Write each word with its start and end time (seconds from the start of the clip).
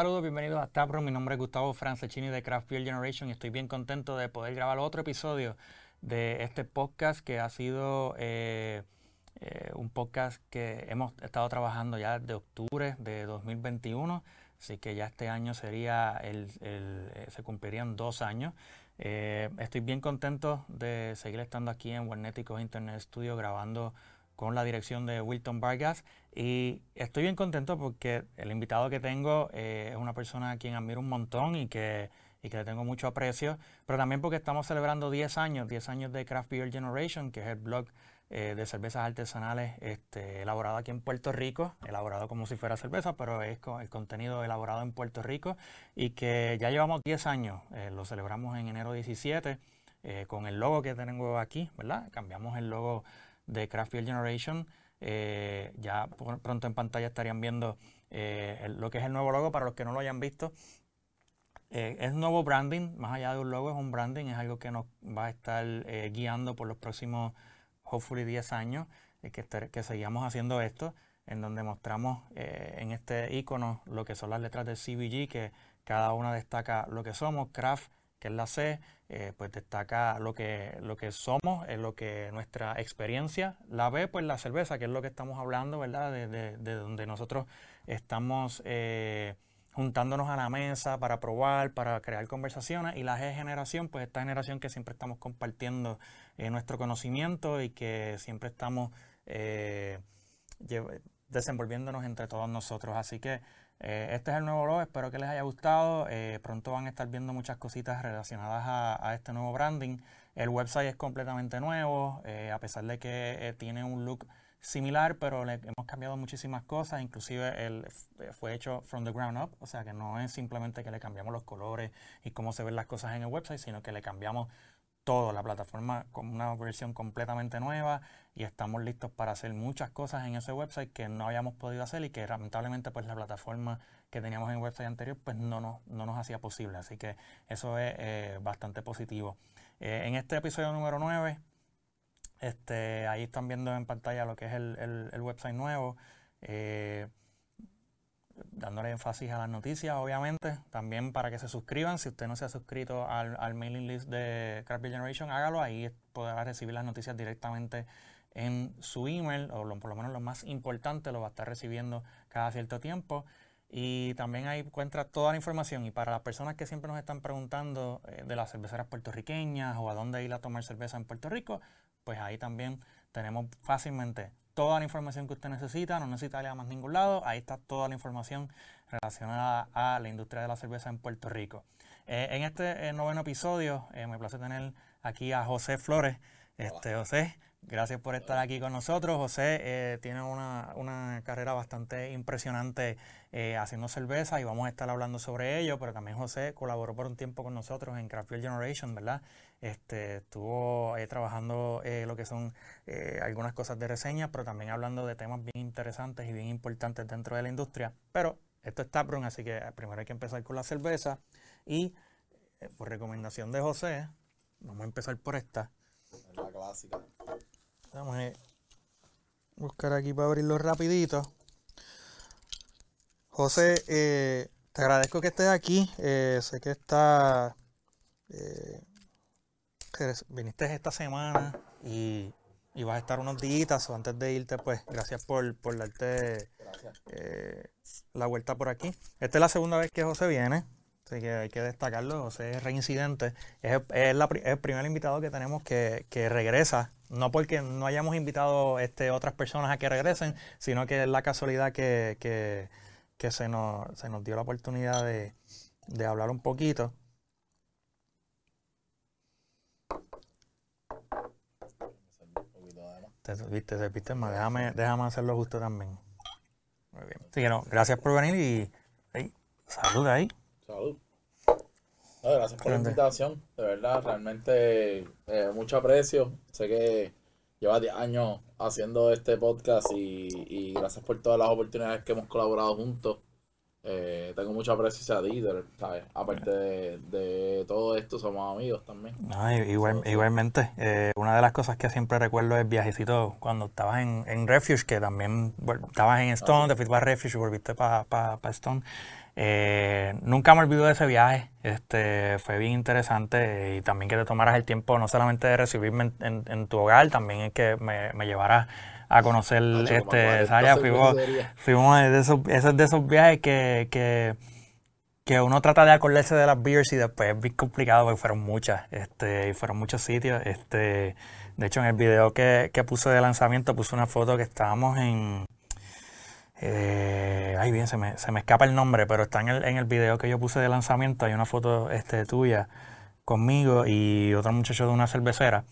Saludos, 0.00 0.22
bienvenidos 0.22 0.62
a 0.62 0.66
Tapro. 0.66 1.02
Mi 1.02 1.10
nombre 1.10 1.34
es 1.34 1.38
Gustavo 1.38 1.74
Francescini 1.74 2.28
de 2.28 2.42
Craft 2.42 2.70
Beer 2.70 2.84
Generation 2.84 3.28
y 3.28 3.32
estoy 3.32 3.50
bien 3.50 3.68
contento 3.68 4.16
de 4.16 4.30
poder 4.30 4.54
grabar 4.54 4.78
otro 4.78 5.02
episodio 5.02 5.58
de 6.00 6.42
este 6.42 6.64
podcast 6.64 7.20
que 7.20 7.38
ha 7.38 7.50
sido 7.50 8.14
eh, 8.18 8.82
eh, 9.42 9.70
un 9.74 9.90
podcast 9.90 10.40
que 10.48 10.86
hemos 10.88 11.12
estado 11.20 11.46
trabajando 11.50 11.98
ya 11.98 12.18
desde 12.18 12.32
octubre 12.32 12.96
de 12.98 13.26
2021. 13.26 14.24
Así 14.58 14.78
que 14.78 14.94
ya 14.94 15.04
este 15.04 15.28
año 15.28 15.52
sería 15.52 16.16
el, 16.16 16.48
eh, 16.62 17.26
se 17.28 17.42
cumplirían 17.42 17.94
dos 17.96 18.22
años. 18.22 18.54
estoy 18.96 19.82
bien 19.82 20.00
contento 20.00 20.64
de 20.68 21.12
seguir 21.14 21.40
estando 21.40 21.70
aquí 21.70 21.90
en 21.90 22.08
Warnéticos 22.08 22.62
Internet 22.62 23.00
Studio 23.00 23.36
grabando 23.36 23.92
con 24.40 24.54
la 24.54 24.64
dirección 24.64 25.04
de 25.04 25.20
Wilton 25.20 25.60
Vargas 25.60 26.02
y 26.34 26.80
estoy 26.94 27.24
bien 27.24 27.36
contento 27.36 27.76
porque 27.76 28.24
el 28.38 28.50
invitado 28.50 28.88
que 28.88 28.98
tengo 28.98 29.50
eh, 29.52 29.90
es 29.90 29.98
una 29.98 30.14
persona 30.14 30.52
a 30.52 30.56
quien 30.56 30.72
admiro 30.72 31.00
un 31.00 31.10
montón 31.10 31.56
y 31.56 31.68
que, 31.68 32.08
y 32.42 32.48
que 32.48 32.56
le 32.56 32.64
tengo 32.64 32.82
mucho 32.82 33.06
aprecio, 33.06 33.58
pero 33.84 33.98
también 33.98 34.22
porque 34.22 34.36
estamos 34.36 34.66
celebrando 34.66 35.10
10 35.10 35.36
años, 35.36 35.68
10 35.68 35.90
años 35.90 36.12
de 36.14 36.24
Craft 36.24 36.48
Beer 36.52 36.72
Generation, 36.72 37.32
que 37.32 37.40
es 37.40 37.48
el 37.48 37.56
blog 37.56 37.88
eh, 38.30 38.54
de 38.56 38.64
cervezas 38.64 39.04
artesanales 39.04 39.74
este, 39.82 40.40
elaborado 40.40 40.78
aquí 40.78 40.90
en 40.90 41.02
Puerto 41.02 41.32
Rico, 41.32 41.74
elaborado 41.86 42.26
como 42.26 42.46
si 42.46 42.56
fuera 42.56 42.78
cerveza, 42.78 43.16
pero 43.16 43.42
es 43.42 43.58
con 43.58 43.82
el 43.82 43.90
contenido 43.90 44.42
elaborado 44.42 44.80
en 44.80 44.92
Puerto 44.92 45.22
Rico 45.22 45.58
y 45.94 46.12
que 46.12 46.56
ya 46.58 46.70
llevamos 46.70 47.02
10 47.04 47.26
años, 47.26 47.60
eh, 47.74 47.90
lo 47.92 48.06
celebramos 48.06 48.56
en 48.56 48.68
enero 48.68 48.94
17 48.94 49.58
con 50.28 50.46
el 50.46 50.58
logo 50.58 50.80
que 50.80 50.94
tengo 50.94 51.38
aquí, 51.38 51.70
¿verdad? 51.76 52.08
Cambiamos 52.10 52.56
el 52.56 52.70
logo 52.70 53.04
de 53.50 53.68
Craft 53.68 53.92
Beer 53.92 54.06
Generation. 54.06 54.66
Eh, 55.00 55.72
ya 55.76 56.08
pronto 56.42 56.66
en 56.66 56.74
pantalla 56.74 57.06
estarían 57.06 57.40
viendo 57.40 57.78
eh, 58.10 58.66
lo 58.76 58.90
que 58.90 58.98
es 58.98 59.04
el 59.04 59.12
nuevo 59.12 59.32
logo 59.32 59.50
para 59.50 59.64
los 59.64 59.74
que 59.74 59.84
no 59.84 59.92
lo 59.92 60.00
hayan 60.00 60.20
visto. 60.20 60.52
Eh, 61.70 61.96
es 62.00 62.12
nuevo 62.12 62.42
branding, 62.42 62.96
más 62.96 63.14
allá 63.14 63.32
de 63.32 63.40
un 63.40 63.50
logo, 63.50 63.70
es 63.70 63.76
un 63.76 63.92
branding, 63.92 64.26
es 64.26 64.36
algo 64.36 64.58
que 64.58 64.70
nos 64.70 64.86
va 65.04 65.26
a 65.26 65.30
estar 65.30 65.64
guiando 66.10 66.56
por 66.56 66.66
los 66.66 66.76
próximos, 66.76 67.32
hopefully, 67.84 68.24
10 68.24 68.52
años, 68.52 68.88
que, 69.22 69.44
que 69.70 69.82
seguimos 69.82 70.24
haciendo 70.24 70.60
esto, 70.60 70.94
en 71.26 71.40
donde 71.40 71.62
mostramos 71.62 72.24
en 72.34 72.90
este 72.90 73.36
icono 73.36 73.82
lo 73.86 74.04
que 74.04 74.16
son 74.16 74.30
las 74.30 74.40
letras 74.40 74.66
del 74.66 74.76
CBG, 74.76 75.28
que 75.28 75.52
cada 75.84 76.12
una 76.12 76.34
destaca 76.34 76.88
lo 76.90 77.04
que 77.04 77.14
somos, 77.14 77.50
craft, 77.52 77.88
que 78.20 78.28
es 78.28 78.34
la 78.34 78.46
C, 78.46 78.78
eh, 79.08 79.32
pues 79.36 79.50
destaca 79.50 80.20
lo 80.20 80.34
que, 80.34 80.78
lo 80.82 80.96
que 80.96 81.10
somos, 81.10 81.68
es 81.68 81.78
lo 81.78 81.94
que 81.94 82.30
nuestra 82.32 82.74
experiencia, 82.80 83.56
la 83.68 83.90
B, 83.90 84.06
pues 84.06 84.24
la 84.24 84.38
cerveza, 84.38 84.78
que 84.78 84.84
es 84.84 84.90
lo 84.90 85.02
que 85.02 85.08
estamos 85.08 85.38
hablando, 85.38 85.80
¿verdad? 85.80 86.12
De, 86.12 86.28
de, 86.28 86.74
donde 86.74 87.06
nosotros 87.06 87.46
estamos 87.86 88.62
eh, 88.64 89.34
juntándonos 89.72 90.28
a 90.28 90.36
la 90.36 90.48
mesa 90.48 90.98
para 91.00 91.18
probar, 91.18 91.72
para 91.72 92.00
crear 92.02 92.28
conversaciones, 92.28 92.96
y 92.96 93.02
la 93.02 93.18
G 93.18 93.34
generación, 93.34 93.88
pues 93.88 94.06
esta 94.06 94.20
generación 94.20 94.60
que 94.60 94.68
siempre 94.68 94.92
estamos 94.92 95.18
compartiendo 95.18 95.98
eh, 96.36 96.50
nuestro 96.50 96.78
conocimiento 96.78 97.60
y 97.62 97.70
que 97.70 98.16
siempre 98.18 98.50
estamos 98.50 98.92
desenvolviéndonos 101.30 102.04
entre 102.04 102.26
todos 102.28 102.48
nosotros. 102.48 102.96
Así 102.96 103.18
que 103.20 103.40
eh, 103.80 104.10
este 104.12 104.30
es 104.30 104.36
el 104.36 104.44
nuevo 104.44 104.66
logo, 104.66 104.82
espero 104.82 105.10
que 105.10 105.18
les 105.18 105.28
haya 105.28 105.42
gustado. 105.42 106.06
Eh, 106.10 106.38
pronto 106.42 106.72
van 106.72 106.86
a 106.86 106.90
estar 106.90 107.08
viendo 107.08 107.32
muchas 107.32 107.56
cositas 107.56 108.02
relacionadas 108.02 108.64
a, 108.66 109.14
este 109.14 109.32
nuevo 109.32 109.52
branding. 109.52 109.98
El 110.34 110.48
website 110.50 110.88
es 110.88 110.96
completamente 110.96 111.60
nuevo, 111.60 112.22
eh, 112.24 112.50
a 112.52 112.58
pesar 112.58 112.84
de 112.84 112.98
que 112.98 113.54
tiene 113.58 113.84
un 113.84 114.04
look 114.04 114.26
similar, 114.60 115.16
pero 115.16 115.44
le 115.44 115.54
hemos 115.54 115.86
cambiado 115.86 116.16
muchísimas 116.16 116.62
cosas, 116.62 117.00
inclusive 117.00 117.66
el, 117.66 117.86
fue 118.32 118.54
hecho 118.54 118.82
from 118.82 119.04
the 119.04 119.10
ground 119.10 119.38
up, 119.38 119.56
o 119.58 119.66
sea 119.66 119.84
que 119.84 119.94
no 119.94 120.20
es 120.20 120.30
simplemente 120.32 120.84
que 120.84 120.90
le 120.90 121.00
cambiamos 121.00 121.32
los 121.32 121.42
colores 121.44 121.90
y 122.22 122.30
cómo 122.32 122.52
se 122.52 122.62
ven 122.62 122.76
las 122.76 122.86
cosas 122.86 123.16
en 123.16 123.22
el 123.22 123.28
website, 123.28 123.58
sino 123.58 123.82
que 123.82 123.90
le 123.90 124.02
cambiamos 124.02 124.48
todo, 125.10 125.32
la 125.32 125.42
plataforma 125.42 126.06
con 126.12 126.28
una 126.28 126.54
versión 126.54 126.94
completamente 126.94 127.58
nueva 127.58 128.00
y 128.32 128.44
estamos 128.44 128.80
listos 128.80 129.10
para 129.10 129.32
hacer 129.32 129.52
muchas 129.52 129.90
cosas 129.90 130.24
en 130.24 130.36
ese 130.36 130.52
website 130.52 130.92
que 130.92 131.08
no 131.08 131.26
habíamos 131.26 131.54
podido 131.54 131.82
hacer 131.82 132.04
y 132.04 132.10
que 132.10 132.24
lamentablemente 132.28 132.92
pues 132.92 133.06
la 133.06 133.16
plataforma 133.16 133.80
que 134.08 134.20
teníamos 134.20 134.48
en 134.50 134.58
el 134.58 134.62
website 134.62 134.86
anterior 134.86 135.18
pues 135.24 135.36
no 135.36 135.60
nos, 135.60 135.84
no 135.88 136.06
nos 136.06 136.16
hacía 136.16 136.38
posible. 136.38 136.78
Así 136.78 136.96
que 136.96 137.16
eso 137.48 137.76
es 137.76 137.92
eh, 137.98 138.38
bastante 138.40 138.82
positivo. 138.82 139.36
Eh, 139.80 140.04
en 140.06 140.14
este 140.14 140.36
episodio 140.36 140.72
número 140.72 141.00
9, 141.00 141.40
este, 142.38 143.08
ahí 143.08 143.24
están 143.24 143.48
viendo 143.48 143.74
en 143.74 143.86
pantalla 143.86 144.24
lo 144.24 144.36
que 144.36 144.46
es 144.46 144.52
el, 144.52 145.10
el, 145.12 145.20
website 145.20 145.56
nuevo. 145.56 145.96
Eh, 146.40 147.08
dándole 148.50 148.90
énfasis 148.90 149.30
a 149.30 149.38
las 149.38 149.48
noticias, 149.48 149.96
obviamente. 149.96 150.58
También 150.70 151.12
para 151.12 151.30
que 151.30 151.38
se 151.38 151.48
suscriban. 151.48 151.98
Si 151.98 152.08
usted 152.08 152.26
no 152.28 152.36
se 152.36 152.44
ha 152.44 152.48
suscrito 152.48 153.06
al, 153.08 153.54
mailing 153.54 153.86
list 153.86 154.08
de 154.08 154.62
Craft 154.66 154.84
Generation, 154.84 155.30
hágalo. 155.30 155.60
Ahí 155.60 155.90
podrá 156.12 156.44
recibir 156.44 156.74
las 156.74 156.84
noticias 156.84 157.16
directamente 157.16 157.86
en 158.32 158.74
su 158.80 159.08
email, 159.08 159.50
o 159.50 159.62
por 159.78 159.90
lo 159.90 159.96
menos 159.96 160.12
lo 160.12 160.20
más 160.20 160.44
importante 160.44 161.12
lo 161.12 161.20
va 161.20 161.28
a 161.28 161.30
estar 161.30 161.48
recibiendo 161.48 162.02
cada 162.28 162.50
cierto 162.52 162.80
tiempo. 162.80 163.24
Y 163.68 164.14
también 164.14 164.48
ahí 164.48 164.60
encuentra 164.60 165.04
toda 165.04 165.32
la 165.32 165.36
información. 165.36 165.86
Y 165.86 165.90
para 165.90 166.10
las 166.10 166.22
personas 166.22 166.56
que 166.56 166.66
siempre 166.66 166.88
nos 166.88 166.98
están 166.98 167.20
preguntando 167.20 168.00
eh, 168.08 168.24
de 168.26 168.36
las 168.36 168.50
cerveceras 168.50 168.86
puertorriqueñas 168.88 169.76
o 169.78 169.88
a 169.90 169.94
dónde 169.94 170.24
ir 170.24 170.32
a 170.32 170.40
tomar 170.40 170.64
cerveza 170.64 170.96
en 170.96 171.04
Puerto 171.04 171.28
Rico, 171.28 171.60
pues 172.04 172.18
ahí 172.18 172.38
también 172.38 172.80
tenemos 173.12 173.46
fácilmente 173.62 174.32
toda 174.60 174.78
la 174.78 174.84
información 174.84 175.26
que 175.26 175.32
usted 175.32 175.48
necesita, 175.48 175.98
no 176.00 176.06
necesita 176.06 176.38
ir 176.42 176.48
a 176.48 176.54
más 176.54 176.66
ningún 176.66 176.92
lado, 176.92 177.22
ahí 177.24 177.38
está 177.38 177.56
toda 177.56 177.88
la 177.88 177.94
información 177.94 178.52
relacionada 178.90 179.70
a 179.72 179.98
la 180.00 180.10
industria 180.10 180.42
de 180.42 180.48
la 180.48 180.56
cerveza 180.56 180.90
en 180.90 180.98
Puerto 180.98 181.30
Rico. 181.30 181.64
Eh, 182.06 182.28
en 182.32 182.42
este 182.42 182.86
eh, 182.86 182.92
noveno 182.92 183.22
episodio 183.22 183.88
eh, 183.94 184.06
me 184.06 184.18
place 184.18 184.36
tener 184.36 184.74
aquí 185.02 185.32
a 185.32 185.46
José 185.46 185.78
Flores. 185.78 186.18
Este, 186.58 186.94
José, 186.94 187.38
gracias 187.62 188.00
por 188.00 188.14
estar 188.14 188.38
aquí 188.38 188.60
con 188.60 188.72
nosotros. 188.72 189.16
José 189.16 189.98
tiene 190.02 190.22
una, 190.22 191.22
carrera 191.24 191.52
bastante 191.52 192.12
impresionante 192.12 192.96
haciendo 193.58 193.88
cerveza 193.88 194.40
y 194.40 194.44
vamos 194.44 194.66
a 194.66 194.70
estar 194.70 194.90
hablando 194.90 195.18
sobre 195.18 195.60
ello, 195.60 195.78
pero 195.78 195.92
también 195.92 196.16
José 196.16 196.52
colaboró 196.54 196.94
por 196.94 197.06
un 197.06 197.16
tiempo 197.16 197.44
con 197.44 197.54
nosotros 197.54 197.98
en 197.98 198.08
Craft 198.08 198.30
Beer 198.30 198.42
Generation, 198.42 198.94
¿verdad? 198.94 199.22
Este, 199.60 200.16
estuvo 200.16 200.96
eh, 200.96 201.06
trabajando 201.06 201.82
eh, 201.84 202.06
lo 202.06 202.16
que 202.16 202.24
son 202.24 202.54
eh, 202.86 203.20
algunas 203.22 203.52
cosas 203.52 203.78
de 203.78 203.88
reseña, 203.88 204.30
pero 204.30 204.44
también 204.44 204.70
hablando 204.70 205.06
de 205.06 205.16
temas 205.16 205.42
bien 205.42 205.66
interesantes 205.66 206.26
y 206.28 206.32
bien 206.32 206.46
importantes 206.46 207.06
dentro 207.06 207.36
de 207.36 207.42
la 207.42 207.50
industria. 207.50 207.92
Pero 208.12 208.38
esto 208.62 208.82
es 208.82 208.90
Taproom, 208.90 209.24
así 209.24 209.44
que 209.44 209.60
primero 209.74 210.00
hay 210.00 210.06
que 210.06 210.12
empezar 210.12 210.42
con 210.42 210.56
la 210.56 210.62
cerveza. 210.62 211.18
Y 211.66 211.94
por 212.78 212.88
recomendación 212.88 213.52
de 213.52 213.60
José, 213.60 214.08
vamos 214.60 214.80
a 214.82 214.84
empezar 214.84 215.16
por 215.18 215.36
esta. 215.36 215.70
La 216.34 216.48
clásica. 216.48 216.98
Vamos 217.92 218.16
a 218.16 218.32
buscar 219.56 219.92
aquí 219.92 220.12
para 220.12 220.28
abrirlo 220.28 220.58
rapidito. 220.58 221.32
José, 223.30 223.82
te 224.72 224.82
agradezco 224.82 225.20
que 225.20 225.28
estés 225.28 225.48
aquí. 225.48 225.90
sé 225.96 226.60
que 226.60 226.70
está 226.70 227.56
viniste 230.28 230.72
esta 230.72 230.90
semana 230.90 231.58
y, 231.84 232.32
vas 232.84 232.96
a 232.96 232.98
estar 232.98 233.20
unos 233.20 233.40
días 233.40 233.90
o 233.90 233.94
antes 233.94 234.18
de 234.18 234.32
irte, 234.32 234.56
pues 234.56 234.80
gracias 234.86 235.24
por, 235.24 235.54
por 235.60 235.76
darte 235.76 236.48
eh, 237.10 237.64
la 238.14 238.26
vuelta 238.26 238.54
por 238.54 238.68
aquí. 238.68 238.94
Esta 239.18 239.38
es 239.38 239.40
la 239.40 239.48
segunda 239.48 239.76
vez 239.76 239.90
que 239.90 240.02
José 240.02 240.26
viene, 240.28 240.64
así 241.10 241.20
que 241.20 241.32
hay 241.32 241.48
que 241.48 241.60
destacarlo. 241.60 242.22
José 242.22 242.52
es 242.52 242.62
reincidente. 242.62 243.34
Es, 243.62 243.80
el 243.92 244.58
primer 244.58 244.86
invitado 244.86 245.20
que 245.20 245.30
tenemos 245.30 245.62
que, 245.62 246.06
regresa, 246.28 246.90
no 247.08 247.30
porque 247.30 247.60
no 247.62 247.86
hayamos 247.86 248.16
invitado 248.16 248.78
este, 248.78 249.10
otras 249.10 249.34
personas 249.34 249.70
a 249.70 249.78
que 249.78 249.88
regresen, 249.88 250.34
sino 250.58 250.86
que 250.86 251.02
es 251.02 251.08
la 251.08 251.22
casualidad 251.22 251.72
que, 251.72 252.68
se, 253.18 253.48
nos, 253.48 253.98
se 253.98 254.08
nos 254.08 254.24
dio 254.24 254.36
la 254.36 254.42
oportunidad 254.42 255.04
de, 255.04 255.34
hablar 256.06 256.30
un 256.30 256.40
poquito. 256.40 256.92
Te, 263.22 263.34
viste, 263.50 263.76
te 263.76 263.88
viste 263.88 264.14
más. 264.14 264.32
Déjame, 264.32 264.72
déjame 264.72 265.04
hacerlo 265.04 265.36
justo 265.36 265.58
también. 265.60 265.98
Muy 266.92 267.02
bien. 267.04 267.18
Así 267.30 267.40
que 267.40 267.48
no, 267.48 267.62
gracias 267.70 267.98
por 267.98 268.14
venir 268.14 268.34
y 268.34 268.72
hey, 269.12 269.32
salud 269.66 270.06
ahí. 270.06 270.28
Salud. 270.70 270.96
gracias 272.22 272.62
por 272.62 272.70
la 272.70 272.78
invitación. 272.78 273.42
De 273.56 273.62
verdad, 273.64 274.02
realmente 274.04 274.98
eh, 275.26 275.50
mucho 275.52 275.76
aprecio. 275.76 276.32
Sé 276.52 276.68
que 276.68 277.12
llevas 277.58 277.80
10 277.80 277.94
años 277.94 278.40
haciendo 278.58 279.12
este 279.12 279.36
podcast 279.36 279.88
y, 279.92 280.28
y, 280.48 280.74
gracias 280.74 281.04
por 281.04 281.20
todas 281.20 281.38
las 281.38 281.48
oportunidades 281.48 282.04
que 282.04 282.12
hemos 282.12 282.26
colaborado 282.26 282.76
juntos. 282.76 283.18
Eh, 283.82 284.34
tengo 284.36 284.52
mucho 284.52 284.72
aprecio 284.72 285.16
a 285.16 285.22
Dieter, 285.22 285.64
¿sabes? 285.78 286.04
Aparte 286.12 286.50
de, 286.50 287.64
todo 287.66 287.96
esto, 287.96 288.18
somos 288.18 288.54
amigos 288.54 288.84
también. 288.84 289.14
igualmente, 290.04 290.70
eh, 290.76 291.12
una 291.16 291.34
de 291.34 291.40
las 291.40 291.52
cosas 291.52 291.78
que 291.78 291.88
siempre 291.88 292.18
recuerdo 292.18 292.58
es 292.58 292.68
viajecito 292.68 293.36
cuando 293.40 293.66
estabas 293.66 294.02
en, 294.02 294.24
en 294.28 294.46
Refuge, 294.46 294.84
que 294.84 295.00
también 295.00 295.54
estabas 295.88 296.20
en 296.20 296.28
Stone, 296.28 296.64
ah, 296.64 296.68
te 296.68 296.76
fuiste 296.76 296.90
para 296.90 297.06
Refuge 297.06 297.38
y 297.38 297.40
volviste 297.40 297.74
para 297.74 298.38
Stone. 298.50 298.82
Eh, 299.42 300.12
nunca 300.20 300.54
me 300.54 300.60
olvido 300.60 300.84
de 300.84 300.92
ese 300.92 301.06
viaje, 301.06 301.50
este, 301.62 302.36
fue 302.40 302.58
bien 302.58 302.72
interesante 302.72 303.74
y 303.74 303.80
también 303.80 304.10
que 304.10 304.16
te 304.16 304.26
tomaras 304.26 304.54
el 304.54 304.64
tiempo 304.64 304.98
no 304.98 305.08
solamente 305.08 305.46
de 305.46 305.56
recibirme 305.56 306.12
en, 306.20 306.66
tu 306.66 306.76
hogar, 306.76 307.08
también 307.08 307.40
es 307.40 307.52
que 307.54 307.78
me, 307.80 308.12
me 308.12 308.26
llevaras 308.26 308.68
a 309.08 309.22
conocer 309.22 309.62
este, 309.90 310.42
esa 310.42 310.58
área. 310.58 310.76
Fuimos, 310.76 311.16
de 311.16 312.18
esos, 312.20 312.40
esos, 312.48 312.76
de 312.76 312.84
esos 312.84 313.06
viajes 313.06 313.40
que, 313.40 313.88
que, 313.90 314.36
que, 315.24 315.40
uno 315.40 315.62
trata 315.62 315.86
de 315.86 315.92
acordarse 315.92 316.34
de 316.34 316.44
las 316.44 316.62
beers 316.62 316.92
y 316.92 316.96
después 316.96 317.34
es 317.34 317.40
bien 317.40 317.54
complicado 317.54 318.04
porque 318.04 318.20
fueron 318.20 318.40
muchas, 318.40 318.82
este, 318.90 319.48
y 319.48 319.54
fueron 319.54 319.78
muchos 319.78 320.02
sitios. 320.02 320.42
Este, 320.44 321.16
de 321.56 321.66
hecho, 321.66 321.80
en 321.80 321.86
el 321.86 321.94
video 321.94 322.34
que, 322.34 322.68
que 322.74 322.84
puse 322.84 323.08
de 323.08 323.22
lanzamiento 323.22 323.74
puse 323.74 323.94
una 323.94 324.06
foto 324.06 324.36
que 324.36 324.42
estábamos 324.42 324.98
en... 324.98 325.46
Eh, 326.60 327.56
ay, 327.58 327.72
bien, 327.72 327.86
se 327.86 327.96
me, 327.96 328.18
se 328.18 328.30
me 328.32 328.40
escapa 328.40 328.66
el 328.66 328.74
nombre, 328.74 329.06
pero 329.06 329.22
está 329.22 329.40
en 329.40 329.48
el, 329.48 329.64
en 329.64 329.76
el 329.78 329.86
video 329.86 330.18
que 330.18 330.28
yo 330.28 330.38
puse 330.38 330.60
de 330.60 330.68
lanzamiento. 330.68 331.26
Hay 331.26 331.32
una 331.32 331.46
foto 331.46 331.90
este, 331.90 332.26
tuya 332.26 332.68
conmigo 333.24 333.84
y 333.86 334.34
otro 334.34 334.52
muchacho 334.52 334.86
de 334.86 334.92
una 334.92 335.06
cervecera 335.06 335.64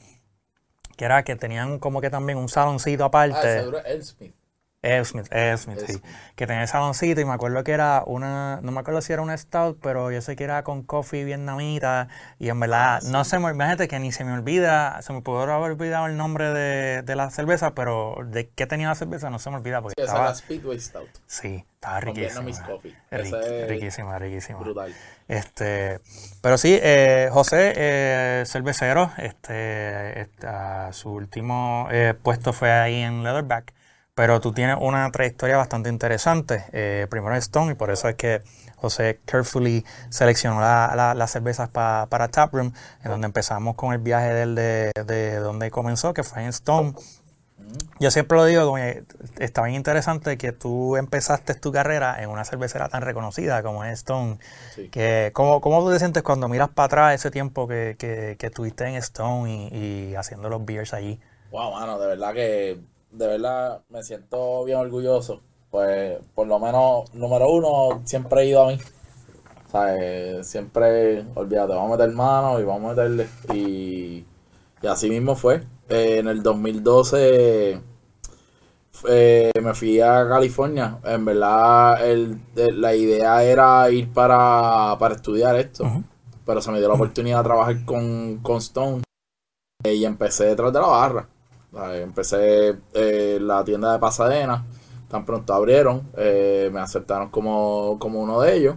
que 0.99 1.05
era 1.05 1.23
que 1.23 1.37
tenían 1.37 1.79
como 1.79 2.01
que 2.01 2.11
también 2.11 2.39
un 2.39 2.49
saloncito 2.49 3.05
aparte. 3.05 3.37
Ah, 3.37 3.61
seguro 3.61 3.79
Smith. 4.03 4.35
Smith, 4.83 5.27
Smith, 5.57 5.79
sí. 5.87 6.01
Que 6.37 6.47
tenía 6.47 6.63
el 6.63 6.69
saloncito 6.69 7.21
y 7.21 7.25
me 7.25 7.33
acuerdo 7.33 7.65
que 7.65 7.73
era 7.73 8.05
una, 8.07 8.61
no 8.63 8.71
me 8.71 8.81
acuerdo 8.81 9.01
si 9.01 9.13
era 9.13 9.23
una 9.23 9.37
stout, 9.37 9.79
pero 9.83 10.13
yo 10.13 10.21
sé 10.21 10.37
que 10.37 10.45
era 10.45 10.63
con 10.63 10.85
coffee 10.85 11.25
vietnamita 11.25 12.09
y 12.39 12.49
en 12.49 12.61
verdad, 12.61 12.97
ah, 12.97 12.99
no 13.11 13.25
se 13.25 13.41
me, 13.41 13.51
imagínate 13.51 13.89
que 13.89 13.99
ni 13.99 14.13
se 14.13 14.25
me 14.25 14.33
olvida, 14.33 15.03
se 15.03 15.13
me 15.13 15.21
pudo 15.21 15.43
haber 15.43 15.73
olvidado 15.73 16.07
el 16.07 16.17
nombre 16.17 16.53
de, 16.53 17.03
de, 17.03 17.17
la 17.17 17.31
cerveza, 17.31 17.75
pero 17.75 18.17
de 18.25 18.51
qué 18.51 18.67
tenía 18.67 18.89
la 18.89 18.95
cerveza 18.95 19.31
no 19.31 19.41
se 19.41 19.51
me 19.51 19.57
olvida 19.57 19.83
porque 19.83 20.01
estaba... 20.01 20.27
Esa 20.27 20.35
Speedway 20.37 20.79
Stout. 20.79 21.09
Sí, 21.27 21.65
estaba 21.75 22.01
riquísima. 22.01 22.67
Coffee. 22.67 22.95
riquísima, 23.67 24.19
riquísima. 24.19 24.61
Brutal. 24.61 24.95
Este, 25.29 26.01
pero 26.41 26.57
sí, 26.57 26.79
eh, 26.81 27.29
José, 27.31 27.73
eh, 27.77 28.45
cervecero, 28.47 29.13
este, 29.19 30.29
su 30.93 31.11
último 31.11 31.87
eh, 31.91 32.15
puesto 32.21 32.53
fue 32.53 32.73
ahí 32.73 33.03
en 33.03 33.23
Leatherback, 33.23 33.75
pero 34.19 34.41
tú 34.41 34.51
tienes 34.51 34.77
una 34.81 35.09
trayectoria 35.13 35.57
bastante 35.57 35.89
interesante. 35.89 36.65
Eh, 36.73 37.07
primero 37.09 37.35
en 37.35 37.39
Stone, 37.39 37.71
y 37.71 37.75
por 37.77 37.93
eso 37.93 38.09
es 38.09 38.17
que 38.17 38.43
José 38.75 39.21
carefully 39.25 39.85
seleccionó 40.11 40.61
las 40.61 41.31
cervezas 41.31 41.69
para 41.69 42.29
Taproom, 42.29 42.73
en 43.05 43.11
donde 43.13 43.27
empezamos 43.27 43.77
con 43.77 43.93
el 43.93 44.01
viaje 44.01 44.35
del 44.35 44.57
de, 44.57 44.91
de 45.07 45.37
donde 45.37 45.71
comenzó, 45.71 46.15
que 46.15 46.25
fue 46.25 46.43
en 46.43 46.49
Stone. 46.49 46.95
Yo 48.01 48.11
siempre 48.11 48.37
lo 48.37 48.45
digo, 48.45 48.65
como 48.67 48.79
está 49.39 49.63
bien 49.63 49.77
interesante 49.77 50.37
que 50.37 50.51
tú 50.51 50.97
empezaste 50.97 51.55
tu 51.55 51.71
carrera 51.71 52.21
en 52.21 52.29
una 52.29 52.45
cervecera 52.45 52.89
tan 52.89 53.03
reconocida 53.03 53.63
como 53.63 53.85
es 53.85 54.01
Stone. 54.01 54.39
Que, 54.91 55.31
¿cómo, 55.33 55.61
¿Cómo 55.61 55.81
tú 55.85 55.93
te 55.93 56.01
sientes 56.01 56.25
cuando 56.25 56.49
miras 56.49 56.71
para 56.71 56.87
atrás 56.87 57.15
ese 57.15 57.31
tiempo 57.31 57.69
que, 57.69 57.95
que, 57.97 58.37
estuviste 58.45 58.85
en 58.85 58.97
Stone 58.97 59.69
y, 59.73 60.17
haciendo 60.17 60.49
los 60.49 60.65
beers 60.65 60.93
allí? 60.93 61.21
Wow, 61.53 61.71
mano, 61.71 62.01
de 62.01 62.07
verdad 62.09 62.35
que 62.35 62.81
de 63.11 63.27
verdad 63.27 63.83
me 63.89 64.03
siento 64.03 64.65
bien 64.65 64.79
orgulloso. 64.79 65.43
Pues 65.71 66.19
por 66.35 66.47
lo 66.47 66.59
menos, 66.59 67.13
número 67.15 67.49
uno, 67.51 68.03
siempre 68.05 68.43
he 68.43 68.47
ido 68.47 68.63
a 68.63 68.69
mí. 68.69 68.79
O 69.67 69.71
sea, 69.71 70.43
siempre, 70.45 71.27
olvídate, 71.35 71.75
vamos 71.75 71.93
a 71.93 71.97
meter 71.99 72.15
mano 72.15 72.59
y 72.59 72.65
vamos 72.65 72.85
a 72.85 72.95
meterle. 72.95 73.29
Y, 73.53 74.25
y 74.83 74.87
así 74.87 75.11
mismo 75.11 75.37
fue. 75.37 75.63
Eh, 75.89 76.19
en 76.19 76.29
el 76.29 76.43
2012 76.43 77.81
eh, 79.09 79.53
me 79.63 79.75
fui 79.75 80.01
a 80.01 80.27
California. 80.29 80.99
En 81.05 81.25
verdad, 81.25 82.07
el, 82.09 82.41
la 82.55 82.95
idea 82.95 83.43
era 83.43 83.91
ir 83.91 84.13
para, 84.13 84.97
estudiar 85.11 85.57
esto. 85.57 85.85
Pero 86.45 86.63
se 86.63 86.71
me 86.71 86.79
dio 86.79 86.89
la 86.89 86.95
oportunidad 86.95 87.39
de 87.39 87.45
trabajar 87.45 87.85
con, 87.85 88.39
con 88.39 88.59
Stone. 88.59 89.03
Eh, 89.85 89.95
y 89.95 90.05
empecé 90.05 90.47
detrás 90.47 90.73
de 90.73 90.81
la 90.81 90.87
barra. 90.87 91.29
Empecé 91.95 92.77
la 93.41 93.65
tienda 93.65 93.93
de 93.93 93.99
Pasadena. 93.99 94.65
Tan 95.09 95.25
pronto 95.25 95.55
abrieron. 95.55 96.03
me 96.17 96.81
aceptaron 96.81 97.31
como, 97.31 97.93
uno 97.93 98.41
de 98.41 98.57
ellos. 98.57 98.77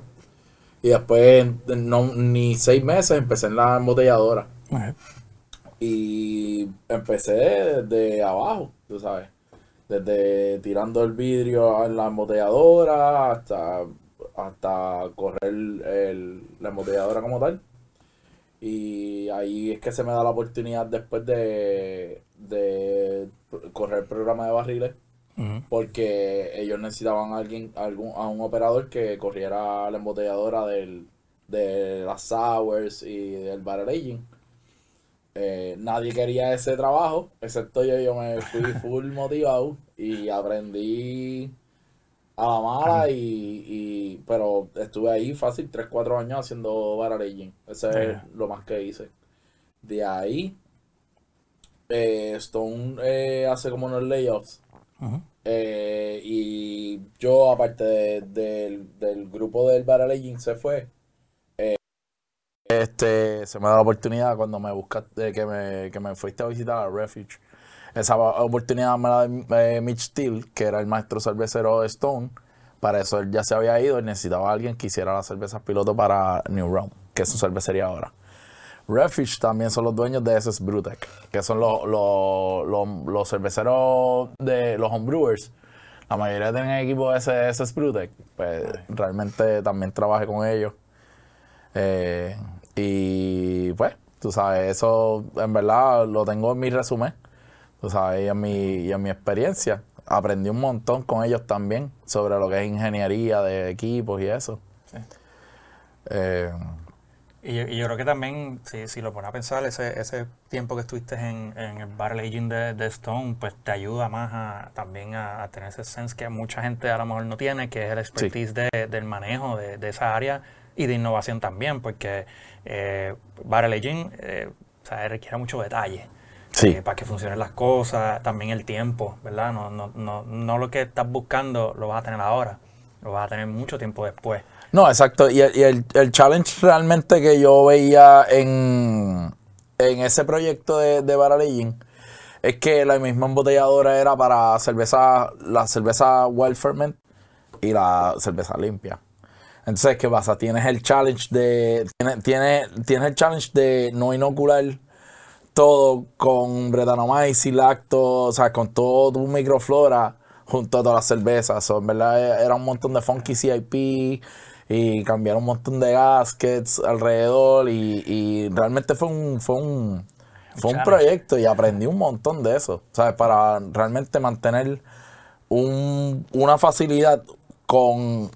Y 0.82 0.90
después, 0.90 1.48
no, 1.68 2.16
ni 2.16 2.56
seis 2.56 2.84
meses, 2.84 3.18
empecé 3.18 3.48
en 3.48 3.56
la 3.56 3.78
embotelladora. 3.78 4.48
Y 5.80 6.70
empecé 6.88 7.34
desde 7.84 8.24
abajo, 8.24 8.72
tú 8.88 9.00
sabes. 9.00 9.30
Desde 9.90 10.60
tirando 10.60 11.04
el 11.04 11.12
vidrio 11.14 11.84
en 11.86 11.98
la 11.98 12.08
embotelladora 12.08 13.32
hasta, 13.32 13.82
hasta 14.36 15.10
correr 15.16 15.44
el, 15.44 16.44
la 16.60 16.70
embotelladora 16.70 17.22
como 17.22 17.40
tal. 17.40 17.62
Y 18.62 19.30
ahí 19.30 19.72
es 19.72 19.80
que 19.80 19.92
se 19.92 20.04
me 20.04 20.12
da 20.12 20.24
la 20.24 20.30
oportunidad 20.30 20.86
después 20.86 21.26
de, 21.26 22.24
correr 23.74 24.00
el 24.00 24.06
programa 24.06 24.46
de 24.46 24.52
barriles. 24.52 24.96
Porque 25.70 26.52
ellos 26.62 26.80
necesitaban 26.80 27.34
a 27.34 27.38
alguien, 27.38 27.72
algún, 27.76 28.12
a 28.16 28.28
un 28.28 28.42
operador 28.42 28.90
que 28.90 29.18
corriera 29.18 29.90
la 29.90 29.98
embotelladora 29.98 30.68
del, 30.68 31.08
de 31.48 32.04
las 32.06 32.22
sours 32.24 33.02
y 33.04 33.32
del 33.32 33.62
barrel 33.62 33.90
aging. 33.90 34.26
Eh, 35.34 35.76
nadie 35.80 36.12
quería 36.14 36.54
ese 36.54 36.76
trabajo, 36.76 37.32
excepto 37.40 37.84
yo, 37.86 37.98
yo 38.00 38.14
me 38.16 38.42
fui 38.42 38.62
full 38.82 39.06
motivado 39.12 39.78
y 39.96 40.28
aprendí 40.30 41.50
a 42.36 42.46
la 42.48 42.62
mala 42.62 43.10
y, 43.10 44.22
pero 44.28 44.70
estuve 44.76 45.12
ahí 45.12 45.34
fácil 45.34 45.70
3, 45.72 45.88
4 45.90 46.20
años 46.20 46.40
haciendo 46.40 46.98
barrel 46.98 47.54
Ese 47.68 48.12
es 48.12 48.18
lo 48.36 48.48
más 48.48 48.64
que 48.66 48.84
hice. 48.84 49.10
De 49.82 50.04
ahí, 50.04 50.58
eh, 51.92 52.34
Stone 52.38 52.96
eh, 53.04 53.48
hace 53.48 53.70
como 53.70 53.88
unos 53.88 54.04
layoffs. 54.04 54.62
y 56.24 57.00
yo, 57.20 57.52
aparte 57.52 58.22
del 58.22 59.30
grupo 59.32 59.70
del 59.70 59.84
barrel 59.84 60.40
se 60.40 60.56
fue. 60.56 60.88
Este, 62.80 63.46
se 63.48 63.60
me 63.60 63.68
da 63.68 63.76
la 63.76 63.82
oportunidad 63.82 64.38
cuando 64.38 64.60
me 64.60 64.72
buscaste, 64.72 65.34
que 65.34 65.46
me, 65.46 65.92
que 65.92 66.00
me 66.00 66.16
fuiste 66.16 66.44
a 66.44 66.48
visitar 66.48 66.78
a 66.78 66.90
Refuge. 66.90 67.40
Esa 67.94 68.16
oportunidad 68.16 68.98
me 68.98 69.10
la 69.10 69.28
dio 69.28 69.58
eh, 69.58 69.82
Mitch 69.82 70.00
Steele, 70.00 70.46
que 70.54 70.64
era 70.66 70.80
el 70.80 70.88
maestro 70.88 71.20
cervecero 71.20 71.82
de 71.82 71.88
Stone. 71.88 72.30
Para 72.80 73.02
eso 73.02 73.20
él 73.20 73.30
ya 73.32 73.44
se 73.44 73.54
había 73.54 73.80
ido 73.82 74.00
y 74.00 74.04
necesitaba 74.04 74.50
a 74.50 74.54
alguien 74.54 74.76
que 74.76 74.88
hiciera 74.88 75.14
las 75.14 75.28
cervezas 75.28 75.62
piloto 75.62 75.96
para 75.96 76.42
New 76.50 76.74
Realm, 76.74 76.90
que 77.14 77.24
es 77.24 77.30
su 77.30 77.38
cervecería 77.38 77.86
ahora. 77.86 78.14
Refuge 78.88 79.40
también 79.40 79.72
son 79.72 79.86
los 79.86 79.96
dueños 79.96 80.24
de 80.24 80.38
SS 80.38 80.64
Brewtech, 80.64 81.08
que 81.30 81.42
son 81.42 81.60
los, 81.60 81.86
los, 81.86 83.30
cerveceros 83.30 84.30
de 84.40 84.78
los 84.78 84.92
homebrewers. 84.92 85.52
La 86.10 86.18
mayoría 86.18 86.52
tienen 86.52 86.72
equipo 86.72 87.12
de 87.12 87.18
SS 87.18 87.74
Brewtech. 87.74 88.12
Pues 88.36 88.64
realmente 88.90 89.62
también 89.62 89.92
trabajé 89.92 90.26
con 90.26 90.46
ellos. 90.46 90.74
Eh, 91.74 92.36
y 92.76 93.74
pues, 93.74 93.96
tú 94.20 94.32
sabes, 94.32 94.72
eso 94.72 95.24
en 95.38 95.54
verdad 95.54 96.08
lo 96.08 96.26
tengo 96.26 96.52
en 96.52 96.60
mi 96.60 96.70
resumen, 96.70 97.14
tú 97.80 97.90
sabes, 97.90 98.26
y 98.26 98.28
en 98.28 98.40
mi, 98.40 98.76
y 98.76 98.92
en 98.92 99.02
mi 99.02 99.10
experiencia. 99.10 99.84
Aprendí 100.06 100.50
un 100.50 100.60
montón 100.60 101.04
con 101.04 101.24
ellos 101.24 101.46
también 101.48 101.92
sobre 102.06 102.38
lo 102.38 102.50
que 102.50 102.62
es 102.62 102.68
ingeniería 102.68 103.42
de 103.42 103.70
equipos 103.70 104.22
y 104.22 104.28
eso. 104.28 104.60
Eh, 106.10 106.52
y, 107.44 107.76
yo, 107.76 107.86
creo 107.86 107.98
que 107.98 108.06
también, 108.06 108.60
si, 108.64 108.88
si 108.88 109.02
lo 109.02 109.14
pones 109.14 109.30
a 109.30 109.32
pensar, 109.32 109.66
ese, 109.66 110.00
ese 110.00 110.28
tiempo 110.50 110.76
que 110.76 110.82
estuviste 110.82 111.16
en, 111.16 111.54
en 111.58 111.82
el 111.82 111.88
barrel 111.88 112.20
aging 112.20 112.50
de, 112.50 112.74
de, 112.74 112.86
Stone, 112.88 113.36
pues 113.40 113.56
te 113.64 113.72
ayuda 113.72 114.10
más 114.10 114.32
a, 114.34 114.72
también 114.74 115.16
a, 115.16 115.48
tener 115.52 115.70
ese 115.70 115.84
sense 115.84 116.16
que 116.16 116.30
mucha 116.30 116.62
gente 116.62 116.90
a 116.90 116.98
lo 116.98 117.06
mejor 117.06 117.26
no 117.26 117.38
tiene, 117.38 117.70
que 117.70 117.86
es 117.86 117.92
el 117.92 118.00
expertise 118.00 118.54
de, 118.54 118.70
del 118.90 119.06
manejo 119.06 119.58
de, 119.58 119.78
de 119.78 119.90
esa 119.90 120.16
área 120.16 120.44
y 120.76 120.86
de 120.86 120.94
innovación 120.94 121.40
también, 121.40 121.82
porque 121.82 122.26
eh, 122.66 123.16
Barrel 123.44 123.74
Aging 123.74 124.12
eh, 124.20 124.50
requiere 125.08 125.38
mucho 125.38 125.62
detalle. 125.62 126.08
Eh, 126.64 126.82
para 126.84 126.96
que 126.96 127.06
funcionen 127.06 127.40
las 127.40 127.52
cosas, 127.52 128.22
también 128.22 128.52
el 128.52 128.66
tiempo, 128.66 129.18
¿verdad? 129.24 129.54
No, 129.54 129.70
no, 129.70 129.92
no, 129.96 130.24
no 130.24 130.58
lo 130.58 130.70
que 130.70 130.82
estás 130.82 131.10
buscando 131.10 131.74
lo 131.78 131.88
vas 131.88 132.02
a 132.02 132.06
tener 132.06 132.20
ahora, 132.20 132.60
lo 133.02 133.14
vas 133.14 133.26
a 133.26 133.30
tener 133.30 133.48
mucho 133.48 133.78
tiempo 133.78 134.06
después. 134.06 134.44
No, 134.72 134.88
exacto. 134.88 135.30
Y 135.30 135.42
el, 135.42 135.86
el, 135.94 136.12
challenge 136.12 136.54
realmente 136.62 137.22
que 137.22 137.40
yo 137.40 137.66
veía 137.66 138.26
en, 138.30 139.34
en 139.78 140.00
ese 140.00 140.24
proyecto 140.24 140.78
de, 140.78 141.02
de 141.02 141.74
es 142.42 142.58
que 142.58 142.86
la 142.86 142.98
misma 142.98 143.28
embotelladora 143.28 144.00
era 144.00 144.16
para 144.16 144.58
cerveza, 144.60 145.30
la 145.42 145.68
cerveza 145.68 146.28
well 146.28 146.56
ferment 146.56 146.96
y 147.62 147.74
la 147.74 148.16
cerveza 148.18 148.58
limpia. 148.58 149.00
Entonces, 149.66 149.98
¿qué 149.98 150.10
pasa? 150.10 150.38
Tienes 150.38 150.66
el 150.66 150.82
challenge 150.82 151.28
de. 151.30 151.88
Tienes, 152.24 152.24
tienes, 152.86 153.10
el 153.10 153.16
challenge 153.16 153.52
de 153.54 153.92
no 153.94 154.14
inocular 154.14 154.80
todo 155.54 156.06
con 156.18 156.72
Brettanomyces, 156.72 157.54
lacto, 157.54 158.24
o 158.24 158.32
sea, 158.32 158.52
con 158.52 158.74
todo 158.74 159.12
tu 159.12 159.28
microflora 159.28 160.18
junto 160.46 160.80
a 160.80 160.84
todas 160.84 160.96
las 160.96 161.06
cervezas. 161.06 161.64
So, 161.64 161.78
en 161.78 161.88
verdad 161.88 162.44
era 162.44 162.56
un 162.56 162.64
montón 162.64 162.94
de 162.94 163.02
funky 163.02 163.36
CIP 163.36 164.24
y 164.74 165.04
cambiaron 165.04 165.42
un 165.42 165.48
montón 165.48 165.82
de 165.82 165.92
gaskets 165.92 166.80
alrededor 166.80 167.68
y, 167.68 168.04
y 168.06 168.50
realmente 168.50 168.96
fue 168.96 169.10
un, 169.10 169.42
fue 169.42 169.58
un, 169.58 170.06
fue 170.56 170.74
un 170.74 170.84
proyecto 170.84 171.38
y 171.38 171.46
aprendí 171.46 171.88
un 171.88 171.98
montón 171.98 172.42
de 172.42 172.56
eso, 172.56 172.82
¿sabes? 172.94 173.16
Para 173.16 173.60
realmente 173.60 174.20
mantener 174.22 174.82
un, 175.50 176.26
una 176.32 176.58
facilidad 176.58 177.22
con 177.66 178.32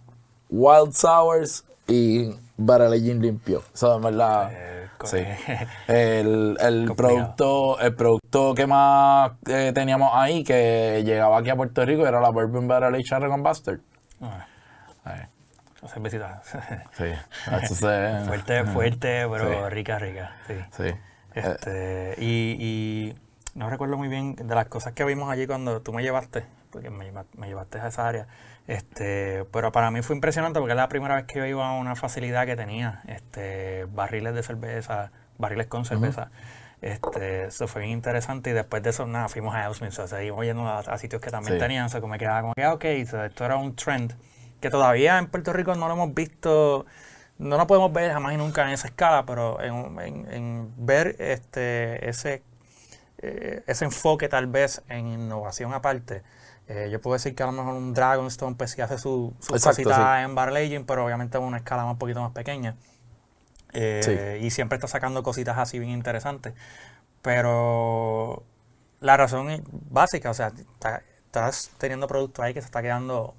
Wild 0.49 0.91
Sours 0.91 1.63
y 1.87 2.35
Barrel 2.57 3.21
limpio. 3.21 3.61
Eso 3.73 3.95
es 3.95 4.03
verdad. 4.03 4.51
Eh, 4.51 4.75
Sí. 5.03 5.17
El, 5.87 6.57
el 6.59 6.91
producto, 6.95 7.77
el 7.79 7.93
producto 7.95 8.55
que 8.55 8.65
más 8.65 9.33
eh, 9.47 9.71
teníamos 9.75 10.09
ahí, 10.13 10.43
que 10.43 11.03
llegaba 11.05 11.37
aquí 11.37 11.49
a 11.49 11.55
Puerto 11.55 11.85
Rico, 11.85 12.07
era 12.07 12.19
la 12.19 12.29
Bourbon 12.29 12.67
Barrel 12.67 12.95
Aged 12.95 13.41
Bastard. 13.43 13.81
Ah. 14.21 14.47
Cervecita. 15.87 16.41
Sí, 16.93 17.05
se- 17.75 18.25
fuerte, 18.25 18.63
fuerte, 18.65 19.27
pero 19.29 19.49
Sí. 19.65 19.69
rica, 19.69 19.99
rica. 19.99 20.31
Sí. 20.47 20.53
Sí. 20.77 20.93
Este, 21.33 22.15
y, 22.17 22.57
y 22.59 23.15
no 23.57 23.69
recuerdo 23.69 23.97
muy 23.97 24.07
bien 24.07 24.35
de 24.35 24.55
las 24.55 24.67
cosas 24.67 24.93
que 24.93 25.03
vimos 25.03 25.29
allí 25.31 25.47
cuando 25.47 25.81
tú 25.81 25.91
me 25.93 26.01
llevaste, 26.03 26.45
porque 26.71 26.89
me, 26.89 27.05
lleva- 27.05 27.25
me 27.37 27.47
llevaste 27.47 27.79
a 27.79 27.87
esa 27.87 28.07
área. 28.07 28.27
Este, 28.67 29.45
pero 29.51 29.71
para 29.71 29.91
mí 29.91 30.01
fue 30.01 30.15
impresionante 30.15 30.59
porque 30.59 30.73
era 30.73 30.81
la 30.83 30.89
primera 30.89 31.15
vez 31.15 31.25
que 31.25 31.37
yo 31.39 31.45
iba 31.45 31.67
a 31.69 31.73
una 31.73 31.95
facilidad 31.95 32.45
que 32.45 32.55
tenía 32.55 33.01
este, 33.07 33.85
barriles 33.85 34.33
de 34.33 34.43
cerveza, 34.43 35.11
barriles 35.37 35.67
con 35.67 35.85
cerveza. 35.85 36.31
Este, 36.81 37.45
eso 37.45 37.67
fue 37.67 37.81
bien 37.81 37.93
interesante 37.93 38.49
y 38.51 38.53
después 38.53 38.81
de 38.83 38.89
eso, 38.91 39.05
nada, 39.07 39.27
fuimos 39.29 39.55
a 39.55 39.65
Elsmith, 39.65 39.89
o 39.91 39.95
sea, 39.95 40.07
seguimos 40.07 40.45
yendo 40.45 40.67
a, 40.67 40.79
a 40.79 40.97
sitios 40.97 41.21
que 41.21 41.31
también 41.31 41.53
Sí. 41.55 41.59
tenían, 41.59 41.85
o 41.85 41.89
sea, 41.89 42.01
que 42.01 42.07
me 42.07 42.17
quedaba 42.17 42.41
como 42.41 42.53
que, 42.53 42.63
ah, 42.63 42.73
ok, 42.73 42.85
so 43.09 43.23
esto 43.23 43.45
era 43.45 43.55
un 43.57 43.75
trend 43.75 44.13
que 44.61 44.69
todavía 44.69 45.17
en 45.19 45.27
Puerto 45.27 45.53
Rico 45.53 45.75
no 45.75 45.87
lo 45.87 45.93
hemos 45.95 46.13
visto, 46.13 46.85
no 47.37 47.57
lo 47.57 47.67
podemos 47.67 47.93
ver 47.93 48.11
jamás 48.13 48.33
y 48.33 48.37
nunca 48.37 48.63
en 48.63 48.69
esa 48.71 48.87
escala, 48.87 49.25
pero 49.25 49.61
en, 49.61 49.99
en- 49.99 50.33
en 50.33 50.73
ver 50.85 51.15
este 51.19 52.09
ese, 52.09 52.43
eh, 53.19 53.63
ese 53.67 53.85
enfoque 53.85 54.29
tal 54.29 54.47
vez 54.47 54.83
en 54.89 55.07
innovación 55.07 55.73
aparte. 55.73 56.23
eh, 56.67 56.89
yo 56.91 57.01
puedo 57.01 57.15
decir 57.15 57.35
que 57.35 57.43
a 57.43 57.47
lo 57.47 57.51
mejor 57.53 57.75
un 57.75 57.93
Dragonstone 57.93 58.55
pues 58.55 58.71
sí 58.71 58.81
hace 58.81 58.97
su, 58.97 59.33
su 59.39 59.59
Exacto, 59.59 59.89
cosita 59.99 60.23
en 60.23 60.35
Barrel 60.35 60.57
Aging, 60.57 60.85
pero 60.85 61.05
obviamente 61.05 61.37
a 61.37 61.39
una 61.41 61.57
escala 61.57 61.83
más 61.85 61.93
un 61.93 61.99
poquito 61.99 62.21
más 62.21 62.31
pequeña. 62.33 62.75
Eh, 63.73 64.39
Y 64.41 64.51
siempre 64.51 64.77
está 64.77 64.87
sacando 64.87 65.23
cositas 65.23 65.57
así 65.57 65.79
bien 65.79 65.91
interesantes. 65.91 66.53
Pero 67.23 68.43
la 69.01 69.17
razón 69.17 69.51
es 69.51 69.61
básica, 69.71 70.31
o 70.31 70.35
sea, 70.35 70.49
está- 70.49 71.03
estás 71.27 71.71
teniendo 71.79 72.07
producto 72.07 72.43
ahí 72.43 72.53
que 72.53 72.61
se 72.61 72.67
está 72.67 72.81
quedando 72.83 73.35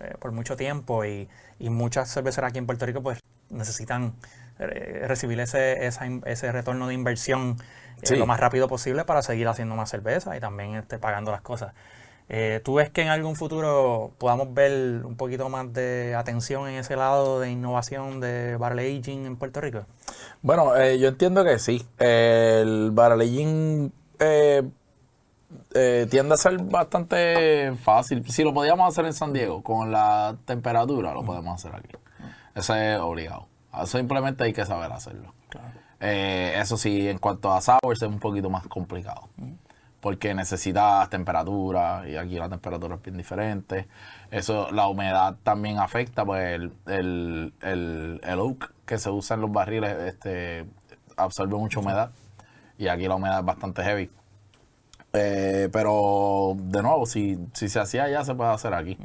eh, 0.00 0.14
por 0.18 0.32
mucho 0.32 0.56
tiempo 0.56 1.04
y, 1.04 1.28
y 1.58 1.70
muchas 1.70 2.12
cerveceras 2.12 2.50
aquí 2.50 2.58
en 2.58 2.66
Puerto 2.66 2.86
Rico 2.86 3.02
pues 3.02 3.20
necesitan 3.50 4.14
eh, 4.58 5.04
recibir 5.06 5.40
ese, 5.40 5.86
esa 5.86 6.06
ese 6.26 6.52
retorno 6.52 6.86
de 6.88 6.94
inversión 6.94 7.56
eh, 8.02 8.06
Sí. 8.06 8.16
lo 8.16 8.26
más 8.26 8.38
rápido 8.38 8.68
posible 8.68 9.04
para 9.04 9.22
seguir 9.22 9.48
haciendo 9.48 9.74
más 9.74 9.90
cerveza 9.90 10.36
y 10.36 10.40
también 10.40 10.74
este, 10.76 10.98
pagando 10.98 11.32
las 11.32 11.40
cosas. 11.40 11.72
¿Tú 12.62 12.74
ves 12.74 12.90
que 12.90 13.00
en 13.00 13.08
algún 13.08 13.36
futuro 13.36 14.12
podamos 14.18 14.52
ver 14.52 15.02
un 15.02 15.16
poquito 15.16 15.48
más 15.48 15.72
de 15.72 16.14
atención 16.14 16.68
en 16.68 16.74
ese 16.74 16.94
lado 16.94 17.40
de 17.40 17.50
innovación 17.50 18.20
de 18.20 18.56
barrel 18.58 19.00
aging 19.00 19.24
en 19.24 19.36
Puerto 19.36 19.62
Rico? 19.62 19.86
Bueno, 20.42 20.74
yo 20.92 21.08
entiendo 21.08 21.42
que 21.42 21.58
sí. 21.58 21.86
El 21.98 22.90
barrel 22.92 23.22
aging 23.22 23.92
eh, 24.18 24.62
eh, 25.74 26.06
tiende 26.10 26.34
a 26.34 26.36
ser 26.36 26.58
bastante 26.58 27.74
fácil. 27.82 28.28
Si 28.30 28.44
lo 28.44 28.52
podíamos 28.52 28.88
hacer 28.88 29.06
en 29.06 29.12
San 29.12 29.32
Diego 29.32 29.62
con 29.62 29.90
la 29.90 30.36
temperatura, 30.44 31.12
lo 31.14 31.24
podemos 31.24 31.54
hacer 31.54 31.78
aquí. 31.78 31.96
Eso 32.54 32.74
es 32.74 32.98
obligado. 32.98 33.46
Simplemente 33.84 34.44
hay 34.44 34.52
que 34.52 34.64
saber 34.64 34.90
hacerlo. 34.92 35.32
Eh, 36.00 36.54
eso 36.56 36.76
sí, 36.76 37.08
en 37.08 37.18
cuanto 37.18 37.52
a 37.52 37.60
sours 37.60 38.02
es 38.02 38.08
un 38.08 38.18
poquito 38.18 38.50
más 38.50 38.66
complicado. 38.66 39.28
Porque 40.00 40.32
necesitas 40.32 41.08
temperatura 41.10 42.08
y 42.08 42.16
aquí 42.16 42.36
la 42.36 42.48
temperatura 42.48 42.96
es 42.96 43.02
bien 43.02 43.16
diferente. 43.16 43.88
Eso, 44.30 44.70
la 44.70 44.86
humedad 44.86 45.36
también 45.42 45.78
afecta, 45.78 46.24
pues 46.24 46.54
el, 46.54 46.72
el, 46.86 47.52
el, 47.62 48.20
el 48.22 48.38
oak 48.38 48.72
que 48.86 48.98
se 48.98 49.10
usa 49.10 49.34
en 49.34 49.40
los 49.40 49.52
barriles 49.52 49.96
este, 50.02 50.66
absorbe 51.16 51.56
mucha 51.56 51.80
humedad. 51.80 52.10
Y 52.78 52.86
aquí 52.88 53.08
la 53.08 53.16
humedad 53.16 53.40
es 53.40 53.44
bastante 53.44 53.82
heavy. 53.82 54.10
Eh, 55.20 55.68
pero 55.72 56.54
de 56.56 56.82
nuevo, 56.82 57.06
si, 57.06 57.38
si 57.52 57.68
se 57.68 57.80
hacía 57.80 58.04
allá, 58.04 58.24
se 58.24 58.34
puede 58.34 58.50
hacer 58.50 58.74
aquí. 58.74 58.96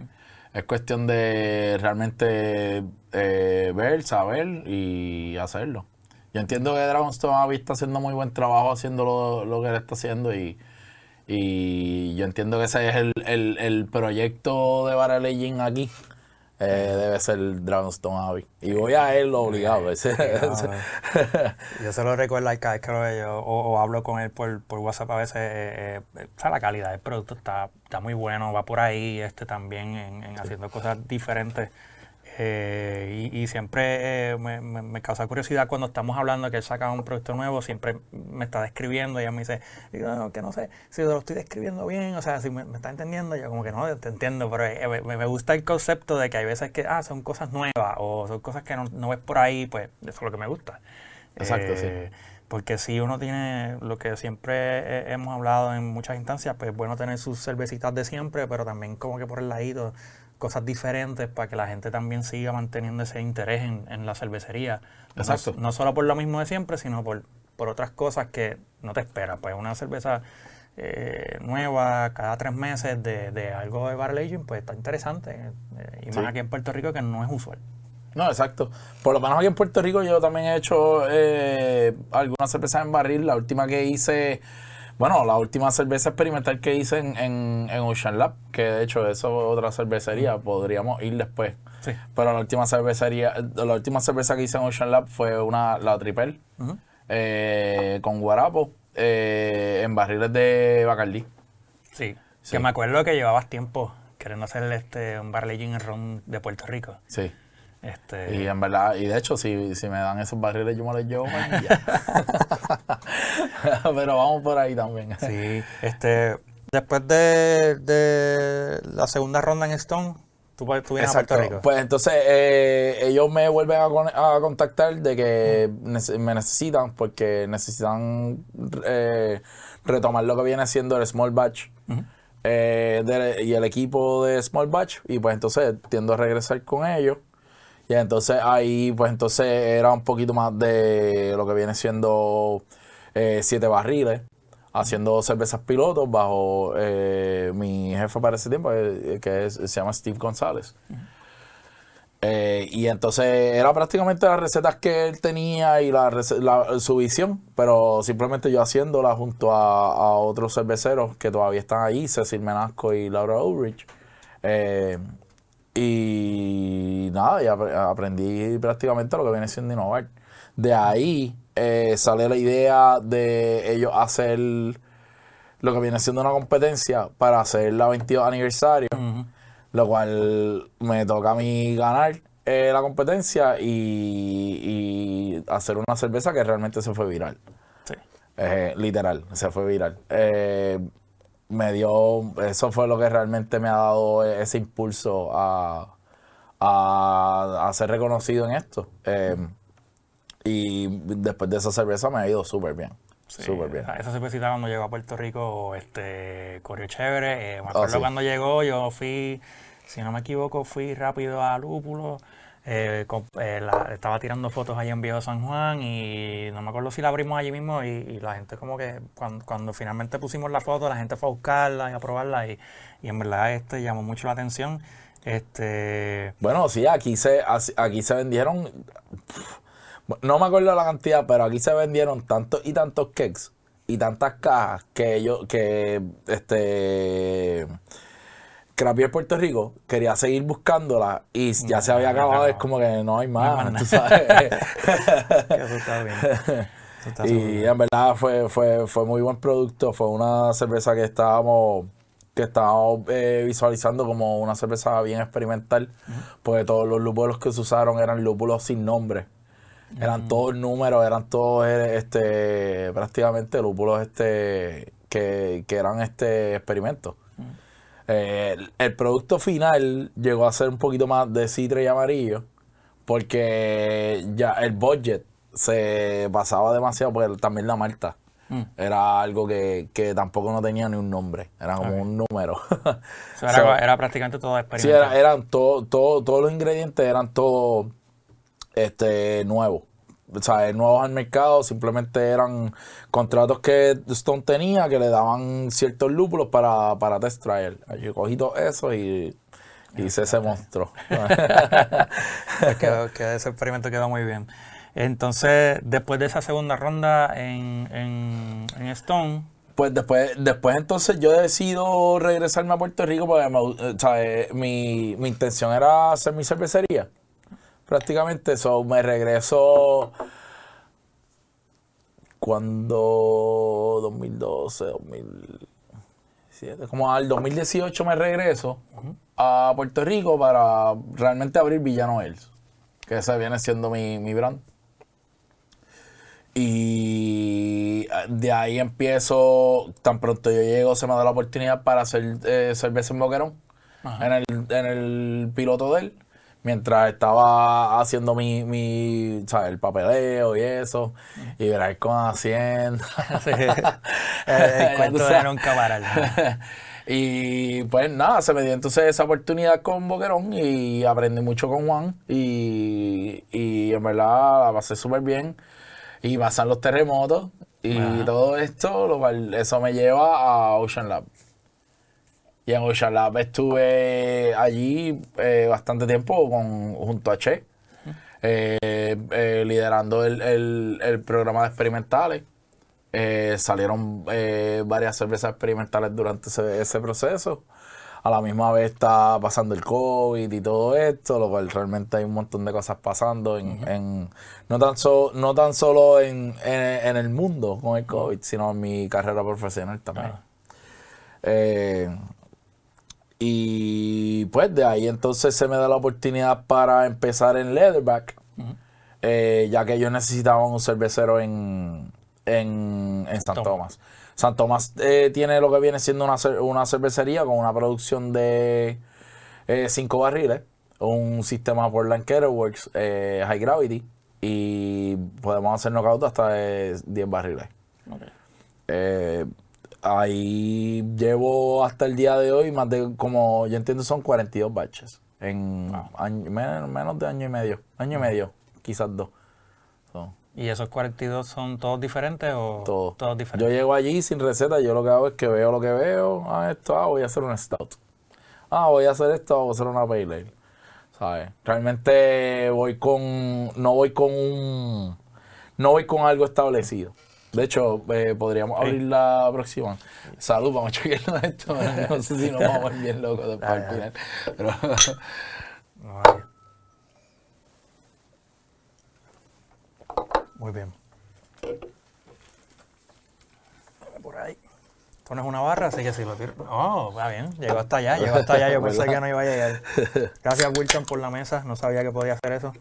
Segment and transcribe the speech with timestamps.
[0.53, 5.85] Es cuestión de realmente eh, ver, saber y hacerlo.
[6.33, 9.95] Yo entiendo que Dragonstone está haciendo muy buen trabajo haciendo lo, lo que él está
[9.95, 10.57] haciendo y,
[11.27, 15.89] y yo entiendo que ese es el, el, el proyecto de Barrel aquí.
[16.65, 18.45] Eh, debe ser Dragonstone Abbey.
[18.61, 19.89] Y voy a él obligado.
[19.91, 20.69] ese- ese-
[21.83, 24.29] Yo se lo recuerdo al cada vez que lo veo o, o hablo con él
[24.31, 25.35] por, por WhatsApp a veces.
[25.37, 29.19] eh, eh, o sea, la calidad del producto está, está muy bueno, va por ahí
[29.21, 31.69] este también en, en haciendo cosas diferentes.
[32.39, 36.63] Eh, y, y siempre eh, me, me- me causa curiosidad cuando estamos hablando que él
[36.63, 39.61] saca un producto nuevo, siempre me está describiendo y ella me dice,
[39.91, 42.75] digo, no, que no sé si lo estoy describiendo bien, o sea, si me, me
[42.77, 46.29] está entendiendo, yo como que no, te entiendo, pero eh, me, gusta el concepto de
[46.29, 49.19] que hay veces que, ah, son cosas nuevas o son cosas que no, no ves
[49.19, 50.79] por ahí, pues eso es lo que me gusta.
[51.35, 51.87] Exacto, sí.
[51.87, 52.11] Eh,
[52.47, 56.77] Porque si uno tiene lo que siempre eh, hemos hablado en muchas instancias, pues es
[56.77, 59.93] bueno tener sus cervecitas de siempre, pero también como que por el ladito
[60.43, 64.81] cosas diferentes para que la gente también siga manteniendo ese interés en, en la cervecería.
[65.15, 65.55] No- Exacto.
[65.57, 67.23] No, solo por lo mismo de siempre, sino por,
[67.55, 69.39] por otras cosas que no te esperas.
[69.41, 70.21] Pues una cerveza
[70.75, 75.31] eh, nueva cada tres meses de, de algo de barrel aging, pues está interesante.
[75.77, 76.19] eh, y Sí.
[76.19, 77.59] más aquí en Puerto Rico que no es usual.
[78.15, 78.69] No, exacto.
[79.01, 82.91] Por lo menos aquí en Puerto Rico yo también he hecho eh, algunas cervezas en
[82.91, 83.25] barril.
[83.25, 84.41] La última que hice,
[84.97, 89.07] bueno, la última cerveza experimental que hice en, en, en Ocean Lab, que de hecho
[89.07, 91.55] eso es otra cervecería, podríamos ir después.
[91.81, 91.91] Sí.
[92.15, 95.97] Pero la última cervecería, la última cerveza que hice en Ocean Lab fue una, la
[95.97, 96.39] Tripel,
[97.09, 101.25] eh, con guarapo, eh, en barriles de Bacardí.
[101.91, 102.51] Sí, Sí.
[102.51, 106.39] que me acuerdo que llevabas tiempo queriendo hacer este un barrel aging en ron de
[106.39, 106.97] Puerto Rico.
[107.07, 107.31] Sí.
[107.83, 110.93] Este, Y en verdad, y de hecho, si, si me dan esos barriles, yo me
[110.93, 111.25] los llevo.
[113.83, 115.15] Pero vamos por ahí también.
[115.19, 116.37] sí, este,
[116.71, 120.15] después de, de la segunda ronda en Stone,
[120.55, 121.13] tú, tú vienes a.
[121.13, 121.59] Puerto Rico.
[121.61, 125.69] Pues entonces eh, ellos me vuelven a, con- a contactar de que
[126.17, 128.45] me necesitan porque necesitan
[128.85, 129.41] eh,
[129.85, 131.65] retomar lo que viene siendo el Small Batch
[132.45, 136.85] eh, de- y el equipo de Small Batch y pues entonces tiendo a regresar con
[136.87, 137.17] ellos
[137.89, 142.63] Y entonces ahí, pues entonces era un poquito más de lo que viene siendo
[143.13, 144.21] eh, siete barriles,
[144.71, 149.93] haciendo cervezas pilotos bajo eh, mi jefe para ese tiempo, eh, que es- se llama
[149.93, 150.75] Steve González.
[152.25, 153.25] Eh, y entonces
[153.55, 156.09] era prácticamente las recetas que él tenía y la,
[156.39, 161.83] la- su visión, pero simplemente yo haciéndola junto a, a otros cerveceros que todavía están
[161.83, 163.85] ahí, Cecil Menasco y Laura Ulrich.
[164.41, 164.97] Eh,
[165.75, 170.07] y nada, y apre- aprendí prácticamente lo que viene siendo innovar.
[170.55, 177.09] De ahí eh, sale la idea de ellos hacer lo que viene siendo una competencia
[177.17, 178.89] para hacer la 22 aniversario,
[179.71, 183.65] lo cual me toca a mí ganar eh, la competencia y,
[185.39, 187.37] y hacer una cerveza que realmente se fue viral.
[187.85, 187.93] Sí.
[188.37, 189.97] Eh, literal, se fue viral.
[191.49, 195.97] Me dio, eso fue lo que realmente me ha dado ese impulso a,
[196.59, 198.89] a, a ser reconocido en esto.
[199.05, 199.35] Eh,
[200.43, 202.91] y después de esa cerveza me ha ido súper bien.
[203.27, 203.85] Sí, Súper bien.
[203.97, 207.57] Esa cervecita cuando llegó a Puerto Rico, este, corrió chévere.
[207.57, 207.99] Eh, me acuerdo Ah, sí.
[207.99, 209.41] cuando llegó, yo fui,
[209.85, 212.17] si no me equivoco, fui rápido a Lúpulo.
[212.65, 213.05] Eh,
[213.41, 217.09] eh, estaba tirando fotos allí en Viejo San Juan y no me acuerdo si la
[217.09, 221.17] abrimos allí mismo y, la gente como que cuando, finalmente pusimos la foto, la gente
[221.17, 222.59] fue a buscarla y a probarla y,
[223.01, 224.81] en verdad este llamó mucho la atención.
[225.25, 227.41] Este, Bueno, sí, aquí se,
[227.75, 228.71] aquí se vendieron,
[230.21, 233.51] no me acuerdo la cantidad, pero aquí se vendieron tantos y tantos cakes
[233.87, 237.67] y tantas cajas que yo, que este
[238.75, 242.49] Crapier Puerto Rico quería seguir buscándola y ya se había No, no, acabado, no.
[242.49, 243.85] es como que no hay No más, tú nada.
[243.85, 244.23] sabes.
[245.49, 246.17] eso está bien.
[246.99, 249.93] Eso está súper Y en verdad fue, fue, fue muy buen producto.
[249.93, 251.85] Fue una cerveza que estábamos,
[252.33, 255.89] que estábamos eh, visualizando como una cerveza bien experimental.
[256.43, 259.27] Porque todos los lúpulos que se usaron eran lúpulos sin nombre.
[259.99, 267.15] Eran todos números, eran todos eh, este prácticamente lúpulos este que, que eran este experimentos.
[268.07, 272.43] Eh, el, el producto final llegó a ser un poquito más de citre y amarillo
[273.05, 278.17] porque ya el budget se pasaba demasiado porque también la malta
[278.49, 278.63] Mm.
[278.75, 282.57] era algo que, que tampoco no tenía ni un nombre, era como un número.
[283.41, 285.11] Era, So, era prácticamente todo Sí, experimental.
[285.13, 287.87] era- eran todo, todo, todos los ingredientes eran todos
[288.75, 289.83] este, nuevos.
[290.35, 292.73] O sea, nuevos al mercado, simplemente eran
[293.11, 297.79] contratos que Stone tenía que le daban ciertos lúpulos para, para test trial.
[298.01, 299.37] Yo cogí todo eso y
[299.97, 300.91] hice ese monstruo.
[302.79, 304.47] Quedó- ese experimento quedó muy bien.
[304.95, 309.43] Entonces, después de esa segunda ronda en, en, en Stone,
[309.75, 313.59] Pues después, después entonces yo decido regresarme a Puerto Rico porque me
[314.23, 314.49] eh.
[314.53, 317.09] Mi, mi intención era hacer mi cervecería.
[317.85, 320.11] Prácticamente eso, me regreso
[322.39, 328.79] cuando 2012, 2007, como al 2018 me regreso
[329.37, 332.49] a Puerto Rico para realmente abrir Villano Hills,
[333.07, 334.59] que ese viene siendo mi, mi brand.
[336.55, 342.01] Y ah, de ahí empiezo, tan pronto yo llego, se me da la oportunidad para
[342.01, 343.53] hacer eh, cerveza en Boquerón,
[344.03, 344.25] Ajá.
[344.25, 346.13] en el, en el piloto de él,
[346.63, 349.69] mientras estaba haciendo mi, mi ¿sabes?
[349.69, 351.13] el papeleo y eso,
[351.59, 353.05] y ver con Hacienda.
[354.47, 355.43] el sabes.
[355.43, 356.59] nunca parar.
[357.07, 361.85] y pues nada, se me dio entonces esa oportunidad con Boquerón y aprendí mucho con
[361.87, 365.55] Juan y, y en verdad la pasé súper bien
[366.21, 367.49] y pasan los terremotos
[367.81, 368.25] y Ajá.
[368.25, 371.25] todo esto, lo cual eso me lleva a Ocean Lab.
[372.65, 377.65] Y en Ocean Lab estuve allí eh, bastante tiempo con, junto a Che,
[378.41, 382.43] eh, eh, liderando el, el- el programa de experimentales.
[383.57, 387.63] Salieron varias cervezas experimentales durante ese, ese proceso.
[388.23, 392.23] A la misma vez está pasando el COVID y todo esto, lo cual realmente hay
[392.23, 394.29] un montón de cosas pasando en, en-
[394.69, 398.71] no tan so- no tan solo en, en- en el mundo con el COVID, sino
[398.71, 400.31] en mi carrera profesional también.
[401.43, 402.09] Eh,
[403.45, 408.35] y pues de ahí entonces se me da la oportunidad para empezar en Leatherback,
[409.21, 412.13] eh, ya que ellos necesitaban un cervecero en,
[412.45, 413.99] en, en San Tomás.
[414.35, 418.97] San Tomás eh, tiene lo que viene siendo una, una cervecería con una producción de
[419.67, 420.61] eh, cinco barriles,
[420.99, 424.05] un sistema Portland Kettleworks eh, High Gravity
[424.39, 427.65] y podemos hacer knockout hasta de 10 barriles.
[428.09, 428.21] Ok.
[430.03, 435.21] Ahí llevo hasta el día de hoy más de como yo entiendo son 42 batches
[435.39, 437.79] en año- men- menos de año y medio.
[437.97, 439.29] Año y medio, quizás dos.
[440.11, 443.13] So, ¿Y esos 42 son todos diferentes o todo.
[443.13, 443.69] todos Yo diferentes?
[443.73, 446.43] llego allí sin receta, yo lo que hago es que veo lo que veo.
[446.47, 447.95] Ah, esto, ah, voy a hacer un stout.
[448.69, 450.53] Ah, voy a hacer esto, voy a hacer una pale ale.
[451.17, 451.49] ¿Sabes?
[451.63, 455.17] Realmente voy con, no voy con un,
[455.77, 457.13] no voy con algo establecido.
[457.53, 459.95] De hecho, eh, podríamos abrir la próxima.
[460.39, 461.77] Salud, vamos a chequearlo esto.
[462.09, 464.13] No sé si nos vamos a ir bien locos después al final.
[464.57, 464.73] Pero.
[470.55, 470.91] Muy bien.
[474.23, 474.57] Por ahahí.
[475.17, 476.53] Esto no es una barra, así que si lo tiro.
[476.69, 477.51] Oh, va bien.
[477.59, 478.71] Llegó hasta allá, llegó hasta allá.
[478.71, 479.81] Yo pensé que no iba a llegar.
[480.43, 481.63] Gracias, Wilton, por la mesa.
[481.65, 482.73] No sabía que podía hacer eso.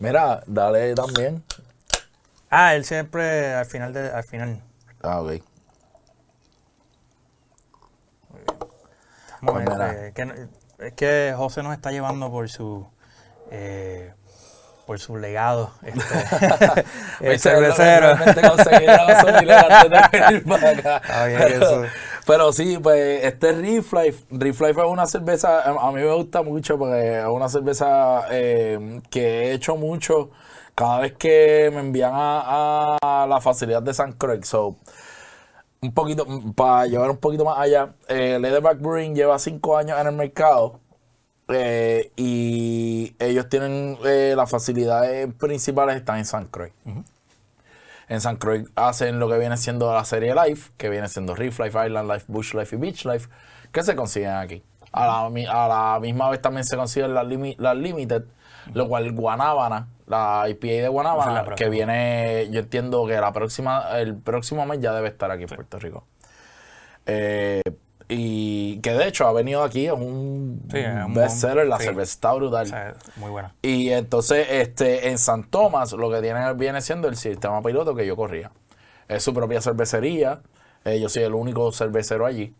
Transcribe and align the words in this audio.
mira, 0.00 0.42
dale 0.46 0.94
también. 0.94 1.44
Ah, 2.50 2.74
él 2.74 2.84
siempre 2.84 3.54
al 3.54 3.66
final 3.66 3.92
de, 3.92 4.10
al 4.10 4.24
final. 4.24 4.62
Ah, 5.02 5.20
ok. 5.20 5.42
Pues 9.40 9.68
mira. 9.68 9.92
este, 9.92 10.12
que 10.12 10.48
es 10.78 10.92
que 10.94 11.34
José 11.36 11.62
nos 11.62 11.72
está 11.74 11.90
llevando 11.90 12.30
por 12.30 12.48
su 12.48 12.86
eh, 13.50 14.12
por 14.86 14.98
su 14.98 15.16
legado 15.16 15.70
este, 15.82 16.00
el 17.20 17.32
Ese 17.32 17.34
es 17.34 17.42
cervecero. 17.42 18.12
Eso. 21.46 21.82
Pero 22.26 22.52
sí, 22.52 22.78
pues 22.82 23.24
este 23.24 23.52
Reef 23.52 23.92
Life, 23.92 24.24
Reef 24.30 24.60
Life 24.60 24.80
es 24.80 24.86
una 24.86 25.06
cerveza, 25.06 25.60
a 25.60 25.88
a 25.88 25.92
mí 25.92 26.00
me 26.00 26.14
gusta 26.14 26.42
mucho 26.42 26.78
porque 26.78 27.20
es 27.20 27.26
una 27.26 27.48
cerveza 27.48 28.22
eh, 28.30 29.00
que 29.10 29.44
he 29.44 29.52
hecho 29.52 29.76
mucho 29.76 30.30
cada 30.78 31.00
vez 31.00 31.12
que 31.14 31.70
me 31.74 31.80
envían 31.80 32.12
a, 32.14 32.96
a 33.02 33.26
la 33.26 33.40
facilidad 33.40 33.82
de 33.82 33.92
San 33.92 34.12
Craig. 34.12 34.44
So, 34.44 34.76
un 35.80 35.92
poquito, 35.92 36.24
para 36.54 36.86
llevar 36.86 37.10
un 37.10 37.16
poquito 37.18 37.44
más 37.44 37.58
allá, 37.58 37.94
eh, 38.08 38.38
Leatherback 38.40 38.78
Brewing 38.78 39.14
lleva 39.14 39.38
cinco 39.40 39.76
años 39.76 39.98
en 40.00 40.06
el 40.06 40.14
mercado. 40.14 40.78
eh, 41.48 42.12
y 42.16 43.14
ellos 43.18 43.48
tienen 43.48 43.96
eh, 44.04 44.34
las 44.36 44.50
facilidades 44.50 45.32
principales 45.34 45.96
están 45.96 46.18
en 46.18 46.24
San 46.26 46.44
Croix. 46.46 46.72
En 48.08 48.20
San 48.20 48.36
Croix 48.36 48.64
hacen 48.76 49.18
lo 49.18 49.28
que 49.28 49.38
viene 49.38 49.56
siendo 49.56 49.92
la 49.92 50.04
serie 50.04 50.34
Life, 50.34 50.70
que 50.76 50.88
viene 50.90 51.08
siendo 51.08 51.34
Reef 51.34 51.58
Life, 51.58 51.86
Island 51.86 52.10
Life, 52.10 52.24
Bush 52.28 52.54
Life 52.54 52.76
y 52.76 52.78
Beach 52.78 53.04
Life, 53.04 53.28
que 53.72 53.82
se 53.82 53.96
consiguen 53.96 54.30
aquí. 54.34 54.62
A 54.92 55.06
la, 55.06 55.28
mi- 55.30 55.46
a 55.46 55.68
la 55.68 55.98
misma 56.00 56.30
vez 56.30 56.40
también 56.40 56.64
se 56.64 56.76
consiguen 56.76 57.12
las, 57.14 57.26
limi- 57.26 57.56
las 57.58 57.76
Limited, 57.76 58.24
lo 58.74 58.88
cual 58.88 59.12
Guanábana, 59.12 59.88
la 60.08 60.44
IPA 60.48 60.66
de 60.66 60.90
es 61.40 61.44
próxima. 61.44 61.54
que 61.56 61.68
viene, 61.68 62.48
yo 62.50 62.60
entiendo 62.60 63.06
que 63.06 63.14
la 63.20 63.32
próxima, 63.32 63.98
el 63.98 64.16
próximo 64.16 64.64
mes 64.66 64.80
ya 64.80 64.92
debe 64.92 65.08
estar 65.08 65.30
aquí 65.30 65.42
en 65.44 65.48
Puerto 65.48 65.78
Rico. 65.78 66.04
Eh, 67.06 67.62
y 68.10 68.78
que 68.80 68.92
de 68.94 69.06
hecho 69.06 69.26
ha 69.26 69.32
venido 69.32 69.62
aquí, 69.62 69.86
es 69.86 69.92
un 69.92 70.62
Sí, 70.70 70.78
bestseller, 71.08 71.66
la 71.66 71.76
sí. 71.78 71.84
cerveza 71.84 72.10
está 72.12 72.32
brutal. 72.32 72.66
O 72.66 72.68
sea, 72.70 72.94
muy 73.16 73.30
buena. 73.30 73.54
Y 73.62 73.90
entonces, 73.90 74.46
este, 74.50 75.08
en 75.10 75.18
San 75.18 75.44
Tomás, 75.44 75.92
lo 75.92 76.10
que 76.10 76.20
tiene 76.22 76.54
viene 76.54 76.80
siendo 76.80 77.08
el 77.08 77.16
sistema 77.16 77.60
piloto 77.62 77.94
que 77.94 78.06
yo 78.06 78.16
corría. 78.16 78.50
Es 79.08 79.22
su 79.22 79.34
propia 79.34 79.60
cervecería. 79.60 80.40
Eh, 80.84 81.00
yo 81.00 81.08
soy 81.10 81.24
el 81.24 81.34
único 81.34 81.70
cervecero 81.72 82.24
allí. 82.24 82.54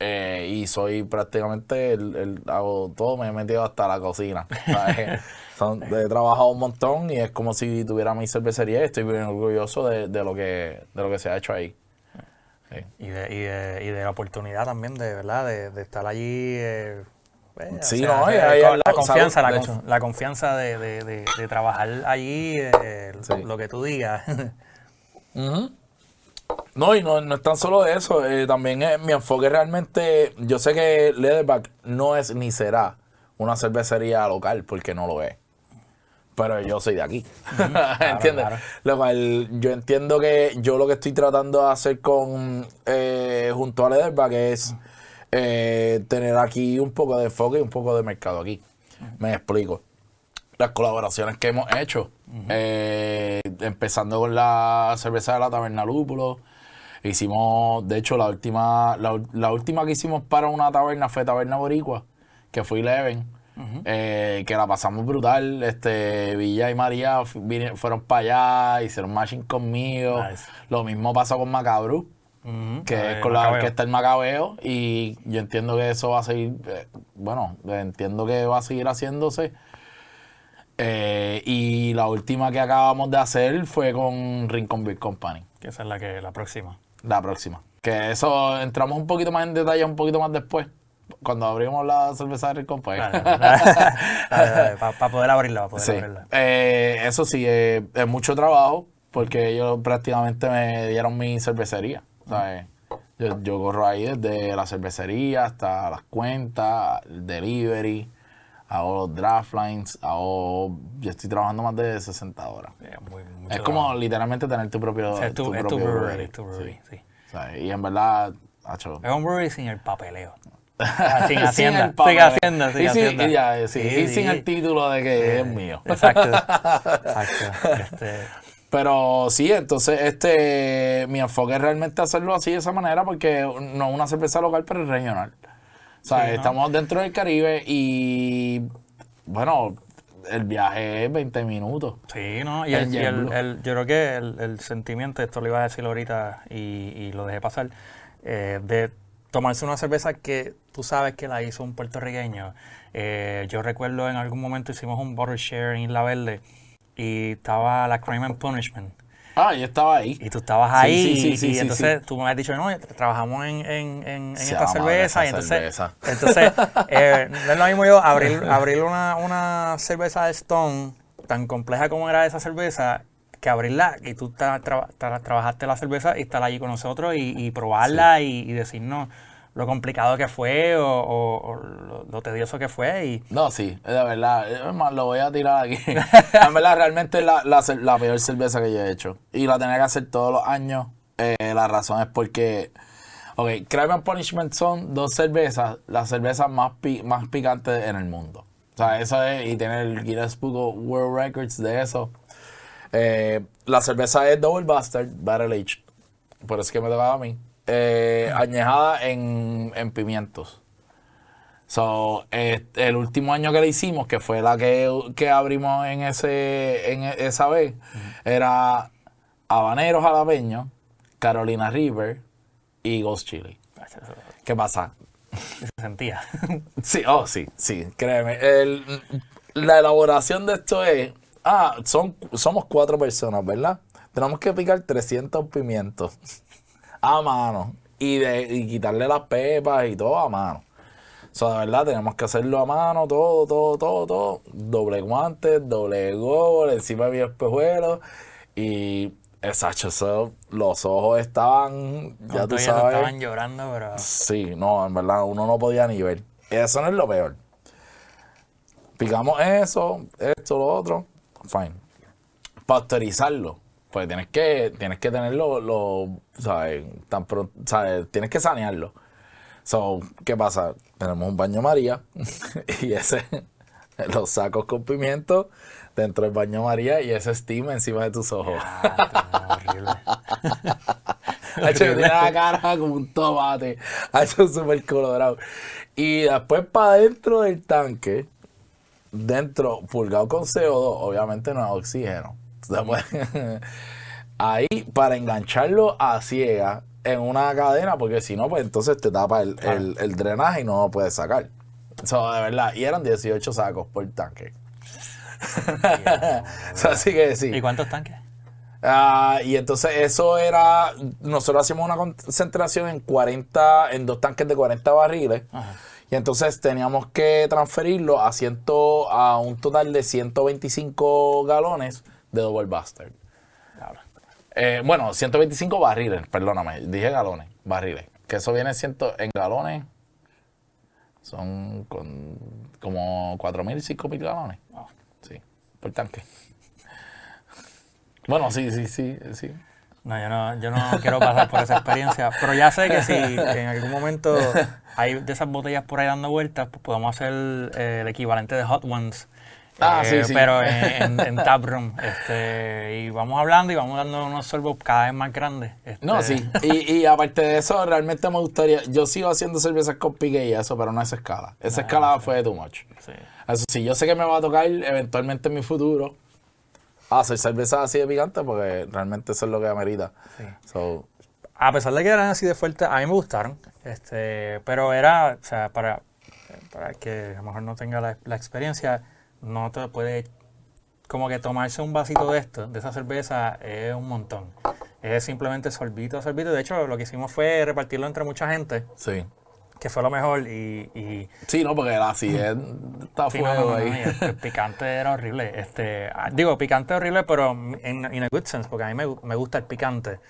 Eh, 0.00 0.48
y 0.52 0.66
soy 0.66 1.02
prácticamente 1.04 1.92
el, 1.92 2.14
el- 2.16 2.42
hago 2.46 2.92
todo, 2.96 3.16
me 3.16 3.28
he 3.28 3.32
metido 3.32 3.64
hasta 3.64 3.88
la 3.88 3.98
cocina. 4.00 4.46
Son- 5.56 5.82
he 5.82 6.08
trabajado 6.08 6.48
un 6.48 6.58
montón 6.58 7.10
y 7.10 7.16
es 7.18 7.30
como 7.30 7.54
si 7.54 7.84
tuviera 7.84 8.14
mi 8.14 8.26
cervecería 8.26 8.80
y 8.80 8.84
estoy 8.84 9.04
bien 9.04 9.22
orgulloso 9.22 9.86
de, 9.88 10.08
de 10.08 10.24
lo 10.24 10.34
que 10.34 10.84
de 10.92 11.02
lo 11.02 11.10
que 11.10 11.18
se 11.18 11.28
ha 11.30 11.36
hecho 11.36 11.52
ahí. 11.52 11.76
Sí. 12.70 12.76
Y 12.98 13.06
de, 13.08 13.32
y, 13.34 13.40
de, 13.40 13.84
y 13.84 13.88
de 13.90 14.02
la 14.02 14.10
oportunidad 14.10 14.64
también 14.64 14.94
de, 14.94 15.14
¿verdad? 15.14 15.46
De, 15.46 15.70
de 15.70 15.82
estar 15.82 16.06
allí. 16.06 16.56
eh, 16.56 17.02
eh, 17.60 17.70
Sí, 17.82 17.98
sea, 17.98 18.08
no, 18.20 18.30
la 18.30 18.92
confianza, 18.92 19.42
salud, 19.42 19.56
la, 19.60 19.66
con- 19.66 19.82
la 19.88 20.00
confianza 20.00 20.56
de, 20.56 21.24
trabajar 21.48 22.02
allí, 22.06 22.56
eh, 22.58 23.12
Sí. 23.20 23.34
lo 23.44 23.56
que 23.56 23.68
tú 23.68 23.84
digas. 23.84 24.22
Ujú. 25.34 25.70
No, 26.74 26.94
y 26.96 27.02
no, 27.02 27.20
no 27.20 27.36
es 27.36 27.42
tan 27.42 27.56
solo 27.56 27.86
eso, 27.86 28.22
también 28.48 28.82
es 28.82 28.98
mi 29.00 29.12
enfoque 29.12 29.48
realmente, 29.48 30.34
yo 30.38 30.58
sé 30.58 30.74
que 30.74 31.12
Leatherback 31.16 31.70
no 31.84 32.16
es 32.16 32.34
ni 32.34 32.50
será 32.50 32.96
una 33.38 33.56
cervecería 33.56 34.26
local, 34.26 34.64
porque 34.64 34.94
no 34.94 35.06
lo 35.06 35.22
es. 35.22 35.36
Pero 36.34 36.60
yo 36.62 36.80
soy 36.80 36.96
de 36.96 37.02
aquí, 37.02 37.24
¿entiendes? 38.00 38.44
claro. 38.46 38.56
Lo 38.82 38.96
cual 38.96 39.48
yo 39.60 39.70
entiendo 39.70 40.18
que 40.18 40.56
yo 40.56 40.78
lo 40.78 40.86
que 40.86 40.94
estoy 40.94 41.12
tratando 41.12 41.64
de 41.64 41.72
hacer 41.72 42.00
con, 42.00 42.66
eh, 42.86 43.52
junto 43.54 43.86
a 43.86 43.90
Leatherback 43.90 44.32
es 44.32 44.74
eh, 45.30 46.04
tener 46.08 46.36
aquí 46.36 46.78
un 46.80 46.92
poco 46.92 47.16
de 47.18 47.26
enfoque 47.26 47.58
y 47.58 47.62
un 47.62 47.70
poco 47.70 47.96
de 47.96 48.02
mercado 48.02 48.40
aquí. 48.40 48.60
Me 49.18 49.32
explico 49.32 49.82
las 50.58 50.70
colaboraciones 50.70 51.38
que 51.38 51.48
hemos 51.48 51.66
hecho. 51.76 52.10
Eh, 52.48 53.40
empezando 53.60 54.18
con 54.18 54.34
la 54.34 54.94
cerveza 54.96 55.34
de 55.34 55.40
la 55.40 55.50
Taberna 55.50 55.84
Lúpulo. 55.84 56.38
Hicimos, 57.02 57.86
de 57.86 57.98
hecho, 57.98 58.16
la 58.16 58.28
última, 58.28 58.96
la 58.96 59.52
última 59.52 59.84
que 59.84 59.92
hicimos 59.92 60.22
para 60.22 60.48
una 60.48 60.72
taberna 60.72 61.10
fue 61.10 61.24
Taberna 61.24 61.56
Boricua, 61.56 62.04
que 62.50 62.64
fue 62.64 62.80
Eleven. 62.80 63.33
Eh, 63.84 64.44
que 64.46 64.56
la 64.56 64.66
pasamos 64.66 65.04
brutal. 65.06 65.62
Este, 65.62 66.36
Villa 66.36 66.70
y 66.70 66.74
María 66.74 67.22
fueron 67.24 68.02
para 68.02 68.20
allá, 68.76 68.82
hicieron 68.84 69.12
matching 69.14 69.42
conmigo. 69.42 70.22
Nice. 70.28 70.44
Lo 70.68 70.84
mismo 70.84 71.12
pasó 71.12 71.38
con 71.38 71.50
Macabru 71.50 72.10
Ujú, 72.44 72.84
que 72.84 72.96
a 72.96 73.12
es 73.12 73.20
con 73.22 73.32
la 73.32 73.40
Macabeo. 73.40 73.58
orquesta 73.58 73.82
El 73.82 73.88
Macabeo 73.88 74.56
y 74.62 75.16
yo 75.24 75.40
entiendo 75.40 75.76
que 75.76 75.90
eso 75.90 76.10
va 76.10 76.18
a 76.18 76.22
seguir, 76.24 76.56
eh, 76.66 76.88
bueno, 77.14 77.56
entiendo 77.66 78.26
que 78.26 78.44
va 78.46 78.58
a 78.58 78.62
seguir 78.62 78.86
haciéndose. 78.86 79.52
Eh, 80.76 81.40
y 81.46 81.94
la 81.94 82.08
última 82.08 82.50
que 82.50 82.58
acabamos 82.60 83.10
de 83.10 83.16
hacer 83.18 83.64
fue 83.66 83.92
con 83.92 84.48
Rincon 84.48 84.82
Beer 84.84 84.98
Company, 84.98 85.44
Que 85.60 85.68
esa 85.68 85.82
es 85.84 85.88
la, 85.88 85.98
que, 86.00 86.20
la 86.20 86.32
próxima. 86.32 86.78
la 87.02 87.22
próxima. 87.22 87.62
Que 87.80 88.10
eso 88.10 88.60
entramos 88.60 88.98
un 88.98 89.06
poquito 89.06 89.30
más 89.30 89.46
en 89.46 89.54
detalle 89.54 89.84
un 89.84 89.94
poquito 89.94 90.18
más 90.18 90.32
después, 90.32 90.66
cuando 91.22 91.46
abrimos 91.46 91.84
la 91.86 92.14
cerveza 92.14 92.48
de 92.48 92.54
Rincon 92.54 92.82
pues. 92.82 93.00
Para 94.30 95.08
poder 95.10 95.30
abrirla, 95.30 95.60
para 95.62 95.68
poder 95.70 95.84
Sí. 95.84 95.92
abrirla. 95.92 96.26
Eh, 96.30 96.98
eso 97.06 97.24
sí, 97.24 97.44
eh, 97.46 97.84
es 97.94 98.06
mucho 98.06 98.34
trabajo 98.34 98.86
porque 99.10 99.48
ellos 99.50 99.80
prácticamente 99.82 100.48
me 100.48 100.88
dieron 100.88 101.16
mi 101.18 101.38
cervecería. 101.40 102.02
¿sabes? 102.28 102.66
Yo, 103.18 103.40
yo 103.42 103.58
corro 103.58 103.86
ahí 103.86 104.04
desde 104.16 104.56
la 104.56 104.66
cervecería 104.66 105.44
hasta 105.44 105.88
las 105.90 106.02
cuentas, 106.02 107.00
el 107.06 107.26
delivery, 107.26 108.10
hago 108.68 108.94
los 109.06 109.14
draft 109.14 109.52
lines, 109.54 109.98
hago, 110.02 110.78
yo 111.00 111.10
estoy 111.10 111.28
trabajando 111.30 111.62
más 111.62 111.76
de 111.76 112.00
60 112.00 112.48
horas. 112.48 112.72
Eh, 112.82 112.96
muy- 113.10 113.22
Es 113.50 113.60
como 113.60 113.94
literalmente 113.94 114.48
tener 114.48 114.68
tu 114.70 114.80
propio, 114.80 115.12
O 115.12 115.16
sea, 115.18 115.28
tu, 115.32 115.44
tu 115.44 115.54
es 115.54 115.60
tu 115.62 115.68
propio 115.68 115.86
brewery, 115.86 116.00
brewery. 116.26 116.28
tu 116.28 116.44
brewery. 116.44 116.80
Y 117.60 117.70
en 117.70 117.82
verdad, 117.82 118.32
hacho, 118.64 119.00
Es 119.02 119.10
un 119.12 119.22
brewery 119.22 119.50
sin 119.50 119.68
el 119.68 119.78
papeleo. 119.80 120.34
Ah, 120.78 121.26
sin 121.28 121.38
hacienda. 121.38 121.86
Sin 121.86 121.92
papel. 121.94 122.18
hacienda, 122.18 122.72
sin 122.72 122.80
y, 122.82 122.88
sin- 122.88 123.04
hacienda. 123.04 123.28
y 123.28 123.32
ya, 123.32 123.68
sí, 123.68 123.80
Sí, 123.80 123.88
y 123.88 124.08
sin 124.08 124.24
sí. 124.24 124.28
el 124.28 124.44
título 124.44 124.90
de 124.90 125.02
que 125.02 125.40
es 125.40 125.46
mío. 125.46 125.82
Exacto. 125.84 126.24
Exacto. 126.28 127.72
Este, 127.80 128.20
Pero 128.70 129.28
sí, 129.30 129.52
entonces 129.52 130.00
este 130.02 131.06
mi 131.08 131.20
enfoque 131.20 131.54
es 131.54 131.60
realmente 131.60 132.02
hacerlo 132.02 132.34
así 132.34 132.50
de 132.52 132.56
esa 132.58 132.72
manera 132.72 133.04
porque 133.04 133.42
no 133.42 133.88
es 133.88 133.94
una 133.94 134.06
cerveza 134.08 134.40
local, 134.40 134.64
pero 134.66 134.82
es 134.82 134.88
regional. 134.88 135.32
O 136.02 136.06
sea, 136.06 136.32
estamos 136.32 136.70
dentro 136.72 137.00
del 137.00 137.12
Caribe 137.12 137.62
y 137.66 138.62
bueno, 139.26 139.76
el 140.30 140.44
viaje 140.44 141.04
es 141.04 141.12
20 141.12 141.44
minutos. 141.44 141.94
Sí, 142.12 142.40
¿no? 142.44 142.66
Y, 142.66 142.74
El 142.74 142.82
el, 142.88 142.94
y 142.94 142.98
el- 142.98 143.04
JetBlue. 143.14 143.32
el- 143.32 143.56
yo 143.62 143.72
creo 143.74 143.86
que 143.86 144.14
el, 144.16 144.36
el 144.40 144.60
sentimiento, 144.60 145.22
esto 145.22 145.40
lo 145.40 145.46
iba 145.48 145.60
a 145.60 145.62
decir 145.62 145.84
ahorita 145.84 146.42
y, 146.50 146.56
y 146.96 147.12
lo 147.12 147.26
dejé 147.26 147.40
pasar, 147.40 147.68
eh, 148.24 148.58
de 148.62 148.90
tomarse 149.34 149.64
una 149.64 149.76
cerveza 149.76 150.14
que 150.14 150.54
tú 150.70 150.84
sabes 150.84 151.16
que 151.16 151.26
la 151.26 151.42
hizo 151.42 151.64
un 151.64 151.74
puertorriqueño. 151.74 152.54
Eh, 152.92 153.46
yo 153.48 153.62
recuerdo 153.62 154.08
en 154.08 154.14
algún 154.14 154.40
momento 154.40 154.70
hicimos 154.70 155.00
un 155.00 155.16
bottle 155.16 155.36
share 155.36 155.74
en 155.74 155.82
Isla 155.82 156.04
Verde 156.04 156.40
y 156.94 157.32
estaba 157.32 157.88
la 157.88 158.00
Crime 158.00 158.26
and 158.26 158.38
Punishment. 158.38 158.94
Ah, 159.34 159.52
yo 159.52 159.64
estaba 159.64 159.96
ahí. 159.96 160.16
Y 160.20 160.30
tú 160.30 160.38
estabas 160.38 160.72
ahí. 160.72 161.16
sí, 161.16 161.20
sí, 161.20 161.36
sí, 161.36 161.52
y 161.54 161.58
entonces 161.58 162.02
tú 162.06 162.16
me 162.16 162.30
has 162.30 162.36
dicho, 162.36 162.54
no, 162.54 162.68
trabajamos 162.96 163.44
en, 163.44 163.66
en, 163.66 164.06
en, 164.06 164.36
esta 164.36 164.68
cerveza. 164.68 165.24
Y 165.24 165.28
entonces, 165.30 165.48
cerveza. 165.48 165.94
entonces 166.06 166.52
eh, 166.86 167.26
no 167.28 167.52
es 167.52 167.58
lo 167.58 167.66
mismo 167.66 167.84
yo 167.84 168.00
abrir, 168.00 168.40
abrir 168.48 168.84
una, 168.84 169.16
una 169.16 169.74
cerveza 169.78 170.26
de 170.26 170.30
Stone 170.30 170.92
tan 171.26 171.48
compleja 171.48 171.88
como 171.88 172.08
era 172.08 172.24
esa 172.24 172.38
cerveza 172.38 173.02
que 173.44 173.50
abrirla 173.50 173.96
y 174.02 174.14
tú 174.14 174.30
tra- 174.32 174.62
tra- 174.62 175.20
trabajaste 175.22 175.66
la 175.66 175.76
cerveza 175.76 176.18
y 176.18 176.22
estar 176.22 176.42
allí 176.42 176.58
con 176.58 176.70
nosotros 176.70 177.14
y, 177.14 177.34
y 177.36 177.50
probarla 177.50 178.22
y, 178.22 178.38
y 178.40 178.52
decirnos 178.54 179.10
lo 179.54 179.66
complicado 179.66 180.16
que 180.16 180.28
fue 180.28 180.76
o, 180.78 180.88
o- 180.88 181.36
o 181.52 181.54
lo, 181.56 182.04
lo 182.10 182.22
tedioso 182.22 182.58
que 182.58 182.68
fue 182.70 183.06
y 183.06 183.22
No, 183.28 183.50
sí, 183.50 183.78
de 183.84 183.92
verdad. 184.04 184.46
Lo 184.92 185.04
voy 185.04 185.18
a 185.18 185.30
tirar 185.30 185.66
aquí. 185.66 185.76
en 185.86 186.54
verdad, 186.54 186.76
realmente 186.76 187.18
es 187.18 187.24
la, 187.26 187.44
la, 187.44 187.62
la 187.82 187.98
peor 187.98 188.18
cerveza 188.18 188.62
que 188.62 188.72
yo 188.72 188.80
he 188.80 188.90
hecho. 188.90 189.18
Y 189.32 189.46
la 189.46 189.58
tenía 189.58 189.76
que 189.76 189.82
hacer 189.82 190.10
todos 190.10 190.32
los 190.32 190.46
años. 190.48 190.86
Eh, 191.18 191.36
la 191.54 191.68
razón 191.68 192.00
es 192.00 192.06
porque. 192.08 192.72
Ok, 193.36 193.48
Crime 193.68 193.92
and 193.92 194.02
Punishment 194.04 194.54
son 194.54 194.94
dos 194.94 195.12
cervezas, 195.14 195.78
las 195.86 196.08
cervezas 196.08 196.48
más, 196.48 196.72
pi- 196.80 197.02
más 197.02 197.28
picantes 197.28 197.84
en 197.86 197.96
el 197.96 198.04
mundo. 198.06 198.46
O 198.74 198.76
sea, 198.76 199.00
eso 199.00 199.22
es. 199.22 199.46
Y 199.46 199.56
tiene 199.56 199.82
el 199.82 200.02
Guinness 200.02 200.38
Book 200.40 200.76
World 200.76 201.16
Records 201.16 201.62
de 201.62 201.80
eso. 201.80 202.10
Eh, 202.96 203.40
la 203.66 203.80
cerveza 203.80 204.30
es 204.30 204.40
Double 204.40 204.64
Bastard 204.64 205.08
Barrel 205.16 205.52
Aged. 205.52 205.80
Por 206.46 206.60
eso 206.60 206.68
es 206.68 206.72
que 206.72 206.80
me 206.80 206.88
tocaba 206.88 207.14
a 207.14 207.18
mí. 207.18 207.36
Eh, 207.66 208.30
añejada 208.34 209.04
en, 209.08 209.72
en 209.74 209.90
pimientos. 209.90 210.60
So, 211.66 212.26
eh, 212.30 212.66
el 212.76 212.94
último 212.96 213.32
año 213.32 213.50
que 213.52 213.60
le 213.60 213.66
hicimos, 213.68 214.06
que 214.06 214.20
fue 214.20 214.42
la 214.42 214.56
que, 214.56 214.90
que 215.16 215.30
abrimos 215.30 215.86
en 215.86 216.02
ese 216.02 216.92
en 216.92 217.02
e- 217.04 217.26
esa 217.26 217.48
vez, 217.48 217.74
era 218.24 218.90
habanero 219.48 220.02
jalapeño, 220.02 220.70
Carolina 221.18 221.70
River 221.70 222.20
y 222.82 223.02
Ghost 223.02 223.26
Chili. 223.26 223.58
¿Qué 224.44 224.54
pasa? 224.54 224.92
se 225.58 225.66
sentía. 225.80 226.20
Sí, 226.82 227.02
oh, 227.08 227.26
sí, 227.26 227.46
sí, 227.56 227.88
créeme. 227.96 228.38
El- 228.40 228.84
la 229.54 229.78
elaboración 229.78 230.44
de 230.46 230.54
esto 230.54 230.84
es, 230.84 231.12
ah, 231.44 231.76
son, 231.84 232.16
somos 232.32 232.64
cuatro 232.66 232.98
personas, 232.98 233.44
¿verdad? 233.44 233.80
Tenemos 234.12 234.38
que 234.38 234.52
picar 234.52 234.80
300 234.80 235.46
pimientos 235.48 236.18
a 237.00 237.20
mano 237.22 237.74
y, 237.98 238.18
de, 238.18 238.42
y 238.42 238.66
quitarle 238.66 239.06
las 239.08 239.22
pepas 239.22 239.86
y 239.88 239.96
todo 239.96 240.18
a 240.18 240.28
mano. 240.28 240.64
O 241.32 241.36
sea, 241.36 241.48
de 241.50 241.58
verdad, 241.66 241.84
tenemos 241.86 242.14
que 242.14 242.24
hacerlo 242.26 242.60
a 242.60 242.66
mano, 242.66 243.08
todo, 243.08 243.44
todo, 243.46 243.76
todo, 243.76 244.06
todo. 244.06 244.42
Doble 244.52 245.00
guante, 245.00 245.58
doble 245.58 246.14
gol, 246.14 246.70
encima 246.70 247.06
de 247.06 247.10
mi 247.10 247.18
espejuelo. 247.18 248.00
Y, 248.54 249.12
exacto, 249.42 249.88
eso, 249.88 250.32
los 250.50 250.84
ojos 250.84 251.18
estaban, 251.18 252.16
ya 252.28 252.42
Los 252.42 252.48
tú 252.48 252.58
sabes. 252.58 252.94
estaban 252.94 253.18
llorando, 253.18 253.68
pero 253.72 253.98
Sí, 253.98 254.54
no, 254.56 254.86
en 254.86 254.94
verdad, 254.94 255.24
uno 255.24 255.44
no 255.48 255.58
podía 255.58 255.88
ni 255.88 256.00
ver. 256.02 256.22
Eso 256.50 256.80
no 256.80 256.86
es 256.86 256.94
lo 256.94 257.08
peor. 257.08 257.34
Picamos 258.96 259.40
eso, 259.40 260.02
esto, 260.20 260.56
lo 260.56 260.66
otro, 260.66 261.06
fine. 261.46 261.74
Pasteurizarlo, 262.66 263.60
pues 263.90 264.08
tienes 264.08 264.26
que, 264.28 264.72
tienes 264.78 264.98
que 264.98 265.10
tenerlo, 265.10 265.60
lo, 265.60 266.20
¿sabes? 266.38 266.84
Tan 267.08 267.26
¿sabes? 267.66 268.10
Tienes 268.10 268.30
que 268.30 268.40
sanearlo. 268.40 268.94
So, 269.62 270.00
¿qué 270.24 270.36
pasa? 270.36 270.74
Tenemos 270.98 271.28
un 271.28 271.36
baño 271.36 271.62
María 271.62 272.02
y 272.82 272.92
ese, 272.92 273.24
los 274.12 274.30
sacos 274.30 274.66
con 274.66 274.84
pimiento 274.84 275.48
dentro 275.96 276.24
del 276.24 276.32
baño 276.32 276.64
María 276.64 277.00
y 277.00 277.10
ese 277.10 277.34
steam 277.34 277.70
encima 277.70 278.04
de 278.04 278.10
tus 278.10 278.32
ojos. 278.32 278.60
Ah, 278.60 279.58
horrible. 279.58 279.90
Hacho, 281.62 281.84
tiene 281.84 282.02
la 282.02 282.32
cara 282.32 282.76
como 282.76 282.94
un 282.94 283.12
tomate. 283.12 283.78
Hacho 284.12 284.48
súper 284.48 284.84
colorado. 284.84 285.38
Y 285.96 286.22
después 286.22 286.66
para 286.66 286.94
dentro 286.94 287.42
del 287.42 287.62
tanque, 287.62 288.26
dentro, 289.14 289.80
pulgado 289.82 290.28
con 290.28 290.42
CO2, 290.44 290.70
obviamente 290.72 291.54
no 291.54 291.64
es 291.64 291.70
oxígeno. 291.72 292.36
Después, 292.68 293.04
ahí, 294.38 294.66
para 294.92 295.16
engancharlo 295.16 295.96
a 296.00 296.20
ciega 296.20 296.82
en 297.04 297.20
una 297.20 297.54
cadena, 297.54 297.96
porque 297.98 298.20
si 298.20 298.36
no, 298.36 298.48
pues 298.48 298.62
entonces 298.62 298.96
te 299.00 299.10
tapa 299.10 299.42
el, 299.42 299.56
el- 299.62 299.96
el 300.00 300.16
drenaje 300.16 300.62
y 300.62 300.64
no 300.64 300.82
lo 300.84 300.90
puedes 300.90 301.14
sacar. 301.14 301.48
So, 302.02 302.32
de 302.32 302.40
verdad, 302.40 302.74
y 302.74 302.84
eran 302.84 303.02
18 303.02 303.52
sacos 303.52 303.86
por 303.92 304.06
tanque. 304.12 304.52
So, 306.74 306.88
así 306.90 307.12
que 307.12 307.36
sí. 307.36 307.50
¿Y 307.54 307.60
cuántos 307.60 307.88
tanques? 307.88 308.16
Ah, 308.82 309.38
y 309.44 309.56
entonces 309.56 309.90
eso 309.96 310.36
era, 310.38 310.92
nosotros 311.20 311.62
hacíamos 311.62 311.86
una 311.86 311.96
concentración 311.96 312.88
en 312.88 313.00
40, 313.00 313.92
en 313.92 314.04
dos 314.06 314.20
tanques 314.20 314.46
de 314.46 314.54
40 314.56 314.92
barriles. 314.92 315.42
Ajá. 315.52 315.74
Y 316.10 316.16
entonces 316.16 316.60
teníamos 316.60 317.06
que 317.06 317.46
transferirlo 317.48 318.20
a, 318.20 318.32
ciento, 318.32 319.10
a 319.10 319.38
un 319.38 319.56
total 319.56 319.92
de 319.92 320.02
125 320.02 321.44
galones 321.44 322.04
de 322.30 322.42
Double. 322.42 322.68
Diablo. 323.76 324.00
Eh, 324.54 324.82
bueno, 324.84 325.14
125 325.14 325.80
barriles, 325.80 326.26
perdóname, 326.28 326.80
dije 326.82 327.10
galones, 327.10 327.48
barriles. 327.64 328.06
Que 328.26 328.36
eso 328.36 328.52
viene 328.52 328.74
ciento, 328.74 329.14
en 329.18 329.30
galones, 329.34 329.84
son 331.22 331.84
con, 331.84 332.38
como 332.80 333.36
4.000, 333.38 333.96
5.000 333.96 334.18
galones. 334.18 334.58
Wow. 334.70 334.86
Sí, 335.22 335.40
por 335.80 335.92
tanque. 335.92 336.22
Bueno, 338.26 338.50
sí, 338.50 338.70
sí, 338.70 338.86
sí, 338.86 339.18
sí. 339.32 339.54
No, 340.04 340.20
yo 340.20 340.28
no, 340.28 340.60
yo 340.60 340.70
no 340.70 341.00
quiero 341.00 341.18
pasar 341.18 341.48
por 341.48 341.60
esa 341.60 341.76
experiencia, 341.76 342.30
pero 342.38 342.52
ya 342.52 342.70
sé 342.70 342.88
que 342.88 343.02
si 343.02 343.14
en 343.14 343.68
algún 343.68 343.90
momento 343.90 344.36
hay 344.96 345.14
de 345.14 345.32
esas 345.32 345.48
botellas 345.48 345.84
por 345.84 346.00
ahí 346.00 346.06
dando 346.06 346.30
vueltas, 346.30 346.68
pues 346.70 346.82
podemos 346.82 347.14
hacer 347.14 347.32
eh, 347.76 348.00
el 348.02 348.08
equivalente 348.08 348.54
de 348.54 348.64
Hot 348.64 348.84
Ones. 348.84 349.28
Ah, 349.80 350.02
eh, 350.04 350.08
sí, 350.22 350.28
sí. 350.28 350.34
Pero 350.34 350.62
en, 350.62 350.74
en, 351.18 351.20
en 351.20 351.36
taproom. 351.36 351.94
Este, 352.00 353.00
y 353.00 353.10
vamos 353.10 353.40
hablando 353.40 353.72
y 353.72 353.76
vamos 353.76 353.96
dando 353.96 354.24
unos 354.24 354.46
sorbos 354.46 354.76
cada 354.82 355.06
vez 355.06 355.14
más 355.14 355.32
grandes. 355.32 355.72
Este, 355.84 356.06
No, 356.06 356.22
sí. 356.22 356.48
Y, 356.62 356.92
y 356.92 357.06
aparte 357.06 357.42
de 357.42 357.58
eso, 357.58 357.84
realmente 357.84 358.30
me 358.30 358.38
gustaría. 358.38 358.82
Yo 358.84 359.04
sigo 359.06 359.28
haciendo 359.30 359.58
cervezas 359.58 359.96
con 359.96 360.14
pique 360.14 360.46
y 360.46 360.52
eso, 360.54 360.76
pero 360.78 360.92
no 360.92 361.02
esa 361.02 361.16
escala. 361.16 361.56
Esa 361.58 361.80
escala 361.82 362.20
fue 362.20 362.42
too 362.44 362.54
much. 362.54 362.82
sí. 363.00 363.12
Eso 363.48 363.64
sí, 363.68 363.84
yo 363.84 363.94
sé 363.94 364.06
que 364.06 364.14
me 364.14 364.24
va 364.24 364.38
a 364.38 364.40
tocar 364.40 364.64
eventualmente 364.64 365.48
en 365.48 365.54
mi 365.56 365.62
futuro 365.62 366.14
hacer 367.10 367.38
cervezas 367.38 367.80
así 367.80 367.98
de 367.98 368.06
picantes 368.06 368.42
porque 368.44 368.88
realmente 368.90 369.32
eso 369.32 369.46
es 369.46 369.52
lo 369.52 369.60
que 369.60 369.68
amerita. 369.68 370.12
Sí. 370.36 370.44
So, 370.72 371.06
A 371.54 371.70
pesar 371.72 371.92
de 371.92 372.02
que 372.02 372.08
eran 372.08 372.28
así 372.30 372.46
de 372.46 372.54
fuertes, 372.54 372.88
a 372.88 372.96
mí 373.00 373.06
me 373.06 373.12
gustaron. 373.12 373.58
Este, 373.84 374.60
pero 374.64 374.92
era, 374.92 375.38
o 375.40 375.44
sea, 375.44 375.68
para, 375.70 376.02
para 376.72 376.94
que 376.94 377.34
a 377.34 377.38
lo 377.38 377.42
mejor 377.44 377.62
no 377.62 377.74
tenga 377.74 378.00
la, 378.00 378.18
la 378.24 378.36
experiencia, 378.36 379.02
no 379.42 379.70
te 379.70 379.88
puede 379.88 380.24
como 381.08 381.28
que 381.28 381.38
tomarse 381.38 381.82
un 381.82 381.92
vasito 381.92 382.32
de 382.32 382.38
esto, 382.38 382.66
de 382.66 382.78
esa 382.78 382.92
cerveza, 382.92 383.58
es 383.62 383.94
un 383.94 384.08
montón. 384.08 384.46
Es 385.02 385.24
simplemente 385.24 385.70
sorbito 385.70 386.18
a 386.18 386.22
sorbito. 386.22 386.50
De 386.50 386.60
hecho, 386.60 386.86
lo 386.86 386.96
que 386.96 387.02
hicimos 387.02 387.30
fue 387.30 387.62
repartirlo 387.64 388.06
entre 388.06 388.24
mucha 388.24 388.48
gente, 388.50 388.84
sí. 388.96 389.24
que 389.78 389.90
fue 389.90 390.02
lo 390.02 390.08
mejor. 390.08 390.48
Y, 390.48 390.90
y 390.94 391.28
Sí, 391.46 391.62
no, 391.62 391.74
porque 391.74 391.90
la 391.90 392.10
acidez 392.10 392.56
está 393.02 393.28
sí, 393.30 393.38
no, 393.38 393.44
fuego 393.44 393.60
no, 393.60 393.70
no, 393.70 393.76
ahí. 393.76 393.88
y 393.88 394.24
el, 394.24 394.28
el 394.30 394.34
picante 394.36 394.86
era 394.86 395.12
horrible. 395.12 395.52
Este, 395.60 396.08
ah, 396.14 396.30
digo, 396.32 396.56
picante 396.56 396.94
horrible, 396.94 397.22
pero 397.24 397.50
en 397.50 398.14
in 398.14 398.22
a 398.22 398.28
good 398.32 398.44
sense, 398.46 398.68
porque 398.68 398.84
a 398.84 398.88
mí 398.88 398.94
me, 398.94 399.14
me 399.22 399.34
gusta 399.34 399.58
el 399.58 399.64
picante. 399.64 400.20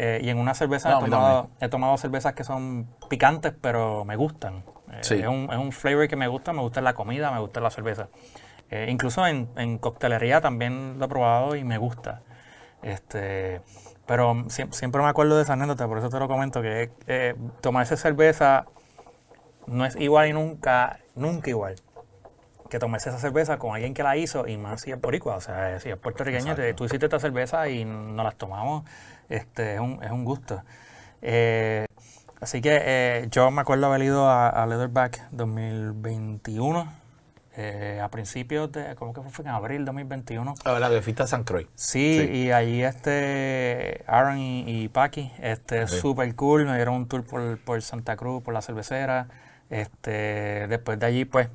Eh, 0.00 0.20
y 0.22 0.28
en 0.30 0.38
una 0.38 0.54
cerveza 0.54 0.90
No, 0.90 1.04
he, 1.04 1.10
tomado, 1.10 1.50
he 1.60 1.68
tomado 1.68 1.96
cervezas 1.98 2.32
que 2.34 2.44
son 2.44 2.86
picantes, 3.08 3.52
pero 3.60 4.04
me 4.04 4.14
gustan. 4.14 4.62
Eh, 4.92 4.98
Sí. 5.02 5.14
es, 5.16 5.26
un, 5.26 5.48
es 5.50 5.58
un 5.58 5.72
flavor 5.72 6.06
que 6.06 6.14
me 6.14 6.28
gusta, 6.28 6.52
me 6.52 6.60
gusta 6.62 6.80
la 6.80 6.94
comida, 6.94 7.32
me 7.32 7.40
gusta 7.40 7.60
la 7.60 7.70
cerveza. 7.70 8.08
Eh, 8.70 8.86
incluso 8.90 9.26
en, 9.26 9.48
en 9.56 9.78
coctelería 9.78 10.40
también 10.40 10.98
lo 11.00 11.06
he 11.06 11.08
probado 11.08 11.56
y 11.56 11.64
me 11.64 11.78
gusta. 11.78 12.22
Este, 12.82 13.60
pero 14.06 14.34
siem- 14.48 14.70
siempre 14.72 15.02
me 15.02 15.08
acuerdo 15.08 15.36
de 15.36 15.42
esa 15.42 15.54
anécdota, 15.54 15.88
por 15.88 15.98
eso 15.98 16.08
te 16.10 16.18
lo 16.20 16.28
comento, 16.28 16.62
que 16.62 16.90
eh, 17.08 17.34
tomarse 17.60 17.96
cerveza 17.96 18.66
no 19.66 19.84
es 19.84 19.96
igual 19.96 20.28
y 20.28 20.32
nunca, 20.32 21.00
nunca 21.16 21.50
igual 21.50 21.74
que 22.68 22.78
tomarse 22.78 23.08
esa 23.10 23.18
cerveza 23.18 23.58
con 23.58 23.74
alguien 23.74 23.94
que 23.94 24.02
la 24.02 24.16
hizo 24.16 24.46
y 24.46 24.56
más 24.58 24.82
si 24.82 24.90
es 24.92 25.00
boricua, 25.00 25.36
o 25.36 25.40
sea, 25.40 25.78
si 25.80 25.88
es 25.90 25.96
puertorriqueño, 25.96 26.54
te- 26.54 26.74
tú 26.74 26.84
hiciste 26.84 27.06
esta 27.06 27.18
cerveza 27.18 27.68
y 27.68 27.84
nos 27.84 28.24
las 28.24 28.36
tomamos, 28.36 28.84
este, 29.28 29.74
es 29.74 29.80
un, 29.80 30.02
es 30.02 30.10
un 30.10 30.24
gusto. 30.24 30.62
Eh, 31.22 31.86
así 32.40 32.60
que 32.60 32.78
eh, 32.82 33.28
yo 33.30 33.50
me 33.50 33.60
acuerdo 33.62 33.86
haber 33.86 34.02
ido 34.02 34.28
a, 34.28 34.48
a 34.50 34.66
Leatherback 34.66 35.30
2021, 35.30 36.92
eh, 37.56 38.00
a 38.02 38.08
principios 38.08 38.70
de, 38.70 38.94
¿cómo 38.94 39.12
que 39.12 39.20
fue? 39.30 39.44
En 39.44 39.50
abril 39.50 39.84
2021. 39.84 40.54
La 40.64 40.72
verdad 40.72 40.90
que 40.90 41.02
fuiste 41.02 41.22
a 41.24 41.26
San 41.26 41.44
Croix. 41.44 41.66
Sí, 41.74 42.18
Sí. 42.20 42.30
y 42.32 42.50
allí 42.52 42.84
este 42.84 44.04
Aaron 44.06 44.38
y, 44.38 44.64
y 44.84 44.88
Paki, 44.88 45.32
este 45.40 45.86
Sí. 45.88 45.98
super 45.98 46.32
cool, 46.36 46.66
me 46.66 46.76
dieron 46.76 46.94
un 46.94 47.08
tour 47.08 47.24
por, 47.24 47.58
por 47.58 47.82
Santa 47.82 48.16
Cruz, 48.16 48.42
por 48.42 48.54
la 48.54 48.62
cervecera. 48.62 49.26
Este, 49.70 50.66
después 50.68 50.98
de 50.98 51.06
allí, 51.06 51.24
pues, 51.24 51.48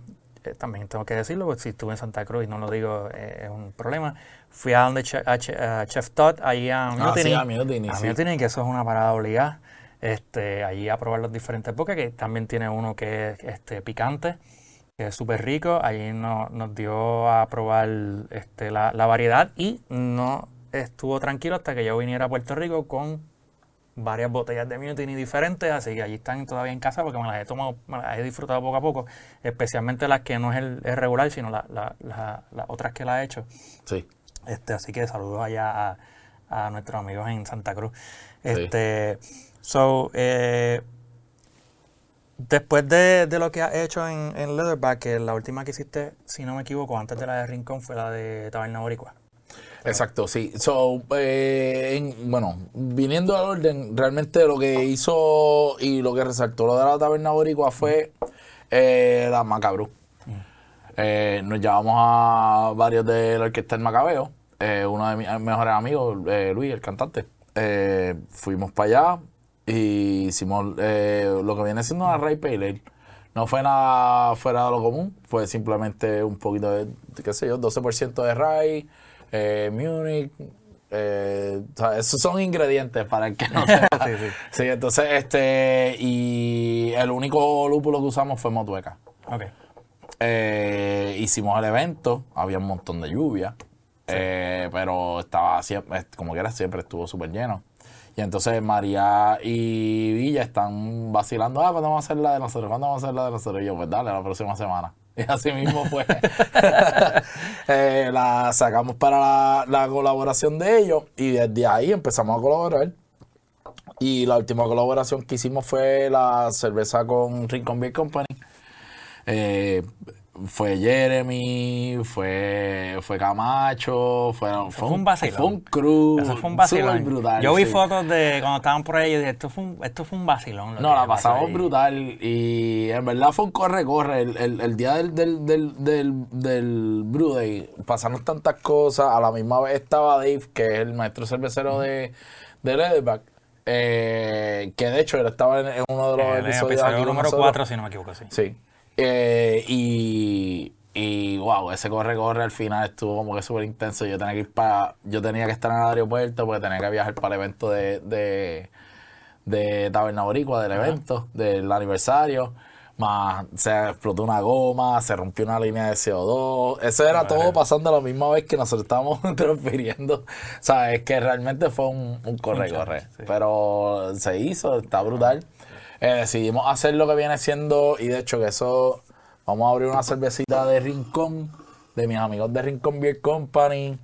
eh, 0.44 0.56
también 0.56 0.88
tengo 0.88 1.06
que 1.06 1.16
decirlo, 1.16 1.46
porque 1.46 1.62
si 1.62 1.70
estuve 1.70 1.92
en 1.92 1.98
Santa 1.98 2.26
Cruz 2.26 2.44
y 2.44 2.48
no 2.48 2.58
lo 2.58 2.70
digo 2.70 3.10
es 3.10 3.50
un 3.50 3.72
problema. 3.72 4.16
Fui 4.50 4.74
a 4.74 4.82
donde 4.82 5.02
a, 5.26 5.38
Chef 5.86 6.10
Todd, 6.12 6.40
ahí 6.44 6.70
a 6.70 6.92
Mutiny. 6.92 7.34
Ah, 7.34 7.42
a 7.42 7.46
Mutiny, 7.46 7.90
a 7.90 7.94
Mutiny, 7.94 8.38
que 8.38 8.46
eso 8.46 8.62
es 8.62 8.68
una 8.68 8.84
parada 8.84 9.14
obligada. 9.14 9.60
Este, 10.02 10.64
allí 10.64 10.90
a 10.90 10.98
probar 10.98 11.22
los 11.22 11.32
diferentes 11.32 11.74
bocas, 11.74 11.96
que 11.96 12.10
también 12.10 12.46
tiene 12.48 12.68
uno 12.68 12.96
que 12.96 13.32
es 13.32 13.44
este, 13.44 13.82
picante, 13.82 14.36
que 14.98 15.08
es 15.08 15.16
súper 15.16 15.44
rico. 15.44 15.80
Allí 15.82 16.12
nos 16.12 16.76
dio 16.76 17.30
a 17.30 17.48
probar 17.48 17.90
este, 18.30 18.70
la, 18.70 18.92
la 18.94 19.06
variedad 19.06 19.52
y 19.56 19.82
no 19.90 20.50
estuvo 20.74 21.20
tranquilo 21.20 21.56
hasta 21.56 21.74
que 21.74 21.86
yo 21.86 21.98
viniera 21.98 22.26
a 22.26 22.30
Puerto 22.30 22.54
Rico 22.56 22.88
con 22.88 23.22
varias 23.96 24.32
botellas 24.32 24.68
de 24.68 24.80
Mutiny 24.80 25.16
diferentes, 25.16 25.72
así 25.72 25.94
que 25.94 26.04
allí 26.04 26.16
están 26.16 26.46
todavía 26.46 26.74
en 26.74 26.80
casa 26.80 27.04
porque 27.04 27.20
me 27.20 27.28
las 27.28 27.42
he 27.42 27.46
tomado, 27.46 27.76
me 27.88 27.98
las 27.98 28.18
he 28.18 28.24
disfrutado 28.24 28.62
poco 28.62 28.76
a 28.78 28.82
poco, 28.82 29.06
especialmente 29.44 30.08
las 30.08 30.22
que 30.22 30.40
no 30.40 30.52
es 30.52 30.60
el 30.60 30.82
regular, 30.82 31.30
sino 31.32 31.50
las 31.52 32.66
otras 32.68 32.94
que 32.94 33.06
la 33.06 33.22
he 33.22 33.26
hecho. 33.26 33.46
Sí. 33.86 34.08
Este, 34.48 34.74
así 34.74 34.92
que 34.92 35.08
saludos 35.08 35.42
allá 35.42 35.98
a, 36.50 36.70
nuestros 36.72 37.00
amigos 37.00 37.28
en 37.30 37.46
Santa 37.46 37.74
Cruz. 37.74 37.92
Este, 38.44 39.18
so, 39.62 40.12
eh, 40.14 40.82
después 42.38 42.88
de, 42.88 43.28
lo 43.40 43.52
que 43.52 43.62
has 43.62 43.74
hecho 43.76 44.08
en, 44.08 44.34
en 44.38 44.56
Leatherback, 44.56 45.00
que 45.00 45.20
la 45.20 45.34
última 45.34 45.64
que 45.66 45.72
hiciste, 45.72 46.14
si 46.26 46.46
no 46.46 46.56
me 46.56 46.62
equivoco, 46.62 46.98
antes 46.98 47.18
de 47.18 47.26
la 47.26 47.38
de 47.38 47.48
Rincón 47.48 47.82
fue 47.82 47.96
la 47.96 48.12
de 48.12 48.52
Taberna 48.52 48.82
Boricua. 48.82 49.16
Exacto, 49.86 50.28
sí. 50.28 50.54
So, 50.58 51.04
eh, 51.16 52.16
bueno, 52.24 52.58
viniendo 52.74 53.36
al 53.36 53.46
orden, 53.46 53.98
realmente 53.98 54.48
lo 54.48 54.58
que 54.58 54.86
hizo 54.86 55.76
y 55.80 56.02
lo 56.02 56.14
que 56.14 56.24
resaltó 56.24 56.66
lo 56.66 56.78
de 56.78 56.86
la 56.86 56.98
taberna 56.98 57.32
boricua 57.32 57.70
fue 57.70 58.14
eh, 58.72 59.28
la 59.30 59.44
Macabru. 59.44 59.90
Eh, 60.96 61.42
nos 61.44 61.60
llevamos 61.60 61.96
a 61.98 62.74
varios 62.76 63.06
de 63.06 63.38
la 63.38 63.46
orquesta 63.46 63.76
del 63.76 63.84
Macabeo. 63.84 64.32
uno 64.88 65.10
de 65.10 65.16
mis 65.18 65.28
mejores 65.42 65.74
amigos, 65.74 66.18
Luis, 66.56 66.74
el 66.74 66.80
cantante. 66.80 67.26
fuimos 68.30 68.72
para 68.72 68.88
allá 68.88 69.20
y 69.66 70.28
hicimos 70.28 70.66
lo 70.66 71.56
que 71.58 71.64
viene 71.64 71.84
siendo 71.84 72.06
una 72.06 72.18
Ray 72.18 72.38
Pale 72.38 72.82
No 73.36 73.48
fue 73.48 73.64
nada 73.64 74.36
fuera 74.36 74.66
de 74.66 74.72
lo 74.72 74.82
común, 74.82 75.14
fue 75.28 75.46
simplemente 75.46 76.24
un 76.24 76.38
poquito 76.38 76.72
de, 76.72 76.88
qué 77.22 77.34
sé 77.34 77.48
yo, 77.48 77.60
12% 77.60 78.24
de 78.24 78.34
Ray 78.34 78.88
eh, 79.34 79.70
Munich. 79.72 80.32
Eh, 80.96 81.64
esos 81.98 82.22
son 82.22 82.40
ingredientes 82.40 83.04
para 83.06 83.28
el 83.28 83.36
que 83.36 83.48
no 83.50 83.66
sepa. 83.66 83.88
sí, 84.52 84.64
entonces, 84.64 85.06
este, 85.10 85.96
y 85.98 86.94
el 86.96 87.10
único 87.10 87.68
lúpulo 87.68 88.00
que 88.00 88.06
usamos 88.06 88.40
fue 88.40 88.52
Motueca. 88.52 88.98
Ok. 89.26 89.44
Eh, 90.20 91.18
hicimos 91.20 91.58
el 91.58 91.66
evento, 91.66 92.24
había 92.36 92.60
un 92.60 92.68
montón 92.68 93.02
de 93.02 93.10
lluvia, 93.10 93.56
eh, 94.06 94.70
pero 94.72 95.22
estaba 95.22 95.64
siempre, 95.64 96.06
como 96.16 96.34
que 96.34 96.40
era, 96.40 96.52
siempre 96.52 96.82
estuvo 96.82 97.08
súper 97.08 97.32
lleno. 97.32 97.64
Y 98.16 98.22
entonces 98.22 98.62
María 98.62 99.40
y 99.42 100.14
Villa 100.14 100.44
están 100.44 101.12
vacilando, 101.12 101.62
ah, 101.62 101.72
¿cuándo 101.72 101.90
vamos 101.90 102.04
a 102.04 102.06
hacer 102.06 102.18
la 102.18 102.34
de 102.34 102.40
nosotros? 102.40 102.70
¿Cuándo 102.70 102.86
vamos 102.86 103.04
a 103.04 103.08
hacer 103.08 103.16
la 103.16 103.26
de 103.26 103.32
nosotros? 103.32 103.64
Y 103.64 103.66
yo, 103.66 103.76
pues 103.76 103.90
dale, 103.90 104.12
la 104.12 104.22
próxima 104.22 104.56
semana. 104.56 104.94
Y 105.16 105.22
así 105.28 105.52
mismo 105.52 105.86
fue. 105.86 106.06
Eh, 107.68 108.10
la 108.12 108.52
sacamos 108.54 108.96
para 108.96 109.66
la, 109.66 109.88
colaboración 109.88 110.60
de 110.60 110.80
ellos 110.80 111.04
y 111.16 111.32
desde 111.32 111.66
ahí 111.66 111.92
empezamos 111.92 112.38
a 112.38 112.42
colaborar. 112.42 112.94
Y 114.00 114.26
la 114.26 114.38
última 114.38 114.64
colaboración 114.66 115.24
que 115.24 115.36
hicimos 115.36 115.66
fue 115.66 116.10
la 116.10 116.52
cerveza 116.52 117.06
con 117.06 117.48
Rincon 117.48 117.80
Beer 117.80 117.94
Company. 117.94 118.28
Eh, 119.26 119.84
fue 120.48 120.78
Jeremy, 120.78 122.00
fue, 122.04 122.98
fue 123.02 123.20
Camacho, 123.20 124.32
fue, 124.34 124.50
fue, 124.72 124.88
un 124.90 125.04
vacilón. 125.04 125.36
Fue 125.36 125.46
un 125.46 125.60
cruz. 125.60 126.24
Eso 126.24 126.38
fue 126.38 126.50
un 126.50 126.56
vacilón. 126.56 127.04
Brutal, 127.06 127.42
Yo 127.44 127.54
vi 127.54 127.66
fotos 127.66 128.08
de 128.08 128.40
cuando 128.42 128.58
estaban 128.58 128.84
por 128.84 128.96
ahí 128.96 129.14
y 129.14 129.18
dije, 129.18 129.30
esto 129.30 129.50
fue 129.50 129.64
un, 129.64 129.80
esto 129.84 130.04
fue 130.04 130.18
un 130.18 130.26
vacilón. 130.26 130.76
No, 130.82 130.96
la 130.96 131.06
pasamos 131.06 131.54
brutal 131.54 132.18
y 132.20 132.90
en 132.90 133.06
verdad 133.06 133.32
fue 133.32 133.46
un 133.46 133.52
corre-corre. 133.52 134.22
El, 134.22 134.38
el, 134.38 134.62
el, 134.62 134.76
día 134.76 134.96
del, 134.96 135.14
del, 135.14 135.46
del, 135.46 135.84
del, 135.84 136.26
del 136.32 137.02
Brew 137.06 137.36
Day 137.36 137.70
pasaron 137.86 138.26
tantas 138.26 138.56
cosas. 138.56 139.12
A 139.12 139.22
la 139.22 139.32
misma 139.32 139.62
vez 139.62 139.76
estaba 139.76 140.18
Dave, 140.18 140.42
que 140.52 140.66
es 140.66 140.80
el 140.80 140.94
maestro 140.94 141.28
cervecero 141.28 141.80
de, 141.80 142.12
de 142.64 142.78
Leatherback. 142.78 143.22
Eh, 143.66 144.74
que 144.76 144.88
de 144.88 145.00
hecho 145.00 145.18
él 145.18 145.28
estaba 145.28 145.60
en, 145.60 145.84
uno 145.88 146.12
de 146.12 146.18
los 146.18 146.38
el, 146.38 146.46
episodios. 146.48 146.82
El 146.82 147.06
número 147.06 147.30
4, 147.32 147.66
si 147.68 147.76
no 147.76 147.84
me 147.84 147.90
equivoco, 147.90 148.16
sí. 148.16 148.26
Sí. 148.30 148.56
Eh, 148.98 149.64
y, 149.68 150.74
y 150.94 151.38
wow, 151.38 151.72
ese 151.72 151.90
corre-corre 151.90 152.44
al 152.44 152.52
final 152.52 152.90
estuvo 152.90 153.18
como 153.18 153.36
que 153.36 153.42
súper 153.42 153.64
intenso. 153.64 154.06
Yo 154.06 154.18
tenía 154.18 154.34
que 154.34 154.40
ir 154.42 154.54
para. 154.54 154.96
Yo 155.04 155.22
tenía 155.22 155.46
que 155.46 155.52
estar 155.52 155.72
en 155.72 155.78
el 155.78 155.84
aeropuerto 155.86 156.46
porque 156.46 156.62
tenía 156.62 156.80
que 156.80 156.90
viajar 156.90 157.16
para 157.16 157.36
el 157.36 157.42
evento 157.42 157.70
de, 157.70 158.00
de, 158.02 158.70
de 159.46 159.90
Taberna 159.92 160.24
Boricua, 160.24 160.62
del 160.62 160.74
evento, 160.74 161.28
del 161.34 161.72
aniversario. 161.72 162.54
Más 162.96 163.48
se 163.56 163.72
explotó 163.90 164.22
una 164.22 164.40
goma, 164.42 165.02
se 165.02 165.16
rompió 165.16 165.46
una 165.46 165.60
línea 165.60 165.88
de 165.88 165.94
CO2. 165.94 166.78
Eso 166.84 167.10
era 167.10 167.26
todo 167.26 167.52
pasando 167.52 167.90
a 167.90 167.94
la 167.94 168.02
misma 168.02 168.30
vez 168.30 168.46
que 168.46 168.56
nosotros 168.56 168.84
estábamos 168.84 169.20
transfiriendo. 169.36 170.18
O 170.18 170.26
sea, 170.60 170.94
es 170.94 171.02
que 171.02 171.20
realmente 171.20 171.72
fue 171.72 171.88
un 171.88 172.38
corre-corre. 172.40 173.08
Pero 173.26 174.14
se 174.16 174.38
hizo, 174.38 174.78
está 174.78 175.02
brutal. 175.02 175.44
Eh, 176.04 176.16
decidimos 176.16 176.66
hacer 176.68 176.96
lo 176.96 177.08
que 177.08 177.16
viene 177.16 177.38
siendo, 177.38 177.96
y 177.98 178.10
de 178.10 178.20
hecho 178.20 178.38
que 178.38 178.48
eso, 178.48 179.02
vamos 179.46 179.70
a 179.70 179.72
abrir 179.72 179.88
una 179.88 180.04
cervecita 180.04 180.66
de 180.66 180.82
Rincón, 180.82 181.50
de 181.96 182.08
mis 182.10 182.18
amigos 182.18 182.52
de 182.52 182.62
Rincón 182.62 183.00
Beer 183.00 183.22
Company, 183.22 183.98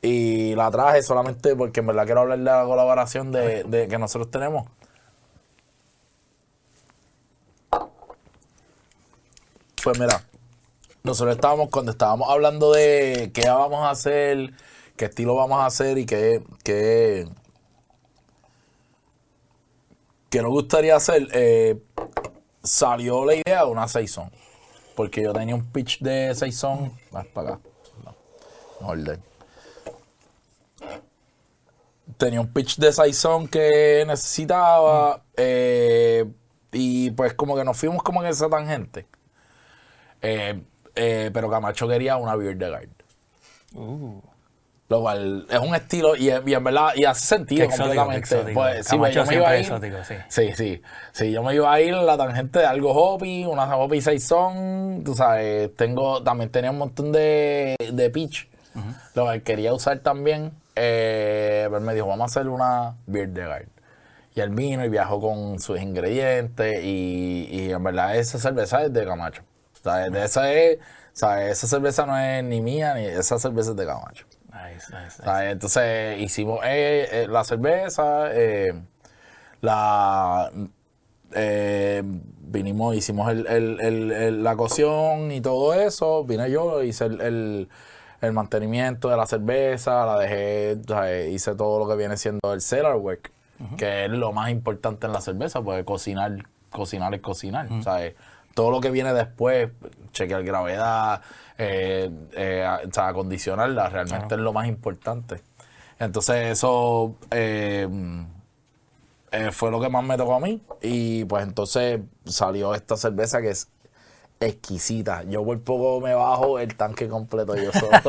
y 0.00 0.54
la 0.54 0.70
traje 0.70 1.02
solamente 1.02 1.56
porque 1.56 1.80
en 1.80 1.88
verdad 1.88 2.04
quiero 2.04 2.20
hablar 2.20 2.38
de 2.38 2.44
la 2.44 2.64
colaboración 2.64 3.32
de, 3.32 3.88
que 3.90 3.98
nosotros 3.98 4.30
tenemos. 4.30 4.68
Pues 9.82 9.98
mira, 9.98 10.22
nosotros 11.02 11.34
estábamos 11.34 11.70
cuando 11.70 11.90
estábamos 11.90 12.30
hablando 12.30 12.72
de 12.72 13.32
qué 13.34 13.48
vamos 13.48 13.80
a 13.84 13.90
hacer, 13.90 14.52
qué 14.96 15.06
estilo 15.06 15.34
vamos 15.34 15.58
a 15.58 15.66
hacer 15.66 15.98
y 15.98 16.06
qué, 16.06 16.44
qué, 16.62 17.26
que 20.32 20.40
nos 20.40 20.50
gustaría 20.50 20.96
hacer, 20.96 21.28
eh, 21.32 21.78
salió 22.62 23.26
la 23.26 23.34
idea 23.34 23.64
de 23.64 23.70
una 23.70 23.86
Saison. 23.86 24.32
Porque 24.96 25.22
yo 25.22 25.32
tenía 25.34 25.54
un 25.54 25.70
pitch 25.70 26.00
de 26.00 26.34
Saison. 26.34 26.90
Más 27.10 27.26
para 27.26 27.50
acá. 27.50 27.60
No, 28.80 28.94
Tenía 32.16 32.40
un 32.40 32.50
pitch 32.50 32.78
de 32.78 32.92
Saison 32.94 33.46
que 33.46 34.04
necesitaba. 34.06 35.22
Eh, 35.36 36.24
y 36.72 37.10
pues 37.10 37.34
como 37.34 37.54
que 37.54 37.64
nos 37.64 37.76
fuimos 37.76 38.02
como 38.02 38.22
en 38.22 38.30
esa 38.30 38.48
tangente. 38.48 39.06
Eh, 40.22 40.62
pero 40.94 41.50
Camacho 41.50 41.86
quería 41.86 42.16
una 42.16 42.36
Beard 42.36 42.56
de 42.56 42.68
Guard. 42.70 42.88
Uh. 43.74 44.31
Lo 44.92 45.00
cual 45.00 45.46
es 45.48 45.58
un 45.58 45.74
estilo 45.74 46.14
y, 46.16 46.28
en 46.28 46.64
verdad 46.64 46.90
y 46.94 47.06
hace 47.06 47.26
sentido 47.26 47.66
completamente. 47.66 48.36
Pues, 48.52 48.86
sí, 48.86 48.98
pues, 48.98 49.14
yo 49.14 49.24
me 49.24 49.36
iba 49.36 49.48
a 49.48 49.56
ir, 49.56 49.64
sí. 49.64 50.14
sí. 50.28 50.52
sí, 50.54 50.82
sí. 51.12 51.32
yo 51.32 51.42
me 51.42 51.54
iba 51.54 51.72
a 51.72 51.80
ir 51.80 51.94
la 51.94 52.18
tangente 52.18 52.58
de 52.58 52.66
algo 52.66 52.92
hoppy, 52.92 53.46
una 53.46 53.74
hoppy 53.74 54.02
saison, 54.02 55.00
tú 55.02 55.14
sabes, 55.14 55.74
tengo, 55.76 56.22
también 56.22 56.50
tenía 56.50 56.70
un 56.70 56.76
montón 56.76 57.10
de, 57.10 57.74
de 57.90 58.10
pitch, 58.10 58.50
lo 59.14 59.32
que 59.32 59.42
quería 59.42 59.72
usar 59.72 59.98
también, 60.00 60.52
eh, 60.76 61.68
pero 61.70 61.80
me 61.80 61.94
dijo, 61.94 62.08
vamos 62.08 62.24
a 62.24 62.38
hacer 62.38 62.50
una 62.50 62.94
beer 63.06 63.30
de 63.30 63.46
guard. 63.46 63.68
Y 64.34 64.40
él 64.40 64.50
vino 64.50 64.84
y 64.84 64.90
viajó 64.90 65.22
con 65.22 65.58
sus 65.58 65.80
ingredientes 65.80 66.84
y, 66.84 67.48
y 67.50 67.72
en 67.72 67.82
verdad 67.82 68.14
esa 68.14 68.38
cerveza 68.38 68.82
es 68.82 68.92
de 68.92 69.06
Camacho. 69.06 69.40
O 69.80 69.82
sea, 69.82 70.06
esa 70.06 70.52
es, 70.52 70.76
o 70.76 70.80
sea, 71.14 71.48
esa 71.48 71.66
cerveza 71.66 72.04
no 72.04 72.18
es 72.18 72.44
ni 72.44 72.60
mía 72.60 72.92
ni 72.92 73.06
esa 73.06 73.38
cerveza 73.38 73.70
es 73.70 73.76
de 73.76 73.86
Camacho. 73.86 74.26
Entonces 75.50 76.20
hicimos 76.20 76.60
eh, 76.64 77.08
eh, 77.10 77.26
la 77.28 77.44
cerveza, 77.44 78.30
eh, 78.32 78.74
la 79.60 80.50
vinimos, 82.40 82.94
hicimos 82.96 83.30
el, 83.32 84.44
la 84.44 84.56
cocción 84.56 85.32
y 85.32 85.40
todo 85.40 85.74
eso. 85.74 86.24
Vine 86.24 86.50
yo, 86.50 86.82
hice 86.82 87.06
el, 87.06 87.68
mantenimiento 88.32 89.08
de 89.08 89.16
la 89.16 89.26
cerveza, 89.26 90.06
la 90.06 90.18
dejé, 90.18 91.30
hice 91.30 91.54
todo 91.54 91.78
lo 91.78 91.88
que 91.88 91.96
viene 91.96 92.16
siendo 92.16 92.52
el 92.52 92.60
cellar 92.60 92.96
work, 92.96 93.32
que 93.76 94.04
es 94.04 94.10
lo 94.10 94.32
más 94.32 94.50
importante 94.50 95.06
en 95.06 95.12
la 95.12 95.20
cerveza, 95.20 95.62
porque 95.62 95.84
cocinar, 95.84 96.46
cocinar 96.70 97.14
es 97.14 97.20
cocinar. 97.20 97.68
Todo 98.54 98.70
lo 98.70 98.80
que 98.80 98.90
viene 98.90 99.12
después, 99.12 99.70
chequear 100.12 100.44
gravedad, 100.44 101.22
eh, 101.58 102.10
eh, 102.32 102.66
o 102.88 102.92
sea, 102.92 103.08
acondicionarla 103.08 103.88
realmente 103.88 104.34
es 104.34 104.40
lo 104.40 104.52
más 104.52 104.66
importante. 104.68 105.42
Entonces 105.98 106.52
eso 106.52 107.14
eh, 107.30 107.88
fue 109.52 109.70
lo 109.70 109.80
que 109.80 109.88
más 109.88 110.04
me 110.04 110.16
tocó 110.16 110.34
a 110.34 110.40
mí 110.40 110.60
y 110.80 111.24
pues 111.24 111.44
entonces 111.44 112.00
salió 112.24 112.74
esta 112.74 112.96
cerveza 112.96 113.40
que 113.40 113.50
es 113.50 113.68
exquisita. 114.40 115.22
Yo 115.24 115.44
por 115.44 115.60
poco 115.60 116.00
me 116.00 116.14
bajo 116.14 116.58
el 116.58 116.76
tanque 116.76 117.08
completo 117.08 117.54
yo 117.56 117.72
solo. 117.72 117.92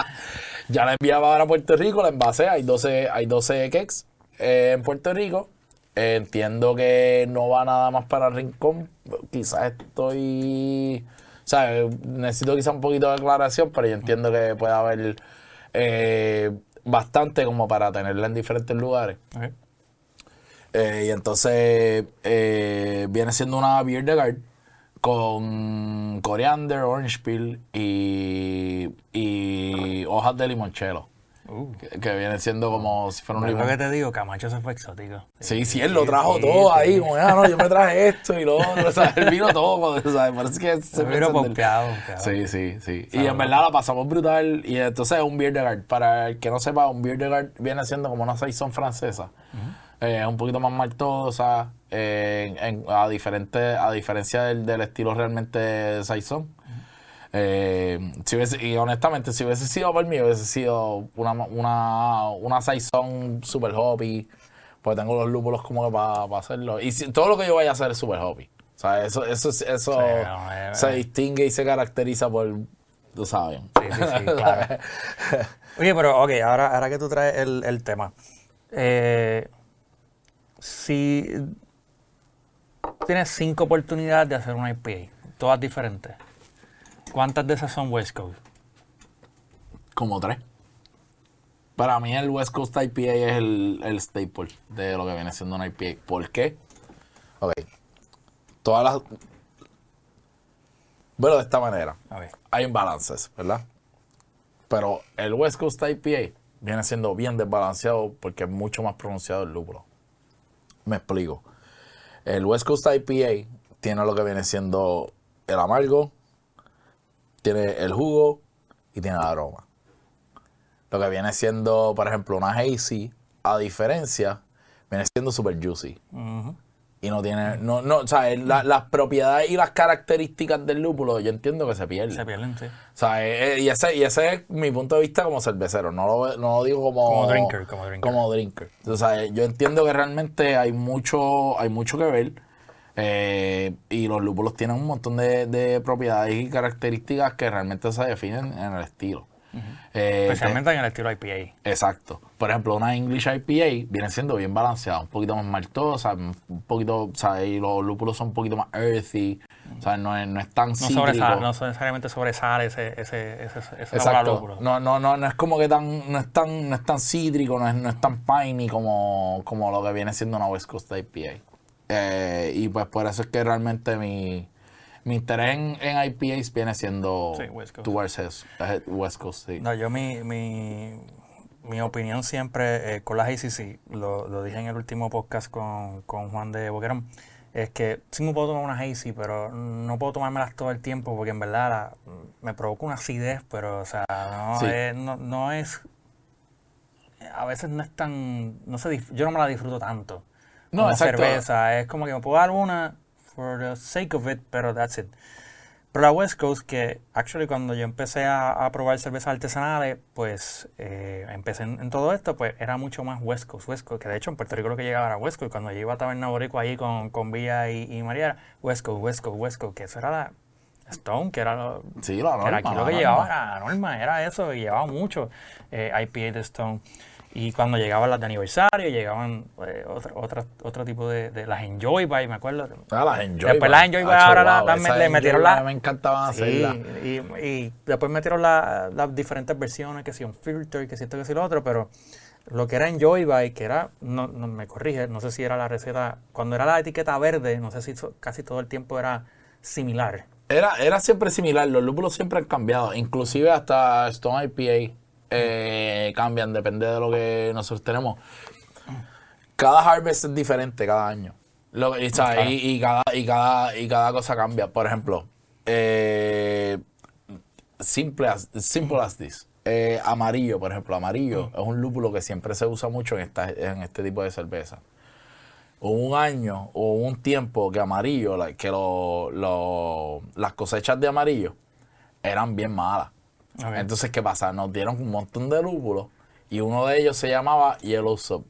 ya 0.68 0.84
la 0.84 0.96
enviaba 0.98 1.32
ahora 1.32 1.44
a 1.44 1.46
Puerto 1.46 1.76
Rico, 1.76 2.02
la 2.02 2.08
envasé, 2.08 2.48
hay 2.48 2.62
12, 2.62 3.08
hay 3.10 3.26
12 3.26 3.70
cakes 3.70 4.04
eh, 4.38 4.72
en 4.74 4.82
Puerto 4.82 5.12
Rico. 5.12 5.48
Entiendo 6.00 6.74
que 6.74 7.26
no 7.28 7.48
va 7.48 7.64
nada 7.66 7.90
más 7.90 8.06
para 8.06 8.30
Rincón. 8.30 8.88
Quizás 9.30 9.72
estoy... 9.78 11.04
O 11.44 11.48
sea, 11.50 11.70
necesito 12.06 12.56
quizás 12.56 12.74
un 12.74 12.80
poquito 12.80 13.08
de 13.08 13.14
aclaración, 13.14 13.70
pero 13.70 13.86
yo 13.86 13.94
entiendo 13.94 14.32
que 14.32 14.54
puede 14.54 14.72
haber 14.72 15.16
eh, 15.74 16.52
bastante 16.84 17.44
como 17.44 17.68
para 17.68 17.92
tenerla 17.92 18.26
en 18.28 18.34
diferentes 18.34 18.74
lugares. 18.76 19.18
Eh, 20.72 21.04
y 21.06 21.10
entonces 21.10 22.04
eh, 22.22 23.06
viene 23.10 23.32
siendo 23.32 23.58
una 23.58 23.82
beer 23.82 24.04
de 24.04 24.14
guard 24.14 24.36
con 25.00 26.20
coriander, 26.22 26.80
orange 26.80 27.18
peel 27.18 27.60
y, 27.72 28.90
y 29.12 30.04
hojas 30.06 30.36
de 30.36 30.48
limonchelo. 30.48 31.08
Uh. 31.50 31.72
Que, 31.78 31.88
que 32.00 32.16
viene 32.16 32.38
siendo 32.38 32.70
como 32.70 33.10
si 33.10 33.22
fuera 33.22 33.40
un 33.40 33.46
limón. 33.48 33.66
que 33.66 33.76
te 33.76 33.90
digo, 33.90 34.12
Camacho 34.12 34.48
se 34.48 34.60
fue 34.60 34.72
exótico. 34.72 35.26
Sí, 35.40 35.64
sí, 35.64 35.80
él 35.80 35.92
lo 35.92 36.04
trajo 36.04 36.38
todo 36.38 36.72
sí. 36.74 36.80
ahí. 36.80 36.98
Como, 37.00 37.16
ah, 37.16 37.32
no, 37.34 37.48
yo 37.48 37.56
me 37.56 37.68
traje 37.68 38.08
esto 38.08 38.38
y 38.38 38.44
lo 38.44 38.58
otro. 38.58 38.88
O 38.88 38.92
sea, 38.92 39.12
él 39.16 39.30
vino 39.30 39.48
todo. 39.48 39.96
O 39.96 40.00
sea, 40.10 40.32
parece 40.32 40.60
que 40.60 40.80
se 40.82 41.04
vino 41.04 41.32
pompeado, 41.32 41.88
pompeado. 41.88 42.22
Sí, 42.22 42.46
sí, 42.46 42.78
sí. 42.80 43.08
Y 43.12 43.26
en 43.26 43.36
verdad 43.36 43.62
la 43.62 43.70
pasamos 43.70 44.06
brutal. 44.08 44.62
Y 44.64 44.76
entonces 44.78 45.18
es 45.18 45.24
un 45.24 45.36
beer. 45.36 45.84
Para 45.88 46.28
el 46.28 46.38
que 46.38 46.50
no 46.50 46.60
sepa, 46.60 46.86
un 46.86 47.02
beer 47.02 47.52
viene 47.58 47.84
siendo 47.84 48.08
como 48.08 48.22
una 48.22 48.36
saison 48.36 48.72
francesa. 48.72 49.30
Eh, 50.00 50.24
un 50.24 50.36
poquito 50.36 50.60
más 50.60 50.72
maltosa. 50.72 51.72
eh, 51.90 52.54
en- 52.60 52.84
a, 52.88 53.08
diferente, 53.08 53.58
a 53.76 53.90
diferencia 53.90 54.44
del, 54.44 54.64
del 54.64 54.80
estilo 54.82 55.12
realmente 55.14 56.04
saison. 56.04 56.48
Eh, 57.32 58.12
si 58.24 58.36
hubiese- 58.36 58.60
y 58.62 58.76
honestamente, 58.76 59.32
si 59.32 59.44
hubiese 59.44 59.66
sido 59.66 59.92
por 59.92 60.04
mí, 60.06 60.20
hubiese 60.20 60.44
sido 60.44 61.08
una, 61.14 61.32
una, 61.32 62.30
una 62.30 62.60
saison 62.62 63.40
super 63.44 63.72
hoppy. 63.74 64.28
Pues 64.82 64.96
tengo 64.96 65.14
los 65.14 65.30
lúpulos 65.30 65.62
como 65.62 65.84
que 65.86 65.92
para 65.92 66.24
hacerlo. 66.38 66.80
Y 66.80 66.90
si- 66.92 67.12
todo 67.12 67.28
lo 67.28 67.36
que 67.38 67.46
yo 67.46 67.54
vaya 67.54 67.70
a 67.70 67.72
hacer 67.74 67.90
es 67.90 67.98
super 67.98 68.18
hoppy. 68.18 68.48
O 68.76 68.78
sea, 68.80 69.04
eso, 69.04 69.24
eso, 69.26 69.50
eso 69.50 69.66
Sí, 69.66 69.88
no, 69.92 70.52
eh, 70.52 70.74
se 70.74 70.88
eh. 70.90 70.94
distingue 70.94 71.44
y 71.44 71.50
se 71.50 71.64
caracteriza 71.66 72.30
por, 72.30 72.60
tú 73.14 73.26
sabes. 73.26 73.60
Sí, 73.78 73.86
sí, 73.92 74.02
sí, 74.18 74.24
claro. 74.36 74.78
Oye, 75.78 75.94
pero 75.94 76.22
ok, 76.22 76.30
ahora, 76.44 76.74
ahora 76.74 76.88
que 76.88 76.98
tú 76.98 77.08
traes 77.08 77.36
el, 77.36 77.62
el 77.64 77.84
tema. 77.84 78.12
eh, 78.72 79.48
si 80.58 81.30
tienes 83.06 83.28
cinco 83.30 83.64
oportunidades 83.64 84.28
de 84.28 84.34
hacer 84.36 84.54
una 84.54 84.70
IPA, 84.70 85.10
todas 85.38 85.60
diferentes, 85.60 86.12
¿cuántas 87.12 87.46
de 87.46 87.54
esas 87.54 87.72
son 87.72 87.92
West 87.92 88.16
Coast? 88.16 88.38
Como 89.94 90.20
tres. 90.20 90.38
Para 91.76 91.98
mí 92.00 92.14
el 92.14 92.30
West 92.30 92.52
Coast 92.52 92.76
IPA 92.76 93.12
es 93.12 93.32
el, 93.36 93.80
el 93.82 94.00
staple 94.00 94.48
de 94.68 94.96
lo 94.96 95.06
que 95.06 95.14
viene 95.14 95.32
siendo 95.32 95.56
una 95.56 95.66
IPA. 95.66 96.00
¿Por 96.06 96.30
qué? 96.30 96.56
Ok. 97.40 97.52
Todas 98.62 98.84
las... 98.84 99.02
Bueno, 101.16 101.36
de 101.36 101.42
esta 101.42 101.60
manera. 101.60 101.96
A 102.08 102.20
ver. 102.20 102.30
Hay 102.50 102.64
imbalances, 102.64 103.30
¿verdad? 103.36 103.64
Pero 104.68 105.00
el 105.16 105.34
West 105.34 105.58
Coast 105.58 105.82
IPA 105.82 106.34
viene 106.60 106.82
siendo 106.84 107.14
bien 107.14 107.36
desbalanceado 107.36 108.14
porque 108.20 108.44
es 108.44 108.50
mucho 108.50 108.82
más 108.82 108.94
pronunciado 108.94 109.42
el 109.42 109.52
lúpulo. 109.52 109.84
Me 110.84 110.96
explico. 110.96 111.42
El 112.24 112.44
West 112.44 112.66
Coast 112.66 112.86
IPA 112.86 113.48
tiene 113.80 114.04
lo 114.04 114.14
que 114.14 114.22
viene 114.22 114.44
siendo 114.44 115.12
el 115.46 115.58
amargo, 115.58 116.12
tiene 117.42 117.72
el 117.78 117.92
jugo 117.92 118.40
y 118.94 119.00
tiene 119.00 119.16
el 119.18 119.22
aroma. 119.24 119.66
Lo 120.90 120.98
que 121.00 121.08
viene 121.08 121.32
siendo, 121.32 121.92
por 121.94 122.08
ejemplo, 122.08 122.36
una 122.36 122.50
hazy, 122.52 123.12
a 123.42 123.58
diferencia, 123.58 124.40
viene 124.90 125.04
siendo 125.14 125.30
super 125.32 125.56
juicy. 125.62 125.98
Y 127.02 127.08
no 127.08 127.22
tiene, 127.22 127.56
no, 127.56 127.80
no, 127.80 127.98
o 127.98 128.06
sea, 128.06 128.34
la- 128.36 128.62
las 128.62 128.82
propiedades 128.90 129.50
y 129.50 129.56
las 129.56 129.70
características 129.70 130.66
del 130.66 130.82
lúpulo, 130.82 131.18
yo 131.20 131.30
entiendo 131.30 131.66
que 131.66 131.74
se 131.74 131.86
pierden. 131.86 132.14
Se 132.14 132.26
pierden, 132.26 132.58
sí. 132.58 132.66
O 132.66 132.70
sea, 132.92 133.24
eh, 133.26 133.54
eh, 133.54 133.60
y, 133.60 133.70
ese, 133.70 133.94
y 133.96 134.02
ese 134.02 134.34
es 134.34 134.50
mi 134.50 134.70
punto 134.70 134.96
de 134.96 135.02
vista 135.02 135.24
como 135.24 135.40
cervecero, 135.40 135.92
no 135.92 136.06
lo, 136.06 136.36
no 136.36 136.58
lo 136.58 136.64
digo 136.64 136.82
como... 136.82 137.06
Como 137.06 137.26
drinker, 137.28 137.66
como 137.66 137.86
drinker. 137.86 138.00
Como 138.12 138.30
drinker. 138.30 138.70
O 138.86 138.96
sea, 138.98 139.24
yo 139.24 139.44
entiendo 139.44 139.82
que 139.86 139.92
realmente 139.94 140.56
hay 140.58 140.72
mucho, 140.72 141.58
hay 141.58 141.70
mucho 141.70 141.96
que 141.96 142.04
ver 142.04 142.32
eh, 143.02 143.74
y 143.88 144.08
los 144.08 144.20
lúpulos 144.22 144.54
tienen 144.54 144.76
un 144.76 144.86
montón 144.86 145.16
de, 145.16 145.46
de 145.46 145.80
propiedades 145.80 146.34
y 146.34 146.50
características 146.50 147.34
que 147.34 147.50
realmente 147.50 147.90
se 147.92 148.04
definen 148.04 148.52
en 148.58 148.74
el 148.74 148.82
estilo. 148.82 149.26
Eh, 149.92 150.28
Especialmente 150.30 150.70
en 150.72 150.78
el 150.78 150.84
estilo 150.84 151.10
IPA. 151.10 151.54
Exacto. 151.64 152.20
Por 152.38 152.50
ejemplo, 152.50 152.76
una 152.76 152.94
English 152.94 153.26
IPA 153.26 153.88
viene 153.90 154.08
siendo 154.10 154.36
bien 154.36 154.54
balanceada, 154.54 155.00
un 155.00 155.08
poquito 155.08 155.34
más 155.34 155.44
maltosa, 155.44 156.12
un 156.14 156.62
poquito, 156.68 157.10
sea, 157.14 157.44
y 157.44 157.58
los 157.58 157.82
lúpulos 157.82 158.16
son 158.16 158.28
un 158.28 158.34
poquito 158.34 158.56
más 158.56 158.68
earthy, 158.72 159.40
o 159.76 159.82
sea, 159.82 159.96
no 159.96 160.16
es, 160.16 160.28
no 160.28 160.38
es 160.38 160.48
tan 160.50 160.68
No, 160.68 160.74
cítrico. 160.76 161.00
sobresale, 161.00 161.40
no 161.40 161.48
necesariamente 161.48 162.08
sobresale 162.08 162.66
ese, 162.66 162.88
ese, 163.00 163.44
ese, 163.44 163.58
ese 163.58 163.96
Exacto. 163.96 164.34
lúpulo. 164.34 164.58
No, 164.60 164.78
no, 164.78 165.00
no, 165.00 165.16
no 165.16 165.26
es 165.26 165.34
como 165.34 165.58
que 165.58 165.68
tan, 165.68 166.12
no 166.12 166.18
es 166.20 166.32
tan, 166.32 166.68
no 166.70 166.76
es 166.76 166.84
tan 166.84 167.00
cítrico, 167.00 167.58
no 167.58 167.68
es, 167.68 167.74
no 167.74 167.88
es 167.88 168.00
tan 168.00 168.18
piney 168.24 168.68
como, 168.68 169.40
como 169.44 169.72
lo 169.72 169.82
que 169.82 169.92
viene 169.92 170.12
siendo 170.12 170.36
una 170.36 170.46
West 170.46 170.66
Coast 170.66 170.92
IPA. 170.92 171.40
Eh, 171.92 172.52
y 172.54 172.68
pues 172.68 172.86
por 172.86 173.06
eso 173.06 173.22
es 173.22 173.28
que 173.28 173.42
realmente 173.42 173.96
mi, 173.96 174.48
mi 175.04 175.16
interés 175.16 175.56
en, 175.56 175.76
en 175.80 176.04
IPAs 176.04 176.52
viene 176.52 176.72
siendo 176.74 177.34
Sí, 177.36 177.44
West 177.48 177.74
Coast. 177.74 177.84
towards 177.84 178.18
eh, 178.60 178.82
West 178.86 179.18
Coast, 179.18 179.46
sí. 179.48 179.60
No, 179.60 179.74
yo 179.74 179.90
mi, 179.90 180.22
mi, 180.22 181.00
mi 181.64 181.80
opinión 181.80 182.22
siempre 182.22 182.94
eh, 182.96 183.02
con 183.02 183.16
las 183.16 183.28
ACC, 183.28 183.80
lo, 183.90 184.28
lo 184.28 184.44
dije 184.44 184.58
en 184.60 184.66
el 184.66 184.76
último 184.76 185.10
podcast 185.10 185.50
con, 185.50 186.02
con 186.02 186.30
Juan 186.30 186.52
de 186.52 186.70
Boquerón, 186.70 187.08
es 187.54 187.70
que 187.70 188.00
sí 188.12 188.22
me 188.22 188.32
puedo 188.32 188.46
tomar 188.48 188.62
unas 188.62 188.80
AC, 188.80 189.12
pero 189.16 189.50
no 189.50 189.98
puedo 189.98 190.12
tomármelas 190.12 190.54
todo 190.54 190.70
el 190.70 190.78
tiempo 190.80 191.16
porque 191.16 191.30
en 191.32 191.40
verdad 191.40 191.68
la- 191.70 191.92
me 192.42 192.54
provoca 192.54 192.86
una 192.86 192.94
acidez, 192.94 193.42
pero 193.50 193.80
o 193.80 193.84
sea, 193.84 194.04
no, 194.08 194.60
Sí. 194.60 194.66
es, 194.72 194.94
no, 194.94 195.16
no 195.16 195.50
es... 195.50 195.80
A 197.34 197.44
veces 197.46 197.68
no 197.68 197.82
es 197.82 197.90
tan... 197.90 198.60
No 198.66 198.78
sé, 198.78 199.00
yo 199.12 199.24
no 199.26 199.32
me 199.32 199.38
la 199.38 199.46
disfruto 199.46 199.78
tanto. 199.78 200.22
No, 200.72 200.82
como 200.82 200.90
exacto. 200.90 201.22
cerveza. 201.22 201.78
Es 201.80 201.86
como 201.86 202.06
que 202.06 202.14
me 202.14 202.20
puedo 202.20 202.36
dar 202.38 202.50
una 202.50 202.96
for 203.34 203.58
the 203.58 203.76
sake 203.76 204.14
of 204.14 204.26
it, 204.28 204.40
pero 204.50 204.74
that's 204.74 204.98
it. 204.98 205.06
Pero 205.92 206.02
la 206.04 206.12
West 206.12 206.38
Coast, 206.38 206.66
que 206.66 207.00
actually 207.14 207.46
cuando 207.48 207.74
yo 207.74 207.84
empecé 207.84 208.24
a, 208.24 208.52
a 208.52 208.70
probar 208.72 208.98
cervezas 209.00 209.28
artesanales, 209.34 209.98
pues 210.14 210.68
eh, 210.78 211.26
empecé 211.30 211.64
en, 211.64 211.80
en 211.80 211.90
todo 211.90 212.12
esto, 212.14 212.36
pues 212.36 212.54
era 212.60 212.76
mucho 212.76 213.04
más 213.04 213.20
West 213.22 213.46
Coast, 213.46 213.68
West 213.68 213.84
Coast, 213.84 214.02
que 214.02 214.08
de 214.08 214.16
hecho 214.16 214.30
en 214.30 214.36
Puerto 214.36 214.56
Rico 214.56 214.68
lo 214.68 214.76
que 214.76 214.84
llegaba 214.84 215.06
era 215.06 215.16
West 215.16 215.38
Coast. 215.38 215.52
Cuando 215.52 215.72
yo 215.72 215.78
iba 215.80 215.94
a 215.94 215.98
Taberna 215.98 216.28
Boricua 216.28 216.62
ahí 216.62 216.76
con, 216.76 217.10
con 217.10 217.32
Villa 217.32 217.70
y, 217.70 217.84
y 217.92 218.02
María, 218.04 218.24
era 218.26 218.36
West 218.62 218.84
Coast, 218.84 219.02
West 219.02 219.20
Coast, 219.22 219.36
West 219.40 219.58
Coast, 219.60 219.76
que 219.76 219.84
eso 219.84 219.98
era 219.98 220.10
la 220.10 220.32
Stone, 220.90 221.30
que 221.32 221.40
era 221.40 221.56
lo, 221.56 221.84
Sí, 222.02 222.20
la 222.22 222.36
que 222.38 222.48
era 222.48 222.58
norma, 222.58 222.58
aquí 222.58 222.74
lo 222.74 222.84
que 222.84 222.92
norma. 222.92 223.00
llevaba 223.00 223.26
era 223.26 223.46
la 223.54 223.60
norma, 223.60 224.02
era 224.02 224.26
eso, 224.26 224.54
y 224.54 224.60
llevaba 224.60 224.86
mucho 224.86 225.30
eh, 225.70 225.92
IPA 226.02 226.32
de 226.32 226.40
Stone. 226.40 226.80
Y 227.32 227.52
cuando 227.52 227.78
llegaban 227.78 228.10
las 228.10 228.18
de 228.18 228.26
aniversario, 228.26 228.88
llegaban 228.88 229.44
eh, 229.64 229.84
otro, 229.86 230.10
otro, 230.16 230.44
otro 230.64 230.84
tipo 230.84 231.08
de, 231.08 231.30
de 231.30 231.46
las 231.46 231.62
Enjoy 231.62 232.06
by, 232.06 232.26
me 232.26 232.34
acuerdo. 232.34 232.68
Ah, 232.90 233.04
las 233.04 233.20
Enjoy. 233.20 233.50
Después 233.50 233.60
Bar. 233.60 233.70
las 233.70 233.84
Enjoy 233.84 234.02
Acho, 234.02 234.12
ahora 234.12 234.42
wow, 234.58 234.66
la- 234.66 234.74
esas 234.74 234.98
le 234.98 235.08
metieron 235.08 235.42
Bar 235.42 235.58
la- 235.58 235.62
Me 235.64 235.72
encantaban 235.72 236.34
Sí, 236.34 236.42
hacerlas. 236.42 236.76
y, 237.04 237.20
y 237.46 237.72
después 237.86 238.10
metieron 238.10 238.42
la- 238.42 238.90
las 238.92 239.14
diferentes 239.14 239.56
versiones, 239.56 240.02
que 240.02 240.12
si 240.12 240.24
un 240.24 240.34
filter, 240.34 240.88
que 240.88 240.96
si 240.96 241.04
esto, 241.04 241.16
que 241.18 241.24
si 241.24 241.32
lo 241.32 241.44
otro, 241.44 241.62
pero 241.62 241.88
lo 242.46 242.66
que 242.66 242.74
era 242.76 242.88
Enjoy 242.88 243.24
by, 243.24 243.52
que 243.52 243.62
era, 243.62 243.90
no, 244.00 244.26
no 244.26 244.48
me 244.48 244.66
corrige, 244.66 245.06
no 245.06 245.20
sé 245.20 245.30
si 245.30 245.44
era 245.44 245.56
la 245.56 245.68
receta, 245.68 246.18
cuando 246.32 246.56
era 246.56 246.66
la 246.66 246.80
etiqueta 246.80 247.16
verde, 247.18 247.58
no 247.60 247.70
sé 247.70 247.80
si 247.80 247.94
casi 248.18 248.42
todo 248.42 248.58
el 248.58 248.66
tiempo 248.66 248.98
era 248.98 249.26
similar. 249.60 250.24
Era, 250.48 250.70
era 250.80 250.98
siempre 250.98 251.30
similar, 251.30 251.68
los 251.68 251.84
lúpulos 251.84 252.12
siempre 252.12 252.40
han 252.40 252.46
cambiado, 252.46 252.92
inclusive 252.92 253.52
hasta 253.52 254.08
Stone 254.08 254.46
IPA 254.46 254.94
eh, 255.30 256.12
cambian, 256.14 256.52
depende 256.52 256.86
de 256.86 257.00
lo 257.00 257.10
que 257.10 257.52
nosotros 257.54 257.82
tenemos. 257.82 258.18
Cada 259.56 259.80
harvest 259.88 260.24
es 260.24 260.34
diferente 260.34 260.86
cada 260.86 261.08
año. 261.08 261.34
Lo, 261.72 261.98
y, 261.98 262.10
Claro. 262.10 262.42
y- 262.50 262.54
y 262.54 262.80
cada, 262.80 263.02
y, 263.12 263.24
cada, 263.26 263.76
y 263.76 263.86
cada 263.88 264.12
cosa 264.12 264.34
cambia. 264.34 264.72
Por 264.72 264.86
ejemplo, 264.86 265.26
eh, 265.66 266.78
simple, 267.78 268.28
as, 268.28 268.48
simple 268.54 268.98
as 269.00 269.16
this. 269.16 269.46
Eh, 269.64 270.00
amarillo, 270.04 270.58
por 270.58 270.72
ejemplo, 270.72 270.96
amarillo 270.96 271.50
es 271.54 271.60
un 271.60 271.80
lúpulo 271.80 272.10
que 272.12 272.22
siempre 272.22 272.54
se 272.54 272.66
usa 272.66 272.88
mucho 272.88 273.16
en, 273.16 273.22
esta, 273.22 273.50
en 273.50 273.82
este 273.82 274.02
tipo 274.02 274.22
de 274.22 274.30
cerveza. 274.30 274.78
Hubo 275.80 275.92
un 275.92 276.14
año 276.18 276.70
o 276.72 276.94
un 276.94 277.16
tiempo 277.22 277.70
que 277.70 277.78
amarillo, 277.80 278.36
que 278.56 278.70
lo- 278.70 279.30
lo- 279.30 280.22
las 280.34 280.54
cosechas 280.54 280.98
de 280.98 281.06
amarillo 281.08 281.54
eran 282.22 282.56
bien 282.56 282.72
malas. 282.74 283.10
Entonces, 283.76 284.10
¿qué 284.10 284.22
pasa? 284.22 284.52
Nos 284.52 284.72
dieron 284.72 285.00
un 285.00 285.10
montón 285.10 285.48
de 285.50 285.62
lúpulos 285.62 286.06
y 286.48 286.60
uno 286.60 286.86
de 286.86 287.00
ellos 287.00 287.16
se 287.16 287.28
llamaba 287.28 287.78
Yellow 287.78 288.16
Sub. 288.16 288.44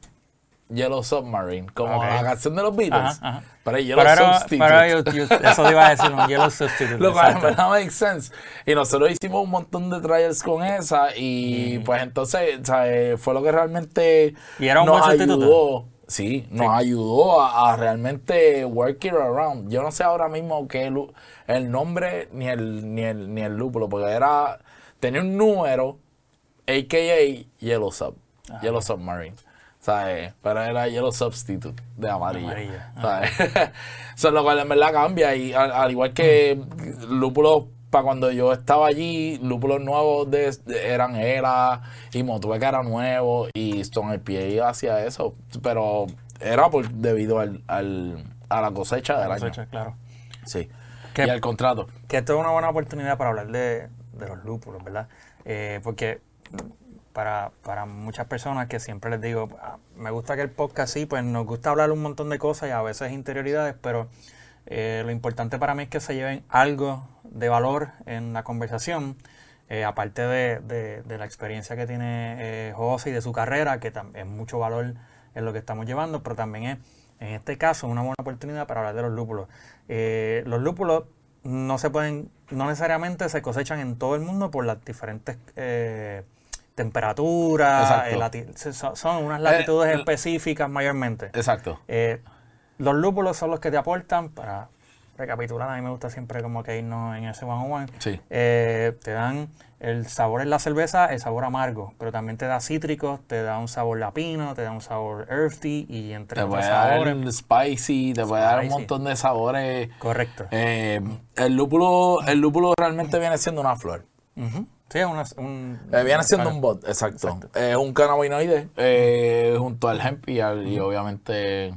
Yellow 0.69 1.03
Submarine, 1.03 1.67
como 1.73 2.01
la 2.01 2.23
canción 2.23 2.55
de 2.55 2.61
los 2.63 2.73
Beatles. 2.73 3.17
Ajá, 3.21 3.27
ajá. 3.39 3.43
Pero 3.63 3.77
es 3.77 3.85
Yellow 3.85 4.03
Pero, 4.05 4.33
Substitute. 4.33 4.57
pero 4.57 5.03
yo- 5.03 5.11
yo- 5.11 5.23
eso 5.51 5.63
te 5.65 5.71
iba 5.71 5.85
a 5.85 5.89
decir, 5.89 6.11
un 6.11 6.27
yellow 6.27 6.49
substitute. 6.49 6.97
Lo 6.97 7.11
cual 7.11 7.35
en 7.35 7.41
verdad 7.41 7.69
makes 7.69 7.91
sense. 7.91 8.31
Y 8.65 8.73
nosotros 8.73 9.11
hicimos 9.11 9.43
un 9.43 9.49
montón 9.49 9.89
de 9.89 9.99
trials 9.99 10.41
con 10.41 10.63
esa 10.63 11.09
y 11.15 11.79
pues 11.79 12.01
entonces 12.01 12.61
¿sabes? 12.63 13.19
fue 13.21 13.33
lo 13.33 13.43
que 13.43 13.51
realmente 13.51 14.33
¿Y 14.59 14.67
era 14.67 14.79
un 14.81 14.87
nos 14.87 14.99
buen 15.01 15.11
sustituto? 15.11 15.43
ayudó. 15.45 15.85
Sí, 16.07 16.45
nos 16.51 16.69
ayudó 16.73 17.41
a, 17.41 17.71
a 17.73 17.75
realmente 17.77 18.63
work 18.65 19.03
it 19.05 19.13
around. 19.13 19.69
Yo 19.69 19.81
no 19.83 19.91
sé 19.91 20.03
ahora 20.03 20.27
mismo 20.29 20.67
qué 20.69 20.89
lu- 20.89 21.13
el 21.47 21.69
nombre 21.69 22.29
ni 22.31 22.47
el, 22.47 22.95
ni 22.95 23.01
el 23.03 23.33
ni 23.33 23.41
el 23.41 23.55
lúpulo, 23.57 23.87
porque 23.89 24.09
era 24.11 24.59
tenía 25.01 25.19
un 25.19 25.35
número 25.35 25.97
AKA 26.67 27.45
Yellow 27.59 27.91
Sub, 27.91 28.15
Yellow 28.61 28.81
Submarine. 28.81 29.35
¿Sabes? 29.79 30.31
Pero 30.43 30.61
era 30.61 30.87
Yellow 30.87 31.11
Substitute 31.11 31.81
de 31.97 32.07
amarillo. 32.09 32.47
Amarillo, 32.47 32.79
¿sabes? 33.01 33.31
Es 34.15 34.23
lo 34.25 34.43
cual 34.43 34.59
en 34.59 34.69
verdad 34.69 34.93
cambia. 34.93 35.35
Y 35.35 35.53
al, 35.53 35.71
al 35.71 35.89
igual 35.89 36.13
que 36.13 36.61
lúpulos, 37.09 37.63
para 37.89 38.03
cuando 38.03 38.31
yo 38.31 38.53
estaba 38.53 38.85
allí, 38.85 39.39
lúpulos 39.41 39.81
nuevos 39.81 40.29
de, 40.29 40.51
de- 40.65 40.87
eran 40.87 41.15
Era 41.15 41.81
y 42.13 42.21
Motueca 42.21 42.69
era 42.69 42.83
nuevo 42.83 43.47
y 43.55 43.81
Stone 43.81 44.13
IPA 44.23 44.69
hacía 44.69 45.03
eso. 45.03 45.33
Pero 45.63 46.05
era 46.39 46.69
por 46.69 46.87
debido 46.91 47.39
al, 47.39 47.63
al- 47.65 48.23
a 48.49 48.61
la 48.61 48.69
cosecha 48.71 49.19
del 49.19 49.31
año. 49.31 49.39
Cosecha, 49.41 49.65
claro. 49.65 49.95
Sí. 50.45 50.69
Que- 51.15 51.25
Y 51.25 51.29
al 51.29 51.41
contrato. 51.41 51.87
Que 52.07 52.17
esto 52.17 52.33
es 52.35 52.39
una 52.39 52.51
buena 52.51 52.69
oportunidad 52.69 53.17
para 53.17 53.31
hablar 53.31 53.47
de, 53.47 53.89
de 54.13 54.27
los 54.27 54.43
lúpulos, 54.43 54.83
¿verdad? 54.83 55.07
Eh, 55.45 55.79
porque 55.83 56.21
para, 57.13 57.51
para 57.63 57.85
muchas 57.85 58.27
personas 58.27 58.67
que 58.67 58.79
siempre 58.79 59.11
les 59.11 59.21
digo, 59.21 59.49
"Ah, 59.61 59.77
me 59.95 60.11
gusta 60.11 60.35
que 60.35 60.41
el 60.43 60.49
podcast 60.49 60.93
sí, 60.93 61.05
pues 61.05 61.23
nos 61.23 61.45
gusta 61.45 61.69
hablar 61.69 61.91
un 61.91 62.01
montón 62.01 62.29
de 62.29 62.39
cosas 62.39 62.69
y 62.69 62.71
a 62.71 62.81
veces 62.81 63.11
interioridades, 63.11 63.75
pero 63.81 64.07
eh, 64.67 65.01
lo 65.05 65.11
importante 65.11 65.57
para 65.59 65.75
mí 65.75 65.83
es 65.83 65.89
que 65.89 65.99
se 65.99 66.13
lleven 66.15 66.43
algo 66.49 67.07
de 67.23 67.49
valor 67.49 67.89
en 68.05 68.31
la 68.33 68.43
conversación, 68.43 69.17
eh, 69.69 69.83
aparte 69.85 70.21
de, 70.21 70.59
de- 70.59 71.17
la 71.17 71.25
experiencia 71.25 71.75
que 71.75 71.87
tiene 71.87 72.35
eh, 72.69 72.73
José 72.75 73.09
y 73.09 73.13
de 73.13 73.21
su 73.21 73.31
carrera, 73.31 73.79
que 73.79 73.91
tam- 73.93 74.15
es 74.15 74.25
mucho 74.25 74.59
valor 74.59 74.93
en 75.33 75.45
lo 75.45 75.51
que 75.53 75.59
estamos 75.59 75.85
llevando, 75.85 76.23
pero 76.23 76.35
también 76.35 76.63
es, 76.65 76.77
en 77.19 77.29
este 77.29 77.57
caso, 77.57 77.87
una 77.87 78.01
buena 78.01 78.15
oportunidad 78.19 78.67
para 78.67 78.81
hablar 78.81 78.95
de 78.95 79.01
los 79.03 79.11
lúpulos. 79.11 79.47
Eh, 79.87 80.43
los 80.45 80.61
lúpulos 80.61 81.05
no 81.43 81.77
se 81.77 81.89
pueden, 81.89 82.29
no 82.51 82.65
necesariamente 82.67 83.27
se 83.29 83.41
cosechan 83.41 83.79
en 83.79 83.97
todo 83.97 84.15
el 84.15 84.21
mundo 84.21 84.51
por 84.51 84.65
las 84.65 84.83
diferentes 84.85 85.37
eh, 85.55 86.23
temperaturas, 86.75 88.05
eh, 88.07 88.53
son, 88.95 89.23
unas 89.23 89.41
latitudes 89.41 89.93
el- 89.93 89.99
específicas 89.99 90.69
mayormente. 90.69 91.27
Exacto. 91.27 91.79
Eh, 91.87 92.21
los 92.77 92.95
lúpulos 92.95 93.37
son 93.37 93.51
los 93.51 93.59
que 93.59 93.71
te 93.71 93.77
aportan, 93.77 94.29
para 94.29 94.67
recapitular, 95.17 95.69
a 95.69 95.75
mí 95.75 95.81
me 95.81 95.89
gusta 95.89 96.09
siempre 96.09 96.41
como 96.41 96.63
que 96.63 96.77
irnos 96.79 97.15
en 97.17 97.25
ese 97.25 97.45
one 97.45 97.65
on 97.65 97.71
one. 97.71 97.87
Sí. 97.99 98.19
Eh, 98.29 98.97
te 99.03 99.11
dan 99.11 99.49
el 99.81 100.07
sabor 100.07 100.41
en 100.41 100.49
la 100.51 100.59
cerveza, 100.59 101.07
el 101.07 101.19
sabor 101.19 101.43
amargo, 101.43 101.93
pero 101.97 102.11
también 102.11 102.37
te 102.37 102.45
da 102.45 102.59
cítricos, 102.61 103.19
te 103.27 103.41
da 103.41 103.57
un 103.57 103.67
sabor 103.67 103.99
lapino, 103.99 104.53
te 104.53 104.61
da 104.61 104.71
un 104.71 104.81
sabor 104.81 105.27
earthy 105.29 105.87
y 105.89 106.13
entre 106.13 106.35
Te 106.35 106.43
otros 106.43 106.63
dar 106.63 106.89
sabores. 106.91 107.15
el 107.17 107.33
spicy, 107.33 108.13
te 108.13 108.25
puede 108.25 108.43
dar 108.43 108.59
un 108.61 108.69
montón 108.69 109.03
de 109.05 109.15
sabores. 109.15 109.89
Correcto. 109.97 110.45
Eh, 110.51 111.01
el 111.35 111.55
lúpulo, 111.55 112.19
el 112.27 112.39
lúpulo 112.39 112.73
realmente 112.77 113.17
viene 113.19 113.37
siendo 113.37 113.59
una 113.61 113.75
flor. 113.75 114.05
Sí, 114.35 114.99
es 114.99 115.05
una, 115.05 115.23
un, 115.37 115.79
Eh, 115.91 116.03
viene 116.03 116.23
siendo 116.23 116.49
un 116.49 116.61
bot, 116.61 116.87
exacto. 116.87 117.39
Es 117.55 117.75
un 117.75 117.93
cannabinoide 117.93 118.69
eh, 118.77 119.55
junto 119.57 119.87
al 119.87 119.99
hemp 120.01 120.27
y, 120.29 120.41
al- 120.41 120.67
y 120.67 120.79
obviamente 120.79 121.73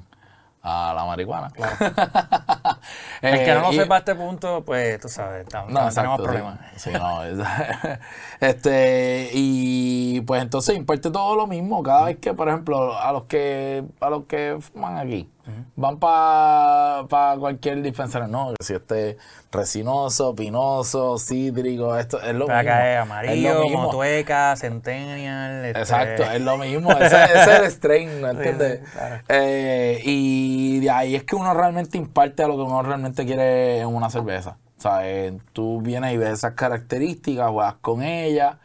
a 0.66 0.92
la 0.94 1.04
marihuana. 1.04 1.52
El 3.22 3.44
que 3.44 3.54
no 3.54 3.60
lo 3.60 3.70
Eh, 3.72 3.76
sepa 3.76 3.96
a 3.96 3.98
este 3.98 4.14
punto, 4.14 4.62
pues 4.64 4.98
tú 5.00 5.08
sabes, 5.08 5.46
tam- 5.46 5.66
No, 5.68 5.80
tam- 5.80 5.86
exacto. 5.86 6.00
tenemos 6.00 6.18
sí. 6.18 6.22
problemas. 6.24 6.58
Sí, 6.76 6.90
no, 6.92 7.22
es- 7.24 7.98
este, 8.40 9.30
y 9.32 10.20
pues 10.22 10.42
entonces 10.42 10.76
imparte 10.76 11.10
todo 11.10 11.36
lo 11.36 11.46
mismo. 11.46 11.82
Cada 11.82 12.06
vez 12.06 12.16
que, 12.18 12.32
por 12.34 12.48
ejemplo, 12.48 12.98
a 12.98 13.12
los 13.12 13.24
que 13.24 13.84
a 14.00 14.10
los 14.10 14.24
que 14.24 14.58
fuman 14.60 14.98
aquí, 14.98 15.28
van 15.76 15.98
para 15.98 17.36
cualquier 17.38 17.82
dispensario. 17.82 18.28
No, 18.28 18.54
si 18.60 18.74
este 18.74 19.16
resinoso, 19.52 20.34
pinoso, 20.34 21.18
cítrico, 21.18 21.96
esto 21.96 22.20
es 22.20 22.34
lo 22.34 22.46
mismo. 22.46 22.54
acá 22.54 22.92
es 22.92 23.00
Es 23.00 23.06
lo 23.06 23.12
amarillo, 23.12 23.60
mismo. 23.62 23.82
motueca, 23.84 24.56
centennial. 24.56 25.64
este, 25.66 25.78
Exacto, 25.80 26.22
es 26.24 26.40
lo 26.40 26.56
mismo. 26.58 26.90
Ese, 27.00 27.24
ese 27.24 27.38
es 27.38 27.48
el 27.60 27.66
strain, 27.70 28.20
¿no 28.20 28.30
entiendes? 28.30 28.80
sí, 28.84 28.90
claro. 28.92 29.20
Eh, 29.28 30.00
y 30.04 30.80
de 30.80 30.90
ahí 30.90 31.14
es 31.14 31.24
que 31.24 31.36
uno 31.36 31.54
realmente 31.54 31.98
imparte 31.98 32.42
a 32.42 32.48
lo 32.48 32.56
que 32.56 32.62
uno 32.62 32.82
realmente 32.82 33.24
quiere 33.24 33.80
en 33.80 33.88
una 33.88 34.10
cerveza. 34.10 34.56
O 34.78 34.80
sea, 34.80 35.08
eh, 35.08 35.38
tú 35.52 35.80
vienes 35.80 36.12
y 36.12 36.16
ves 36.16 36.30
esas 36.30 36.52
características, 36.54 37.50
juegas 37.50 37.74
con 37.80 38.02
ellas 38.02 38.56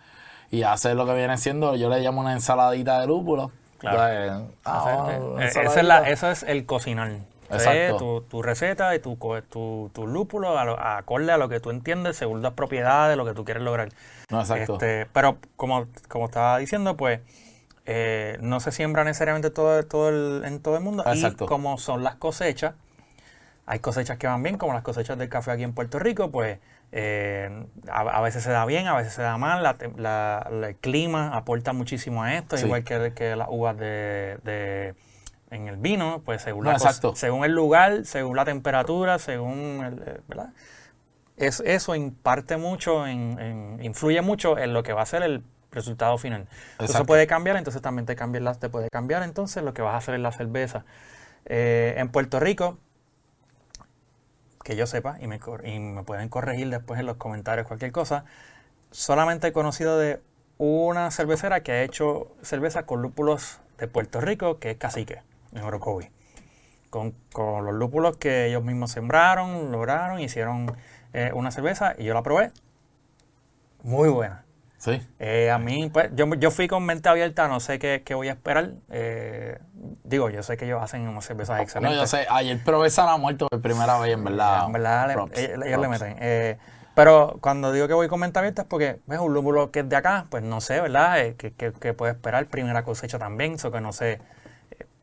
y 0.51 0.63
haces 0.63 0.95
lo 0.95 1.05
que 1.05 1.13
viene 1.13 1.37
siendo, 1.37 1.75
yo 1.75 1.89
le 1.89 1.99
llamo 2.01 2.21
una 2.21 2.33
ensaladita 2.33 2.99
de 2.99 3.07
lúpulo. 3.07 3.51
Claro. 3.79 3.97
O 3.97 3.99
sea, 3.99 4.25
eh, 4.27 4.47
ah, 4.65 4.83
vamos, 4.85 5.41
eh, 5.41 5.45
esa 5.47 5.61
es 5.79 5.83
la- 5.83 6.09
eso 6.09 6.29
es 6.29 6.43
el 6.43 6.65
cocinar. 6.65 7.11
Exacto. 7.51 7.71
Es 7.71 7.97
tu, 7.97 8.21
tu 8.29 8.41
receta 8.43 8.93
y 8.93 8.99
tu, 8.99 9.17
tu, 9.49 9.89
tu 9.93 10.05
lúpulo 10.05 10.59
a 10.59 10.65
lo- 10.65 10.79
acorde 10.79 11.31
a 11.31 11.37
lo 11.37 11.49
que 11.49 11.59
tú 11.59 11.71
entiendes 11.71 12.15
según 12.15 12.43
las 12.43 12.53
propiedades, 12.53 13.17
lo 13.17 13.25
que 13.25 13.33
tú 13.33 13.43
quieres 13.43 13.63
lograr. 13.63 13.89
No, 14.29 14.41
exacto. 14.41 14.73
Este, 14.73 15.07
pero 15.13 15.37
como, 15.55 15.87
como 16.07 16.25
estaba 16.25 16.59
diciendo, 16.59 16.95
pues 16.95 17.21
eh, 17.87 18.37
no 18.41 18.59
se 18.59 18.71
siembra 18.71 19.03
necesariamente 19.03 19.49
todo, 19.49 19.83
todo 19.83 20.09
el- 20.09 20.43
en 20.45 20.59
todo 20.61 20.75
el 20.77 20.83
mundo. 20.83 21.03
Exacto. 21.07 21.45
Y 21.45 21.47
como 21.47 21.79
son 21.79 22.03
las 22.03 22.15
cosechas, 22.15 22.75
hay 23.65 23.79
cosechas 23.79 24.17
que 24.19 24.27
van 24.27 24.43
bien, 24.43 24.57
como 24.59 24.73
las 24.73 24.83
cosechas 24.83 25.17
del 25.17 25.29
café 25.29 25.51
aquí 25.51 25.63
en 25.63 25.73
Puerto 25.73 25.97
Rico, 25.97 26.29
pues 26.29 26.59
eh, 26.91 27.65
a, 27.91 28.01
a 28.01 28.21
veces 28.21 28.43
se 28.43 28.51
da 28.51 28.65
bien, 28.65 28.87
a 28.87 28.95
veces 28.95 29.13
se 29.13 29.21
da 29.21 29.37
mal. 29.37 29.61
La, 29.63 29.77
tem- 29.77 29.95
la- 29.97 30.47
la- 30.51 30.69
el 30.69 30.75
clima 30.75 31.35
aporta 31.35 31.73
muchísimo 31.73 32.23
a 32.23 32.35
esto, 32.35 32.57
Sí. 32.57 32.65
igual 32.65 32.83
que, 32.83 33.13
que 33.13 33.35
las 33.35 33.47
uvas 33.49 33.77
de, 33.77 34.37
de- 34.43 34.95
en 35.51 35.67
el 35.67 35.77
vino, 35.77 36.21
pues 36.25 36.41
según, 36.43 36.65
No, 36.65 36.71
la 36.71 36.77
cos- 36.77 36.85
exacto. 36.85 37.15
según 37.15 37.43
el 37.45 37.53
lugar, 37.53 38.05
según 38.05 38.35
la 38.37 38.45
temperatura, 38.45 39.17
según 39.19 39.83
el, 39.83 40.03
eh, 40.07 40.21
¿verdad? 40.27 40.49
Es, 41.37 41.61
eso 41.65 41.95
imparte 41.95 42.57
mucho, 42.57 43.07
en, 43.07 43.39
en- 43.39 43.83
influye 43.83 44.21
mucho 44.21 44.57
en 44.57 44.73
lo 44.73 44.83
que 44.83 44.93
va 44.93 45.01
a 45.03 45.05
ser 45.05 45.23
el 45.23 45.43
resultado 45.71 46.17
final. 46.17 46.47
Eso 46.79 47.05
puede 47.05 47.27
cambiar, 47.27 47.55
entonces 47.55 47.81
también 47.81 48.05
te, 48.05 48.15
cambia 48.15 48.41
la- 48.41 48.55
te 48.55 48.69
puede 48.69 48.89
cambiar 48.89 49.23
entonces 49.23 49.63
lo 49.63 49.73
que 49.73 49.81
vas 49.81 49.93
a 49.93 49.97
hacer 49.97 50.15
en 50.15 50.23
la 50.23 50.31
cerveza. 50.31 50.85
Eh, 51.45 51.95
en 51.97 52.09
Puerto 52.09 52.39
Rico, 52.39 52.77
que 54.69 54.75
yo 54.75 54.85
sepa, 54.85 55.17
y 55.19 55.25
me, 55.25 55.39
y 55.63 55.79
me 55.79 56.03
pueden 56.03 56.29
corregir 56.29 56.69
después 56.69 56.99
en 56.99 57.07
los 57.07 57.17
comentarios 57.17 57.65
cualquier 57.65 57.91
cosa, 57.91 58.25
solamente 58.91 59.47
he 59.47 59.51
conocido 59.51 59.97
de 59.97 60.21
una 60.59 61.09
cervecera 61.09 61.63
que 61.63 61.71
ha 61.71 61.81
hecho 61.81 62.27
cerveza 62.43 62.85
con 62.85 63.01
lúpulos 63.01 63.61
de 63.79 63.87
Puerto 63.87 64.21
Rico, 64.21 64.59
que 64.59 64.69
es 64.69 64.77
Cacique, 64.77 65.23
en 65.53 65.63
Orocovi. 65.63 66.11
Con, 66.91 67.15
con 67.33 67.65
los 67.65 67.73
lúpulos 67.73 68.17
que 68.17 68.45
ellos 68.45 68.63
mismos 68.63 68.91
sembraron, 68.91 69.71
lograron, 69.71 70.19
hicieron 70.19 70.75
eh, 71.13 71.31
una 71.33 71.49
cerveza 71.49 71.95
y 71.97 72.03
yo 72.03 72.13
la 72.13 72.21
probé. 72.21 72.51
Muy 73.81 74.09
buena. 74.09 74.45
Sí. 74.79 74.99
Eh, 75.19 75.51
a 75.51 75.59
mí, 75.59 75.89
pues, 75.93 76.09
yo, 76.15 76.25
yo 76.35 76.51
fui 76.51 76.67
con 76.69 76.85
mente 76.85 77.09
abierta, 77.09 77.47
no 77.49 77.59
sé 77.59 77.77
qué, 77.79 78.01
qué 78.03 78.15
voy 78.15 78.29
a 78.29 78.31
esperar. 78.31 78.71
Eh, 78.89 79.59
digo, 80.05 80.29
yo 80.29 80.41
sé 80.41 80.55
que 80.57 80.65
ellos 80.65 80.81
hacen 80.81 81.07
unas 81.07 81.25
cervezas 81.25 81.57
No, 81.57 81.63
excelentes. 81.63 81.99
yo 81.99 82.07
sé, 82.07 82.25
ayer 82.29 82.57
probé 82.63 82.89
Sana 82.89 83.17
Muerto 83.17 83.47
por 83.49 83.61
primera 83.61 83.99
vez, 83.99 84.13
en 84.13 84.23
verdad. 84.23 84.65
En 84.67 84.71
verdad, 84.71 85.07
le- 85.09 85.13
props, 85.13 85.37
ellos, 85.37 85.65
ellos 85.65 85.81
le 85.81 85.87
meten. 85.89 86.15
Eh, 86.21 86.57
pero 86.95 87.37
cuando 87.41 87.71
digo 87.73 87.87
que 87.87 87.93
voy 87.93 88.07
con 88.07 88.21
mente 88.21 88.39
abierta 88.39 88.61
es 88.63 88.67
porque 88.69 88.99
es 89.09 89.19
un 89.19 89.33
lúpulo 89.33 89.69
que 89.69 89.81
es 89.81 89.89
de 89.89 89.95
acá, 89.97 90.25
pues 90.29 90.43
no 90.43 90.61
sé, 90.61 90.79
¿verdad? 90.81 91.19
Eh, 91.19 91.35
que, 91.35 91.53
que, 91.53 91.71
que 91.73 91.93
puede 91.93 92.13
esperar 92.13 92.45
primera 92.47 92.83
cosecha 92.83 93.19
también, 93.19 93.53
eso 93.55 93.71
que 93.71 93.81
no 93.81 93.91
sé. 93.93 94.19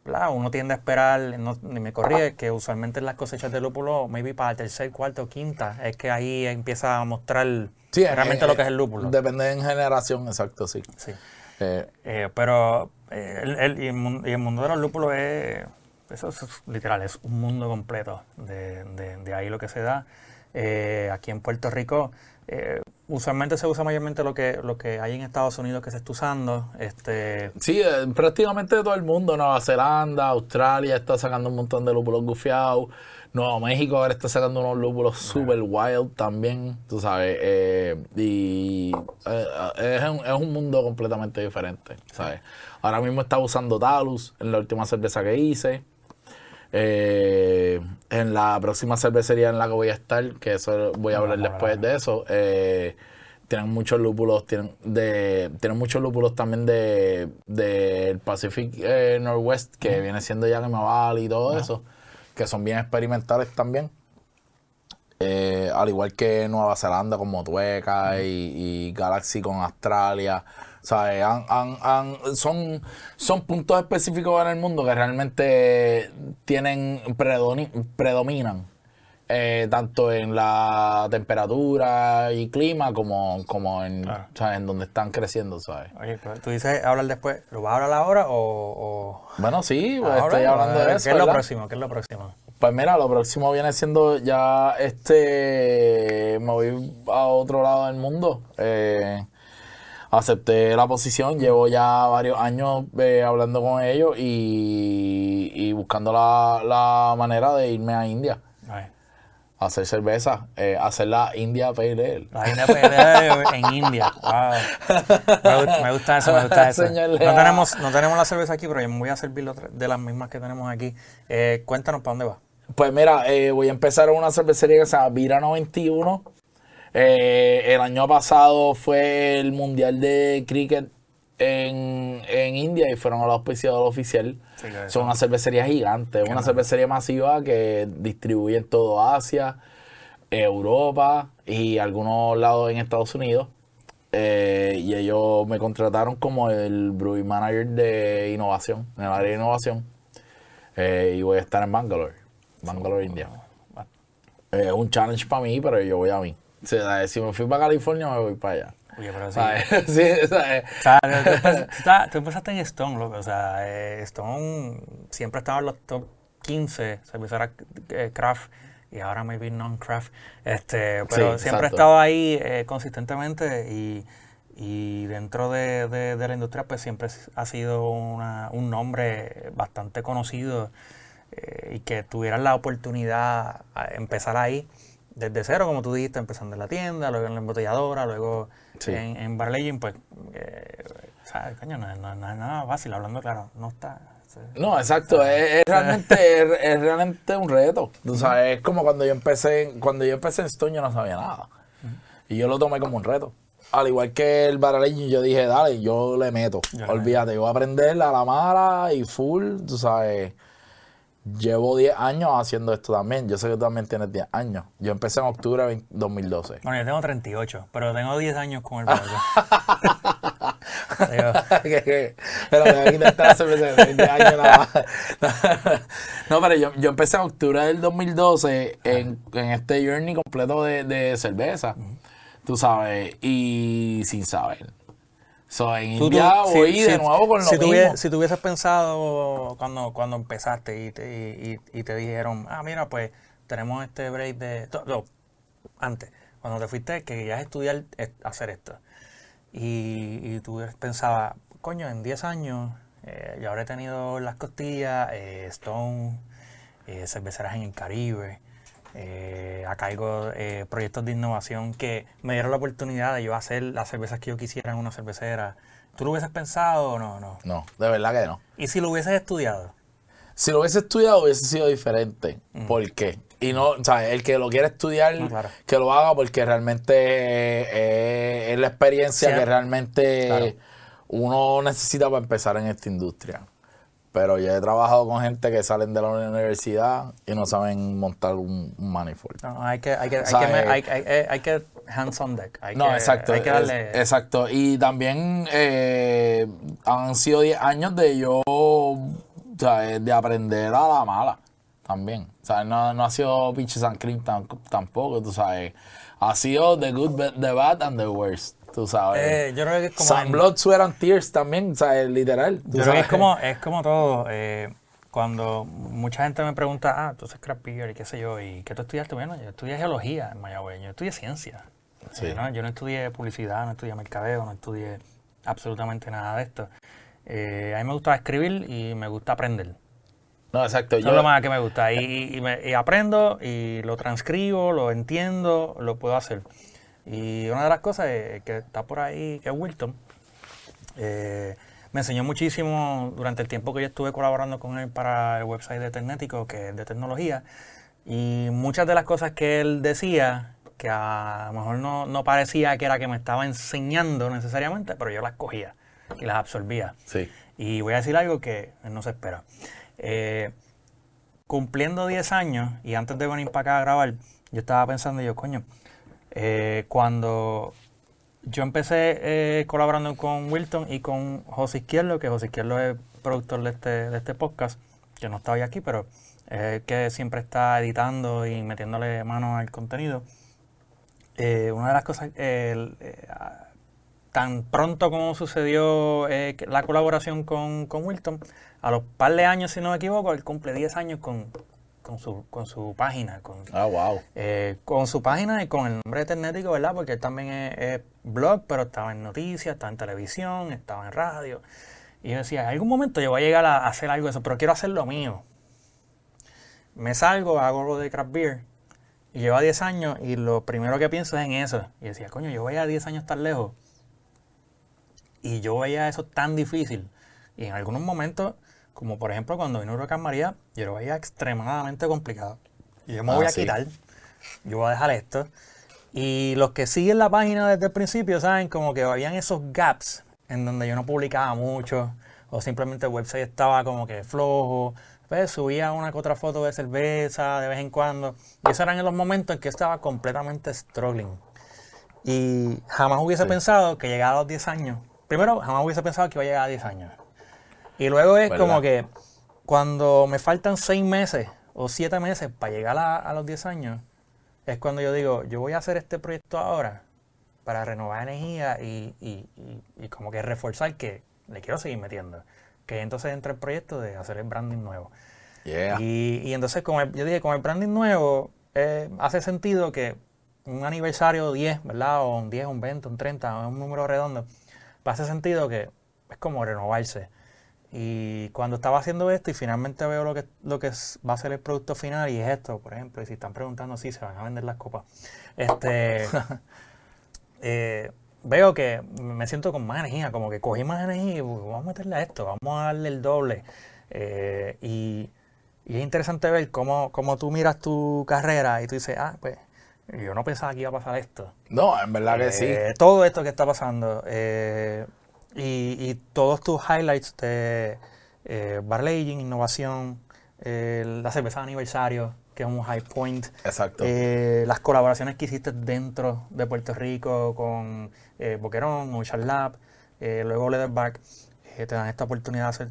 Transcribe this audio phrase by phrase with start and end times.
[0.07, 0.29] Eh, ¿verdad?
[0.33, 4.09] Uno tiende a esperar, no, ni me corrige, que usualmente en las cosechas de lúpulo,
[4.09, 7.47] maybe para el tercer, cuarto o quinta, es que ahí empieza a mostrar
[7.91, 9.11] Sí, realmente eh, lo que es el lúpulo.
[9.11, 10.83] Depende en generación, exacto, sí.
[10.97, 11.13] Sí.
[11.61, 13.95] Eh, Eh, pero eh, el, el- y el,
[14.39, 15.65] mundo de los lúpulos es,
[16.11, 20.07] eso es literal, es un mundo completo de, de- de ahí lo que se da.
[20.55, 22.13] Eh, aquí en Puerto Rico,
[22.49, 25.99] eh, usualmente se usa mayormente lo que, lo que hay en Estados Unidos que se
[25.99, 26.71] está usando.
[26.79, 31.93] Este, Sí, eh, prácticamente todo el mundo, Nueva Zelanda, Australia está sacando un montón de
[31.93, 32.89] lúpulos gufiados,
[33.33, 37.37] Nuevo México ahora está sacando unos lúpulos super wild también, tú sabes.
[37.41, 38.93] eh, y
[39.27, 42.41] eh, es, un, es un mundo completamente diferente, ¿sabes?
[42.81, 45.85] Ahora mismo está usando Talus en la última cerveza que hice.
[46.73, 51.19] Eh, en la próxima cervecería en la que voy a estar, que eso voy a
[51.19, 52.97] hablar después de eso, eh,
[53.49, 60.01] tienen muchos lúpulos, tienen de tienen muchos lúpulos también de del Pacific eh, Northwest, que
[60.01, 61.83] viene siendo Yakima Valley y todo eso,
[62.35, 63.91] que son bien experimentales también.
[65.19, 68.53] Al igual que Nueva Zelanda con Motueca y,
[68.89, 70.45] y Galaxy con Australia.
[70.87, 71.21] ¿Sabes?
[71.25, 72.81] Han- han- han- son,
[73.17, 76.13] son puntos específicos en el mundo que realmente
[76.45, 77.03] tienen
[77.97, 78.67] predominan
[79.29, 84.27] eh, tanto en la temperatura y clima como, como en, Claro.
[84.35, 84.59] ¿sabes?
[84.59, 85.91] en donde están creciendo, ¿sabes?
[86.01, 88.37] Oye, tú dices hablar después, ¿lo vas a hablar ahora o...?
[88.39, 89.23] o...
[89.39, 91.05] Bueno, sí, pues, estoy hablando de eso.
[91.05, 91.67] ¿Qué es lo próximo?
[91.67, 92.33] ¿Qué es lo próximo?
[92.61, 96.39] Pues mira, lo próximo viene siendo ya este.
[96.41, 98.41] Me voy a otro lado del mundo.
[98.57, 99.27] Eh,
[100.11, 106.63] acepté la posición, llevo ya varios años eh, hablando con ellos y, y buscando la,
[106.65, 108.39] la manera de irme a India
[108.69, 108.87] Ay,
[109.59, 112.29] a hacer cerveza, eh, hacer la India Pale Ale.
[112.31, 114.13] La INPD en India.
[114.23, 114.53] Wow.
[115.45, 116.83] Me, gu- me gusta eso, me gusta eso.
[116.85, 119.99] No tenemos, no tenemos la cerveza aquí, pero yo me voy a servir de las
[119.99, 120.95] mismas que tenemos aquí.
[121.31, 122.37] Eh, cuéntanos para dónde vas.
[122.75, 126.23] Pues mira, eh, voy a empezar una cervecería que se llama Vira 91.
[126.99, 130.91] Eh, el año pasado fue el Mundial de Cricket
[131.39, 134.39] en, en India y fueron a la auspiciadora oficial.
[134.57, 139.59] Sí, Son una cervecería gigante, una cervecería masiva que distribuye en todo Asia,
[140.31, 143.49] Europa y algunos lados en Estados Unidos.
[144.13, 149.37] Eh, y ellos me contrataron como el brewing manager de innovación, en el área de
[149.37, 149.85] innovación.
[150.77, 152.15] Eh, y voy a estar en Bangalore,
[152.63, 153.29] Bangalore, India.
[154.51, 156.35] Es un challenge para mí, pero yo voy a mí.
[156.67, 158.75] O sea, si me fui para California, me voy para allá.
[158.99, 159.35] Oye, pero sí.
[159.35, 159.65] ¿Sabes?
[159.87, 160.65] Sí, ¿sabes?
[160.79, 160.99] O sea,
[162.07, 163.17] tú, tú empezaste en Stone, loco.
[163.19, 166.07] O sea, eh, Stone siempre estaba en los top
[166.43, 167.51] 15 cerveceras
[167.91, 168.51] eh, craft
[168.91, 170.13] y ahora maybe non-craft.
[170.45, 171.67] Este, pero Sí, siempre exacto.
[171.67, 174.05] estado ahí eh, consistentemente y,
[174.57, 180.03] y dentro de, de- de la industria pues siempre ha sido una- un nombre bastante
[180.03, 180.71] conocido
[181.33, 184.67] eh, y que tuvieran la oportunidad a empezar ahí
[185.17, 188.49] desde cero, como tú dijiste, empezando en la tienda, luego en la embotelladora, luego
[188.79, 188.93] Sí.
[188.95, 189.95] en, en pues,
[190.35, 190.85] eh,
[191.25, 193.99] sea, coño, no, no- no es nada fácil, hablando claro, no está...
[194.55, 197.91] No, exacto, es, es realmente es, es realmente un reto.
[198.05, 201.17] Tú sabes, es como cuando yo empecé, cuando yo empecé en Stone yo no sabía
[201.17, 201.49] nada.
[202.29, 203.33] Y yo lo tomé como un reto.
[203.73, 206.61] Al igual que el baraleño, yo dije, dale, yo le meto.
[206.73, 210.35] Yo Olvídate, yo voy a aprender a la mala y full, tú sabes.
[211.39, 213.29] Llevo 10 años haciendo esto también.
[213.29, 214.65] Yo sé que tú también tienes 10 años.
[214.79, 216.61] Yo empecé en octubre de 20- 2012.
[216.63, 218.95] Bueno, yo tengo 38, pero tengo 10 años con el
[221.63, 222.17] que-
[222.51, 224.69] pero me voy a quitar la cerveza de 20 años nada más.
[226.31, 230.85] No, pero yo, yo empecé en octubre del 2012 en, en este journey completo de,
[230.85, 231.75] de cerveza.
[232.45, 234.73] Tú sabes, y sin saber.
[235.57, 237.97] So, en Tú- tú- India si- voy si- de nuevo con lo si, mismo.
[237.97, 243.11] si tú pensado cuando, cuando empezaste y te, y, te dijeron, ah, mira, pues
[243.47, 244.69] tenemos este break de...
[244.87, 245.05] no,
[245.79, 247.85] antes, cuando te fuiste, que querías estudiar
[248.23, 248.79] hacer esto.
[249.53, 252.73] Y, y tú pensabas, coño, en 10 años
[253.05, 256.19] eh, yo habré tenido las costillas, eh, Stone,
[256.87, 258.41] eh, cerveceras en el Caribe.
[258.99, 263.63] Eh, acá hay eh, proyectos de innovación que me dieron la oportunidad de yo hacer
[263.63, 265.57] las cervezas que yo quisiera en una cervecera.
[265.97, 267.21] ¿Tú lo hubieses pensado o no?
[267.21, 267.39] no?
[267.45, 268.41] No, de verdad que no.
[268.57, 269.75] ¿Y si lo hubieses estudiado?
[270.35, 272.39] Si lo hubiese estudiado hubiese sido diferente.
[272.67, 273.19] ¿Por qué?
[273.39, 275.51] Y no, o sea, el que lo quiere estudiar, No, claro.
[275.67, 280.47] que lo haga porque realmente eh, es la experiencia Sí, que realmente claro.
[281.09, 283.43] uno necesita para empezar en esta industria.
[284.17, 288.35] Pero yo he trabajado con gente que salen de la universidad y no saben montar
[288.35, 289.43] un, un manifold.
[289.43, 292.35] No, hay que, hay que, hay que, eh, hay, hay- hay- hay que hands on
[292.35, 292.59] deck.
[292.63, 293.35] Hay No, que, exacto.
[293.35, 293.91] Hay que es- darle...
[294.01, 294.47] exacto.
[294.51, 296.47] Y también eh,
[296.87, 298.41] han sido 10 años de yo,
[299.61, 301.39] eh, de aprender a la mala.
[301.87, 302.23] También.
[302.43, 305.75] O sea, no, no ha sido pinche San Cream tam- tampoco, tú sabes.
[306.21, 308.56] Ha sido the good, the bad and the worst.
[308.77, 309.23] Tú sabes.
[309.25, 310.21] Eh, yo creo que es como...
[310.21, 312.61] En- blood, sweat and tears también, o sea, literal.
[312.63, 314.27] tú Yo creo que es como, es como todo.
[314.29, 314.75] eh,
[315.11, 318.63] cuando mucha gente me pregunta, ah, tú haces craft beer y qué sé yo, ¿y
[318.65, 319.15] qué tú estudiaste?
[319.15, 321.65] Bueno, yo estudié geología en Mayagüez, yo estudié ciencia.
[322.13, 322.27] Sí.
[322.27, 322.51] Eh, ¿no?
[322.51, 324.99] Yo no estudié publicidad, no estudié mercadeo, no estudié
[325.47, 326.69] absolutamente nada de esto.
[327.25, 329.75] Eh, a mí me gusta escribir y me gusta aprender.
[330.53, 330.97] No, exacto.
[330.97, 331.95] Eso es lo más que me gusta.
[331.95, 336.43] Y, y me- y aprendo y lo transcribo, lo entiendo, lo puedo hacer.
[337.07, 339.95] Y una de las cosas es que está por ahí, que es Wilton,
[340.97, 341.57] eh,
[341.93, 345.81] me enseñó muchísimo durante el tiempo que yo estuve colaborando con él para el website
[345.81, 347.45] de Tecnético, que es de tecnología.
[348.05, 352.77] Y muchas de las cosas que él decía, que a lo mejor no, no parecía
[352.77, 355.75] que era que me estaba enseñando necesariamente, pero yo las cogía
[356.21, 356.95] y las absorbía.
[357.05, 357.31] Sí.
[357.57, 359.45] Y voy a decir algo que no se espera.
[359.99, 360.53] Eh,
[361.47, 364.15] cumpliendo 10 años y antes de venir para acá a grabar,
[364.51, 365.63] yo estaba pensando, yo, coño,
[366.37, 367.73] eh, cuando
[368.43, 373.63] yo empecé eh, colaborando con Wilton y con José Izquierdo, que José Izquierdo es productor
[373.63, 374.79] de este, de este podcast,
[375.19, 376.07] que no está hoy aquí, pero
[376.49, 380.23] es el que siempre está editando y metiéndole mano al contenido.
[381.39, 383.27] Eh, una de las cosas, el, eh,
[384.33, 388.41] tan pronto como sucedió eh, la colaboración con, con Wilton,
[388.83, 391.47] a los par de años, si no me equivoco, él cumple 10 años con,
[392.07, 394.21] con, su, con su página, con, Ah, wow.
[394.37, 396.95] eh, con su página y con el nombre de Tecnético, ¿verdad?
[396.95, 401.13] Porque él también es, es blog, pero estaba en noticias, estaba en televisión, estaba en
[401.13, 401.63] radio.
[402.23, 404.31] Y yo decía, en algún momento yo voy a llegar a, a hacer algo de
[404.31, 405.43] eso, pero quiero hacer lo mío.
[406.95, 408.61] Me salgo, hago lo de craft beer,
[409.35, 411.89] y llevo 10 años, y lo primero que pienso es en eso.
[412.01, 413.73] Y decía, coño, yo voy a 10 años tan lejos,
[415.43, 417.09] y yo veía eso tan difícil.
[417.57, 418.55] Y en algunos momentos,
[418.97, 422.57] como por ejemplo cuando vino Huracán María, yo lo veía extremadamente complicado.
[423.07, 423.61] Y yo me Ah, voy a sí.
[423.61, 423.87] quitar,
[424.65, 425.47] yo voy a dejar esto.
[426.15, 430.25] Y los que siguen la página desde el principio saben como que habían esos gaps
[430.49, 432.15] en donde yo no publicaba mucho
[432.49, 434.95] o simplemente el website estaba como que flojo.
[435.29, 438.35] Pues subía una que otra foto de cerveza de vez en cuando.
[438.67, 441.39] Y esos eran los momentos en que estaba completamente struggling.
[442.25, 443.49] Y jamás hubiese Sí.
[443.51, 444.99] pensado que llegara a los 10 años.
[445.29, 447.13] Primero, jamás hubiese pensado que iba a llegar a 10 años.
[447.99, 448.67] Y luego es ¿Verdad?
[448.67, 449.07] como que
[449.65, 454.01] cuando me faltan 6 meses o 7 meses para llegar a, a los 10 años,
[454.67, 457.03] es cuando yo digo, yo voy a hacer este proyecto ahora
[457.65, 462.43] para renovar energía y, y- y- y como que reforzar que le quiero seguir metiendo.
[462.87, 465.11] Que entonces entra el proyecto de hacer el branding nuevo.
[465.65, 465.97] Yeah.
[466.01, 470.17] Y, y entonces, con el- yo dije, con el branding nuevo, eh, hace sentido que
[470.65, 472.23] un aniversario 10, ¿verdad?
[472.23, 474.47] O un 10, un 20, un 30, un número redondo,
[475.03, 475.91] pues hace sentido que
[476.31, 477.29] es como renovarse.
[477.99, 480.91] Y cuando estaba haciendo esto y finalmente veo lo que, lo que
[481.27, 483.97] va a ser el producto final y es esto, por ejemplo, y si están preguntando
[483.97, 485.05] si se van a vender las copas,
[485.57, 486.27] este,
[487.63, 491.61] eh, veo que me siento con más energía, como que cogí más energía y "Uy,
[491.61, 493.65] vamos a meterle a esto, vamos a darle el doble.
[494.11, 495.31] Eh, y,
[495.87, 499.57] y es interesante ver cómo, cómo tú miras tu carrera y tú dices, ah, pues
[500.09, 501.51] yo no pensaba que iba a pasar esto.
[501.71, 502.65] No, en verdad que sí.
[502.67, 504.23] Eh, Todo esto que está pasando.
[504.27, 505.07] eh,
[505.57, 507.99] y, y todos tus highlights de
[508.45, 510.21] eh, Barley Aging, innovación,
[510.61, 513.47] eh, la cerveza de aniversario, que es un high point.
[513.65, 514.05] Exacto.
[514.07, 519.77] eh, las colaboraciones que hiciste dentro de Puerto Rico con eh, Boquerón, Ocean Lab,
[520.21, 521.21] eh, luego Leatherback,
[521.77, 522.89] eh, te dan esta oportunidad de hacer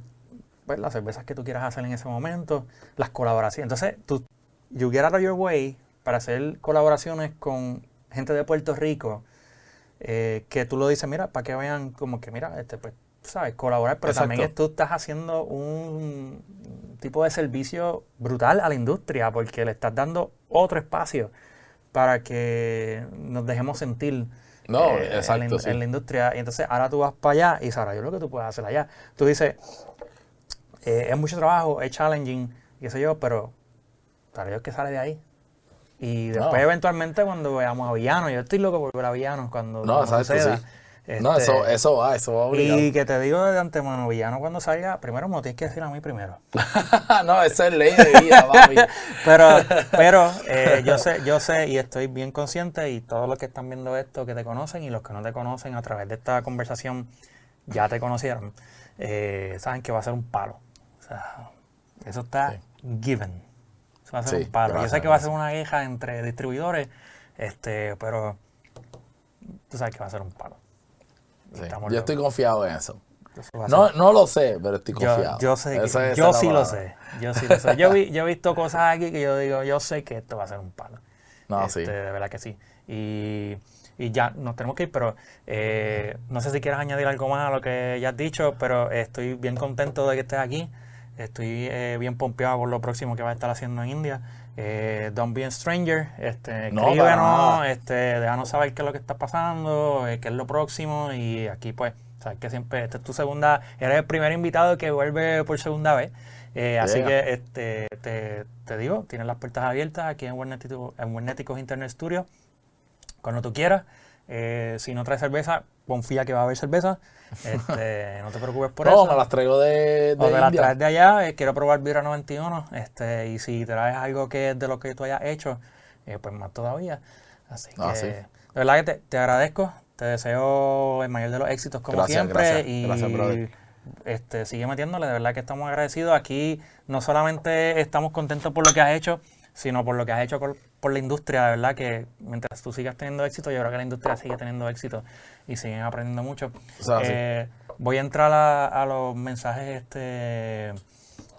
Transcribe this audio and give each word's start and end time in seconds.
pues, 0.66 0.78
las 0.80 0.94
cervezas 0.94 1.24
que 1.24 1.34
tú 1.34 1.44
quieras 1.44 1.64
hacer 1.64 1.84
en 1.86 1.94
ese 1.94 2.08
momento, 2.08 2.68
las 2.98 3.10
colaboraciones. 3.10 3.72
Entonces, 3.72 3.98
tú, 4.06 4.24
you 4.70 4.92
get 4.92 5.04
out 5.04 5.16
of 5.16 5.22
your 5.22 5.34
way 5.34 5.78
para 6.04 6.18
hacer 6.18 6.60
colaboraciones 6.60 7.32
con 7.40 7.88
gente 8.12 8.34
de 8.34 8.44
Puerto 8.44 8.76
Rico, 8.76 9.24
eh, 10.00 10.46
que 10.50 10.66
tú 10.66 10.78
lo 10.78 10.88
dices, 10.88 11.10
mira, 11.10 11.32
para 11.32 11.44
que 11.44 11.56
vean 11.56 11.92
como 11.92 12.22
que, 12.22 12.32
mira, 12.32 12.60
este, 12.60 12.78
pues, 12.78 12.94
sabes, 13.22 13.56
colaborar, 13.56 14.00
pero 14.00 14.14
también 14.14 14.42
Exacto. 14.42 14.66
tú 14.66 14.66
estás 14.72 14.92
haciendo 14.92 15.44
un 15.44 16.44
tipo 17.00 17.24
de 17.24 17.30
servicio 17.32 18.06
brutal 18.20 18.60
a 18.60 18.70
la 18.70 18.76
industria, 18.76 19.32
porque 19.32 19.66
le 19.66 19.72
estás 19.72 19.96
dando 19.96 20.34
otro 20.50 20.80
espacio 20.80 21.32
para 21.92 22.24
que 22.24 23.06
nos 23.14 23.46
dejemos 23.46 23.80
sentir 23.80 24.28
No, 24.68 25.00
eh, 25.00 25.20
en, 25.28 25.40
la, 25.40 25.48
exacto, 25.48 25.60
sí. 25.60 25.70
en 25.70 25.80
la 25.80 25.86
industria. 25.86 26.36
Y 26.36 26.40
entonces 26.40 26.68
ahora 26.70 26.90
tú 26.90 27.00
vas 27.00 27.14
para 27.14 27.34
allá 27.56 27.60
y 27.66 27.72
sabrás 27.72 27.96
yo 27.96 28.02
lo 28.02 28.12
que 28.12 28.20
tú 28.20 28.30
puedes 28.30 28.48
hacer 28.48 28.66
allá. 28.66 28.88
Tú 29.16 29.26
dices, 29.26 29.56
eh, 30.86 31.08
es 31.10 31.18
mucho 31.18 31.38
trabajo, 31.38 31.82
es 31.82 31.92
challenging, 31.92 32.54
y 32.80 32.82
qué 32.82 32.90
sé 32.90 33.00
yo, 33.00 33.20
pero 33.20 33.54
para 34.34 34.50
Dios 34.50 34.62
que 34.62 34.72
sale 34.72 34.92
de 34.92 34.98
ahí. 35.00 35.22
Y 36.06 36.28
No. 36.28 36.34
después 36.42 36.62
eventualmente 36.62 37.24
cuando 37.24 37.56
veamos 37.56 37.90
a 37.90 37.94
Villano, 37.94 38.30
yo 38.30 38.42
estoy 38.42 38.60
loco 38.60 38.80
por 38.80 38.92
ver 38.94 39.06
a 39.06 39.12
Villano 39.12 39.50
cuando, 39.50 39.84
No, 39.86 40.06
suceda. 40.06 40.58
sí. 40.58 40.64
No, 41.22 41.38
Este, 41.38 41.44
eso, 41.44 41.68
eso 41.68 41.96
va, 41.98 42.16
eso 42.16 42.34
va 42.34 42.46
obligado. 42.46 42.80
y 42.80 42.92
que 42.92 43.06
te 43.06 43.20
digo 43.20 43.44
de 43.46 43.60
antemano, 43.60 44.08
Villano 44.08 44.40
cuando 44.40 44.60
salga, 44.60 45.00
primero 45.02 45.28
me 45.30 45.36
lo 45.36 45.44
tienes 45.44 45.56
que 45.56 45.66
decir 45.66 45.84
a 45.84 45.90
mí 45.90 46.02
primero. 46.02 46.40
no, 47.26 47.44
eso 47.44 47.64
es 47.66 47.74
ley 47.76 47.94
de 47.96 48.22
vida, 48.22 48.48
papi. 48.52 48.76
Pero, 49.26 49.48
pero 49.92 50.32
eh, 50.48 50.82
yo 50.86 50.98
sé, 50.98 51.22
yo 51.24 51.40
sé 51.40 51.68
y 51.68 51.78
estoy 51.78 52.08
bien 52.08 52.32
consciente 52.32 52.90
y 52.92 53.02
todos 53.02 53.30
los 53.30 53.38
que 53.38 53.46
están 53.46 53.70
viendo 53.70 53.96
esto 53.98 54.26
que 54.26 54.34
te 54.36 54.44
conocen 54.44 54.82
y 54.84 54.90
los 54.90 55.02
que 55.04 55.14
no 55.14 55.22
te 55.22 55.32
conocen 55.32 55.76
a 55.76 55.82
través 55.84 56.08
de 56.08 56.16
esta 56.16 56.42
conversación 56.44 57.08
ya 57.68 57.88
te 57.88 58.00
conocieron, 58.00 58.54
eh, 59.00 59.58
saben 59.60 59.82
que 59.84 59.92
va 59.92 60.00
a 60.00 60.04
ser 60.04 60.14
un 60.14 60.24
palo. 60.24 60.60
O 61.00 61.04
sea, 61.08 61.52
eso 62.06 62.22
está 62.22 62.52
Sí. 62.82 63.00
given. 63.04 63.45
Va 64.16 64.20
a 64.20 64.24
ser 64.24 64.40
Sí, 64.40 64.46
un 64.46 64.52
palo. 64.52 64.82
Yo 64.82 64.88
sé 64.90 65.02
que 65.02 65.08
va 65.08 65.16
a 65.16 65.20
ser 65.20 65.30
una 65.30 65.52
queja 65.52 65.84
entre 65.84 66.24
distribuidores, 66.24 66.88
este, 67.38 67.96
pero 67.98 68.38
tú 69.70 69.78
sabes 69.78 69.94
que 69.94 70.00
va 70.00 70.08
a 70.08 70.10
ser 70.10 70.22
un 70.22 70.32
palo. 70.32 70.58
Sí, 71.54 71.62
Yo 71.70 71.80
locos. 71.80 71.94
estoy 71.98 72.16
confiado 72.16 72.66
en 72.68 72.76
eso. 72.76 73.02
No, 73.68 73.92
no 73.92 74.14
lo 74.14 74.28
sé, 74.28 74.58
pero 74.62 74.78
estoy 74.78 74.94
confiado. 74.94 75.38
yo 75.40 75.56
sé, 75.58 75.78
que- 75.80 75.86
Esa- 75.86 76.14
yo 76.14 76.34
sí 76.34 76.50
lo 76.50 76.64
sé, 76.66 76.96
yo 77.20 77.34
sí 77.34 77.48
lo 77.48 77.60
sé. 77.60 77.76
Yo, 77.78 77.92
vi- 77.92 78.10
yo 78.12 78.24
he 78.24 78.28
visto 78.28 78.56
cosas 78.56 78.96
aquí 78.96 79.12
que 79.12 79.22
yo 79.22 79.38
digo, 79.38 79.64
yo 79.64 79.80
sé 79.80 80.04
que 80.04 80.18
esto 80.18 80.38
va 80.38 80.46
a 80.46 80.48
ser 80.48 80.60
un 80.60 80.72
palo. 80.72 81.00
No, 81.50 81.66
Este, 81.66 81.86
sí. 81.86 81.92
De 81.92 82.12
verdad 82.12 82.30
que 82.30 82.40
sí. 82.40 82.58
Y, 82.88 83.58
y 83.98 84.12
ya 84.12 84.32
nos 84.32 84.56
tenemos 84.56 84.76
que 84.76 84.84
ir, 84.84 84.92
pero 84.92 85.16
eh, 85.48 86.18
no 86.30 86.40
sé 86.42 86.50
si 86.52 86.62
quieres 86.62 86.80
añadir 86.80 87.08
algo 87.08 87.28
más 87.30 87.48
a 87.48 87.52
lo 87.52 87.62
que 87.62 88.00
ya 88.02 88.10
has 88.10 88.18
dicho, 88.18 88.56
pero 88.58 88.90
estoy 88.92 89.36
bien 89.36 89.56
contento 89.56 90.08
de 90.10 90.16
que 90.16 90.22
estés 90.22 90.40
aquí. 90.40 90.70
Estoy 91.18 91.68
eh, 91.72 91.98
bien 92.00 92.18
pompeado 92.18 92.58
por 92.58 92.70
lo 92.70 92.82
próximo 92.82 93.16
que 93.16 93.24
va 93.24 93.30
a 93.30 93.34
estar 93.34 93.50
haciendo 93.50 93.84
en 93.84 93.90
India. 93.90 94.22
Eh, 94.58 95.12
don't 95.14 95.34
be 95.36 95.46
a 95.46 95.52
stranger. 95.52 96.10
Este, 96.18 96.72
No, 96.72 96.88
escríbenos, 96.88 97.66
este, 97.68 97.94
déjanos 97.94 98.50
saber 98.50 98.74
qué 98.74 98.82
es 98.82 98.86
lo 98.86 98.92
que 98.92 98.98
está 98.98 99.18
pasando, 99.18 100.08
eh, 100.08 100.20
qué 100.20 100.30
es 100.30 100.34
lo 100.34 100.48
próximo. 100.48 101.12
Y 101.14 101.48
aquí, 101.48 101.74
pues, 101.74 101.94
sabes 102.20 102.40
que 102.40 102.50
siempre, 102.50 102.84
esta 102.84 102.98
es 102.98 103.04
tu 103.04 103.14
segunda, 103.14 103.62
eres 103.80 103.98
el 103.98 104.06
primer 104.06 104.32
invitado 104.32 104.78
que 104.78 104.92
vuelve 104.92 105.44
por 105.44 105.60
segunda 105.60 105.94
vez. 105.96 106.12
Eh, 106.54 106.80
así 106.80 107.04
que 107.04 107.34
este, 107.34 107.88
te, 108.02 108.46
te 108.66 108.78
digo, 108.78 109.06
tienes 109.10 109.28
las 109.28 109.38
puertas 109.38 109.66
abiertas 109.66 110.06
aquí 110.06 110.26
en 110.26 110.34
Wernéticos 110.34 111.60
Internet 111.60 111.90
Studio 111.90 112.26
cuando 113.22 113.42
tú 113.42 113.52
quieras. 113.52 113.84
Eh, 114.28 114.78
si 114.80 114.94
no 114.96 115.04
traes 115.04 115.22
cerveza, 115.22 115.64
confía 115.88 116.26
que 116.26 116.34
va 116.34 116.42
a 116.42 116.44
haber 116.44 116.58
cerveza. 116.58 117.00
Este, 117.44 118.20
no 118.24 118.32
te 118.32 118.40
preocupes 118.40 118.72
por 118.72 118.86
no, 118.86 118.94
eso. 118.94 119.08
me 119.08 119.16
las 119.18 119.30
traigo 119.30 119.60
de, 119.60 120.16
de 120.16 120.18
O 120.18 120.32
te 120.32 120.40
las 120.40 120.46
India. 120.48 120.62
traes 120.62 120.78
de 120.78 120.86
allá, 120.86 121.28
eh, 121.28 121.36
quiero 121.36 121.54
probar 121.54 121.80
Vibra 121.82 122.02
91. 122.04 122.68
Este, 122.74 123.28
y 123.30 123.40
si 123.40 123.66
traes 123.66 123.96
algo 123.98 124.30
que 124.30 124.52
es 124.52 124.60
de 124.60 124.68
lo 124.68 124.80
que 124.80 124.96
tú 124.96 125.04
hayas 125.04 125.22
hecho, 125.24 125.60
eh, 126.06 126.20
pues 126.20 126.34
más 126.36 126.54
todavía. 126.54 127.02
Así 127.50 127.72
que, 127.74 127.82
Ah, 127.82 127.96
sí. 127.96 128.08
de 128.08 128.26
verdad 128.54 128.76
que 128.78 128.84
te, 128.84 128.94
te 129.10 129.18
agradezco. 129.18 129.74
Te 129.96 130.06
deseo 130.06 131.04
el 131.04 131.10
mayor 131.10 131.32
de 131.32 131.40
los 131.40 131.50
éxitos 131.50 131.82
como 131.82 131.98
Gracias, 131.98 132.16
siempre. 132.24 132.44
gracias, 132.44 132.68
y 132.68 132.84
gracias, 132.86 133.12
brother. 133.12 133.50
este, 134.06 134.46
sigue 134.46 134.68
metiéndole, 134.68 135.08
de 135.08 135.14
verdad 135.14 135.34
que 135.34 135.40
estamos 135.40 135.68
agradecidos. 135.70 136.14
Aquí 136.16 136.62
no 136.88 137.02
solamente 137.02 137.80
estamos 137.82 138.12
contentos 138.12 138.52
por 138.54 138.66
lo 138.66 138.74
que 138.74 138.82
has 138.82 138.92
hecho, 138.92 139.20
sino 139.54 139.86
por 139.86 139.96
lo 139.96 140.06
que 140.06 140.12
has 140.12 140.22
hecho 140.24 140.40
por, 140.40 140.58
por 140.86 140.94
la 140.94 141.00
industria, 141.00 141.46
de 141.46 141.50
verdad 141.52 141.74
que 141.74 142.06
mientras 142.20 142.62
tú 142.62 142.72
sigas 142.72 142.96
teniendo 142.96 143.26
éxito, 143.26 143.50
yo 143.50 143.58
creo 143.58 143.72
que 143.72 143.78
la 143.78 143.82
industria 143.82 144.16
sigue 144.18 144.38
teniendo 144.38 144.70
éxito 144.70 145.04
y 145.48 145.58
siguen 145.58 145.82
aprendiendo 145.82 146.22
mucho. 146.22 146.52
O 146.80 146.84
sea, 146.84 147.00
sí. 147.00 147.06
Eh, 147.10 147.48
voy 147.80 147.98
a 147.98 148.02
entrar 148.02 148.32
a, 148.32 148.68
a 148.68 148.86
los 148.86 149.16
mensajes 149.16 149.82
este 149.82 150.76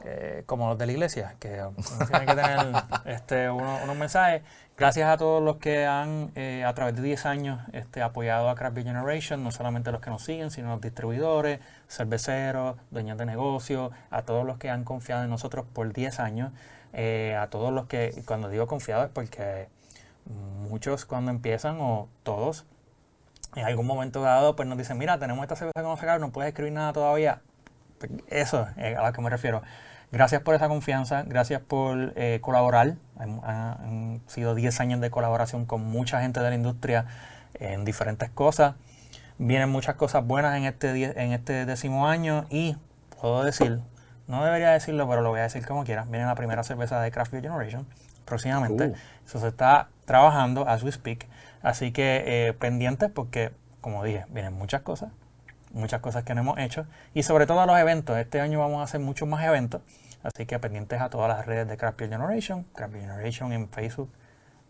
eh, 0.05 0.43
como 0.47 0.69
los 0.71 0.79
de 0.79 0.87
la 0.87 0.93
iglesia, 0.93 1.37
que 1.39 1.63
uno 1.63 1.77
tiene 2.11 2.27
que 2.27 2.35
tener 2.35 2.59
este, 3.05 3.49
uno- 3.49 3.79
unos 3.85 3.97
mensajes. 3.97 4.43
Gracias 4.77 5.09
a 5.09 5.17
todos 5.17 5.41
los 5.41 5.59
que 5.59 5.87
han, 5.87 6.33
eh, 6.35 6.65
a 6.67 6.75
través 6.75 6.97
de 6.97 7.03
10 7.03 7.25
años, 7.27 7.61
este, 7.73 8.03
apoyado 8.03 8.51
a 8.51 8.57
Craft 8.57 8.75
Beer 8.75 8.89
Generation, 8.89 9.45
no 9.45 9.53
solamente 9.53 9.93
los 9.93 10.01
que 10.01 10.11
nos 10.11 10.25
siguen, 10.25 10.51
sino 10.51 10.71
los 10.71 10.81
distribuidores, 10.81 11.61
cerveceros, 11.89 12.77
dueños 12.91 13.17
de 13.17 13.27
negocios, 13.27 13.93
a 14.11 14.23
todos 14.23 14.45
los 14.45 14.59
que 14.59 14.71
han 14.71 14.83
confiado 14.83 15.23
en 15.23 15.31
nosotros 15.31 15.65
por 15.73 15.93
10 15.93 16.19
años, 16.19 16.51
eh, 16.93 17.37
a 17.39 17.49
todos 17.49 17.73
los 17.73 17.87
que, 17.87 18.23
cuando 18.27 18.49
digo 18.49 18.67
confiado 18.67 19.05
es 19.05 19.11
porque 19.11 19.69
muchos 20.69 21.05
cuando 21.05 21.31
empiezan, 21.31 21.79
o 21.81 22.09
todos, 22.23 22.65
en 23.55 23.65
algún 23.65 23.87
momento 23.87 24.23
dado, 24.23 24.57
pues 24.57 24.69
nos 24.69 24.77
dicen, 24.79 24.99
mira, 24.99 25.19
tenemos 25.19 25.43
esta 25.43 25.57
cerveza 25.57 25.81
que 25.81 25.83
vamos 25.83 25.99
a 25.99 26.03
sacar, 26.03 26.21
no 26.21 26.31
puedes 26.31 26.49
escribir 26.49 26.73
nada 26.73 26.93
todavía. 26.93 27.41
Pues 27.99 28.11
Eso 28.29 28.67
es 28.77 28.97
a 28.97 29.07
lo 29.07 29.13
que 29.13 29.23
me 29.23 29.31
refiero. 29.31 29.63
Gracias 30.13 30.41
por 30.43 30.55
esa 30.55 30.69
confianza, 30.69 31.25
gracias 31.25 31.61
por 31.61 32.13
eh, 32.17 32.39
colaborar. 32.41 32.97
Han, 33.19 34.21
sido 34.27 34.55
10 34.55 34.81
años 34.81 35.01
de 35.01 35.11
colaboración 35.11 35.67
con 35.67 35.85
mucha 35.85 36.21
gente 36.21 36.41
de 36.41 36.49
la 36.51 36.55
industria 36.55 37.07
en 37.55 37.85
diferentes 37.85 38.31
cosas. 38.31 38.75
Vienen 39.39 39.69
muchas 39.69 39.97
cosas 39.97 40.25
buenas 40.25 40.57
en 40.57 40.65
este, 40.65 41.21
en 41.21 41.33
este 41.33 41.67
décimo 41.67 42.09
año 42.09 42.47
y 42.51 42.77
puedo 43.21 43.43
decir, 43.43 43.81
no 44.29 44.45
debería 44.45 44.71
decirlo, 44.71 45.09
pero 45.09 45.23
lo 45.23 45.31
voy 45.31 45.41
a 45.41 45.45
decir 45.45 45.67
como 45.67 45.85
quiera. 45.85 46.05
Viene 46.05 46.27
la 46.27 46.35
primera 46.35 46.63
cerveza 46.63 47.01
de 47.01 47.11
Craft 47.11 47.33
Beer 47.33 47.45
Generation 47.45 47.87
próximamente. 48.25 48.89
Uh. 48.89 48.95
Eso 49.25 49.39
se 49.39 49.49
está 49.49 49.89
trabajando 50.05 50.69
as 50.69 50.83
we 50.83 50.93
speak. 50.93 51.27
Así 51.63 51.93
que 51.93 52.25
eh, 52.27 52.53
pendientes 52.53 53.11
porque, 53.11 53.53
como 53.81 54.03
dije, 54.05 54.25
vienen 54.31 54.53
muchas 54.55 54.83
cosas 54.83 55.11
muchas 55.77 56.01
cosas 56.01 56.25
que 56.25 56.35
no 56.35 56.41
hemos 56.41 56.59
hecho 56.59 56.87
y 57.15 57.23
sobre 57.23 57.47
todo 57.47 57.61
a 57.61 57.67
los 57.67 57.79
eventos. 57.79 58.17
Este 58.19 58.41
año 58.41 58.59
vamos 58.59 58.81
a 58.81 58.85
hacer 58.85 59.01
muchos 59.01 59.29
más 59.29 59.45
eventos, 59.45 59.83
así 60.23 60.47
que 60.47 60.59
pendientes 60.59 61.01
a 61.01 61.11
todas 61.11 61.29
las 61.29 61.47
redes 61.47 61.69
de 61.69 61.77
Craft 61.77 61.99
Beer 61.99 62.11
Generation, 62.11 62.65
Craft 62.75 62.93
Beer 62.93 63.05
Generation 63.05 63.53
en 63.53 63.69
Facebook, 63.69 64.11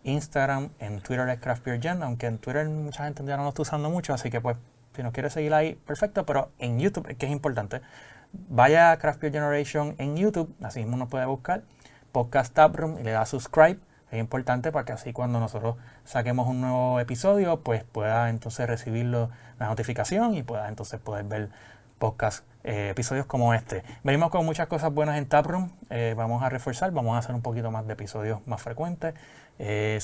Instagram, 0.04 0.70
en 0.78 1.00
Twitter 1.00 1.28
es 1.28 1.38
Craft 1.38 1.64
Beer 1.64 1.80
Gen, 1.80 2.02
aunque 2.02 2.26
en 2.26 2.38
Twitter 2.38 2.68
mucha 2.68 3.04
gente 3.04 3.24
ya 3.24 3.36
no 3.36 3.44
lo 3.44 3.50
está 3.50 3.62
usando 3.62 3.88
mucho, 3.88 4.12
así 4.12 4.30
que 4.30 4.40
pues 4.40 4.57
si 4.94 5.02
nos 5.02 5.12
quiere 5.12 5.30
seguir 5.30 5.52
ahí, 5.54 5.74
perfecto, 5.74 6.24
pero 6.24 6.50
en 6.59 6.78
YouTube, 6.78 7.16
que 7.16 7.26
es 7.26 7.32
importante, 7.32 7.82
vaya 8.33 8.93
a 8.93 8.99
Craft 8.99 9.20
Beer 9.20 9.33
Generation 9.33 9.95
en 9.99 10.16
YouTube, 10.16 10.55
así 10.62 10.81
mismo 10.81 10.97
nos 10.97 11.09
puede 11.09 11.27
buscar, 11.27 11.62
Podcast 12.12 12.55
Taproom 12.55 12.99
y 12.99 13.03
le 13.03 13.12
da 13.12 13.27
subscribe. 13.27 13.79
Es 14.11 14.20
importante 14.20 14.70
para 14.70 14.85
que 14.85 14.93
así 14.93 15.12
cuando 15.12 15.41
nosotros 15.41 15.77
saquemos 16.05 16.47
un 16.49 16.61
nuevo 16.61 17.01
episodio, 17.01 17.61
pues 17.62 17.85
pueda 17.85 18.31
entonces 18.31 18.68
recibirlo 18.68 19.31
la 19.59 19.66
notificación 19.66 20.35
y 20.35 20.43
pueda 20.43 20.68
entonces 20.68 21.01
poder 21.01 21.24
ver 21.24 21.51
podcast, 21.99 22.45
eh, 22.62 22.91
episodios 22.91 23.27
como 23.27 23.55
este. 23.55 23.83
Venimos 24.05 24.31
con 24.31 24.45
muchas 24.45 24.68
cosas 24.68 24.93
buenas 24.93 25.18
en 25.18 25.27
Taproom. 25.27 25.70
eh, 25.91 26.14
vamos 26.16 26.43
a 26.43 26.49
reforzar, 26.49 26.91
vamos 26.93 27.14
a 27.16 27.18
hacer 27.18 27.35
un 27.35 27.43
poquito 27.43 27.70
más 27.70 27.87
de 27.87 27.95
episodios 27.95 28.47
más 28.47 28.62
frecuentes. 28.62 29.14
eh, 29.59 29.99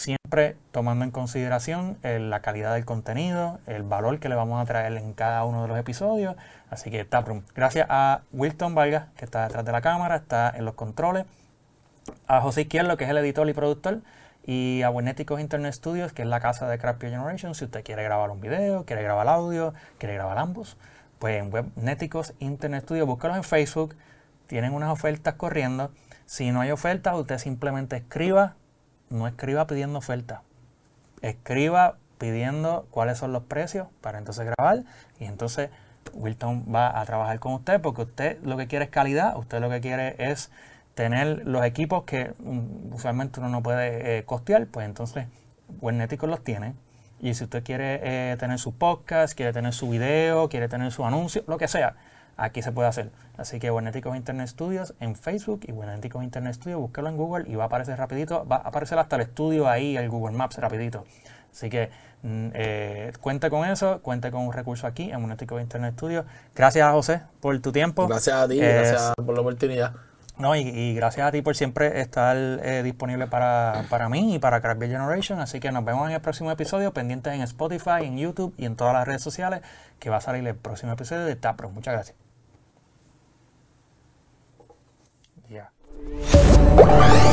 tomando 0.70 1.04
en 1.04 1.10
consideración 1.10 1.98
eh, 2.02 2.18
la 2.18 2.40
calidad 2.40 2.74
del 2.74 2.84
contenido, 2.84 3.60
el 3.66 3.82
valor 3.82 4.18
que 4.18 4.28
le 4.28 4.34
vamos 4.34 4.60
a 4.60 4.64
traer 4.64 4.96
en 4.96 5.12
cada 5.12 5.44
uno 5.44 5.62
de 5.62 5.68
los 5.68 5.78
episodios. 5.78 6.36
Así 6.70 6.90
que 6.90 7.04
Taproom. 7.04 7.42
Gracias 7.54 7.86
a 7.90 8.22
Wilton 8.32 8.74
Vargas, 8.74 9.08
que 9.16 9.24
está 9.24 9.46
detrás 9.46 9.64
de 9.64 9.72
la 9.72 9.82
cámara, 9.82 10.16
está 10.16 10.52
en 10.56 10.64
los 10.64 10.74
controles 10.74 11.26
a 12.26 12.40
José 12.40 12.62
Izquierdo, 12.62 12.96
que 12.96 13.04
es 13.04 13.10
el 13.10 13.18
editor 13.18 13.48
y 13.48 13.52
productor, 13.52 14.00
y 14.44 14.82
a 14.82 14.88
Buenéticos 14.88 15.40
Internet 15.40 15.74
Studios, 15.74 16.12
que 16.12 16.22
es 16.22 16.28
la 16.28 16.40
casa 16.40 16.68
de 16.68 16.76
Beer 16.76 16.98
Generation. 16.98 17.54
Si 17.54 17.64
usted 17.64 17.84
quiere 17.84 18.02
grabar 18.02 18.30
un 18.30 18.40
video, 18.40 18.84
quiere 18.84 19.02
grabar 19.02 19.28
audio, 19.28 19.74
quiere 19.98 20.14
grabar 20.14 20.38
ambos, 20.38 20.76
pues 21.18 21.40
en 21.40 21.52
Webnéticos 21.52 22.34
Internet 22.38 22.84
Studios, 22.84 23.06
búscalos 23.06 23.36
en 23.36 23.44
Facebook. 23.44 23.94
Tienen 24.46 24.72
unas 24.72 24.90
ofertas 24.90 25.34
corriendo. 25.34 25.92
Si 26.26 26.50
no 26.50 26.60
hay 26.60 26.70
ofertas, 26.70 27.14
usted 27.16 27.38
simplemente 27.38 27.96
escriba, 27.96 28.56
no 29.12 29.26
escriba 29.28 29.66
pidiendo 29.66 29.98
oferta. 29.98 30.42
Escriba 31.20 31.96
pidiendo 32.18 32.86
cuáles 32.90 33.18
son 33.18 33.32
los 33.32 33.42
precios 33.44 33.88
para 34.00 34.18
entonces 34.18 34.46
grabar 34.46 34.84
y 35.18 35.24
entonces 35.24 35.70
Wilton 36.14 36.66
va 36.72 37.00
a 37.00 37.04
trabajar 37.04 37.38
con 37.38 37.52
usted 37.52 37.80
porque 37.80 38.02
usted 38.02 38.42
lo 38.42 38.56
que 38.56 38.66
quiere 38.66 38.86
es 38.86 38.90
calidad, 38.90 39.36
usted 39.36 39.60
lo 39.60 39.70
que 39.70 39.80
quiere 39.80 40.16
es 40.18 40.50
tener 40.94 41.46
los 41.46 41.64
equipos 41.64 42.04
que 42.04 42.34
mm, 42.38 42.94
usualmente 42.94 43.40
uno 43.40 43.48
no 43.48 43.62
puede 43.62 44.18
eh, 44.18 44.24
costear, 44.24 44.66
pues 44.66 44.86
entonces 44.86 45.26
Wernéticos 45.80 46.28
los 46.28 46.42
tiene. 46.44 46.74
Y 47.20 47.34
si 47.34 47.44
usted 47.44 47.62
quiere 47.62 48.00
eh, 48.02 48.36
tener 48.36 48.58
su 48.58 48.74
podcast, 48.74 49.34
quiere 49.34 49.52
tener 49.52 49.72
su 49.72 49.88
video, 49.88 50.48
quiere 50.48 50.68
tener 50.68 50.90
su 50.90 51.04
anuncio, 51.04 51.44
lo 51.46 51.56
que 51.56 51.68
sea, 51.68 51.94
aquí 52.36 52.62
se 52.62 52.72
puede 52.72 52.88
hacer. 52.88 53.10
Así 53.36 53.58
que 53.58 53.70
Wernéticos 53.70 54.16
Internet 54.16 54.48
Studios 54.48 54.94
en 55.00 55.16
Facebook 55.16 55.60
y 55.66 55.72
Wernéticos 55.72 56.22
Internet 56.22 56.54
Studios, 56.54 56.80
búsquelo 56.80 57.08
en 57.08 57.16
Google 57.16 57.44
y 57.48 57.54
va 57.54 57.64
a 57.64 57.66
aparecer 57.66 57.98
rapidito, 57.98 58.46
va 58.46 58.56
a 58.56 58.68
aparecer 58.68 58.98
hasta 58.98 59.16
el 59.16 59.22
estudio 59.22 59.68
ahí, 59.68 59.96
el 59.96 60.08
Google 60.08 60.36
Maps 60.36 60.58
rapidito. 60.58 61.04
Así 61.52 61.68
que 61.68 61.90
mm, 62.22 62.48
eh, 62.54 63.12
cuente 63.20 63.50
con 63.50 63.68
eso, 63.68 64.00
cuente 64.00 64.30
con 64.30 64.42
un 64.46 64.52
recurso 64.52 64.86
aquí 64.86 65.10
en 65.10 65.16
Wernéticos 65.18 65.60
Internet 65.60 65.94
Studios. 65.94 66.24
Gracias 66.54 66.90
José 66.90 67.22
por 67.40 67.58
tu 67.60 67.72
tiempo. 67.72 68.06
Gracias 68.08 68.36
a 68.36 68.48
ti, 68.48 68.60
Eh, 68.60 68.72
gracias 68.72 69.12
por 69.16 69.34
la 69.34 69.40
oportunidad. 69.42 69.92
no, 70.38 70.56
y, 70.56 70.60
y 70.60 70.94
gracias 70.94 71.26
a 71.26 71.30
ti 71.30 71.42
por 71.42 71.54
siempre 71.54 72.00
estar 72.00 72.36
eh, 72.36 72.82
disponible 72.82 73.26
para, 73.26 73.84
para 73.90 74.08
mí 74.08 74.34
y 74.34 74.38
para 74.38 74.60
Craft 74.62 74.80
Beer 74.80 74.92
Generation. 74.92 75.40
Así 75.40 75.60
que 75.60 75.70
nos 75.72 75.84
vemos 75.84 76.08
en 76.08 76.14
el 76.14 76.20
próximo 76.22 76.50
episodio, 76.50 76.92
pendientes 76.92 77.32
en 77.34 77.42
Spotify, 77.42 78.04
en 78.04 78.16
YouTube 78.16 78.54
y 78.56 78.64
en 78.64 78.74
todas 78.76 78.94
las 78.94 79.06
redes 79.06 79.22
sociales, 79.22 79.60
que 79.98 80.08
va 80.10 80.16
a 80.16 80.20
salir 80.22 80.46
el 80.46 80.54
próximo 80.56 80.92
episodio 80.92 81.24
de 81.26 81.36
Tapro. 81.36 81.68
Muchas 81.70 81.92
gracias. 81.94 82.21
Música 86.10 87.31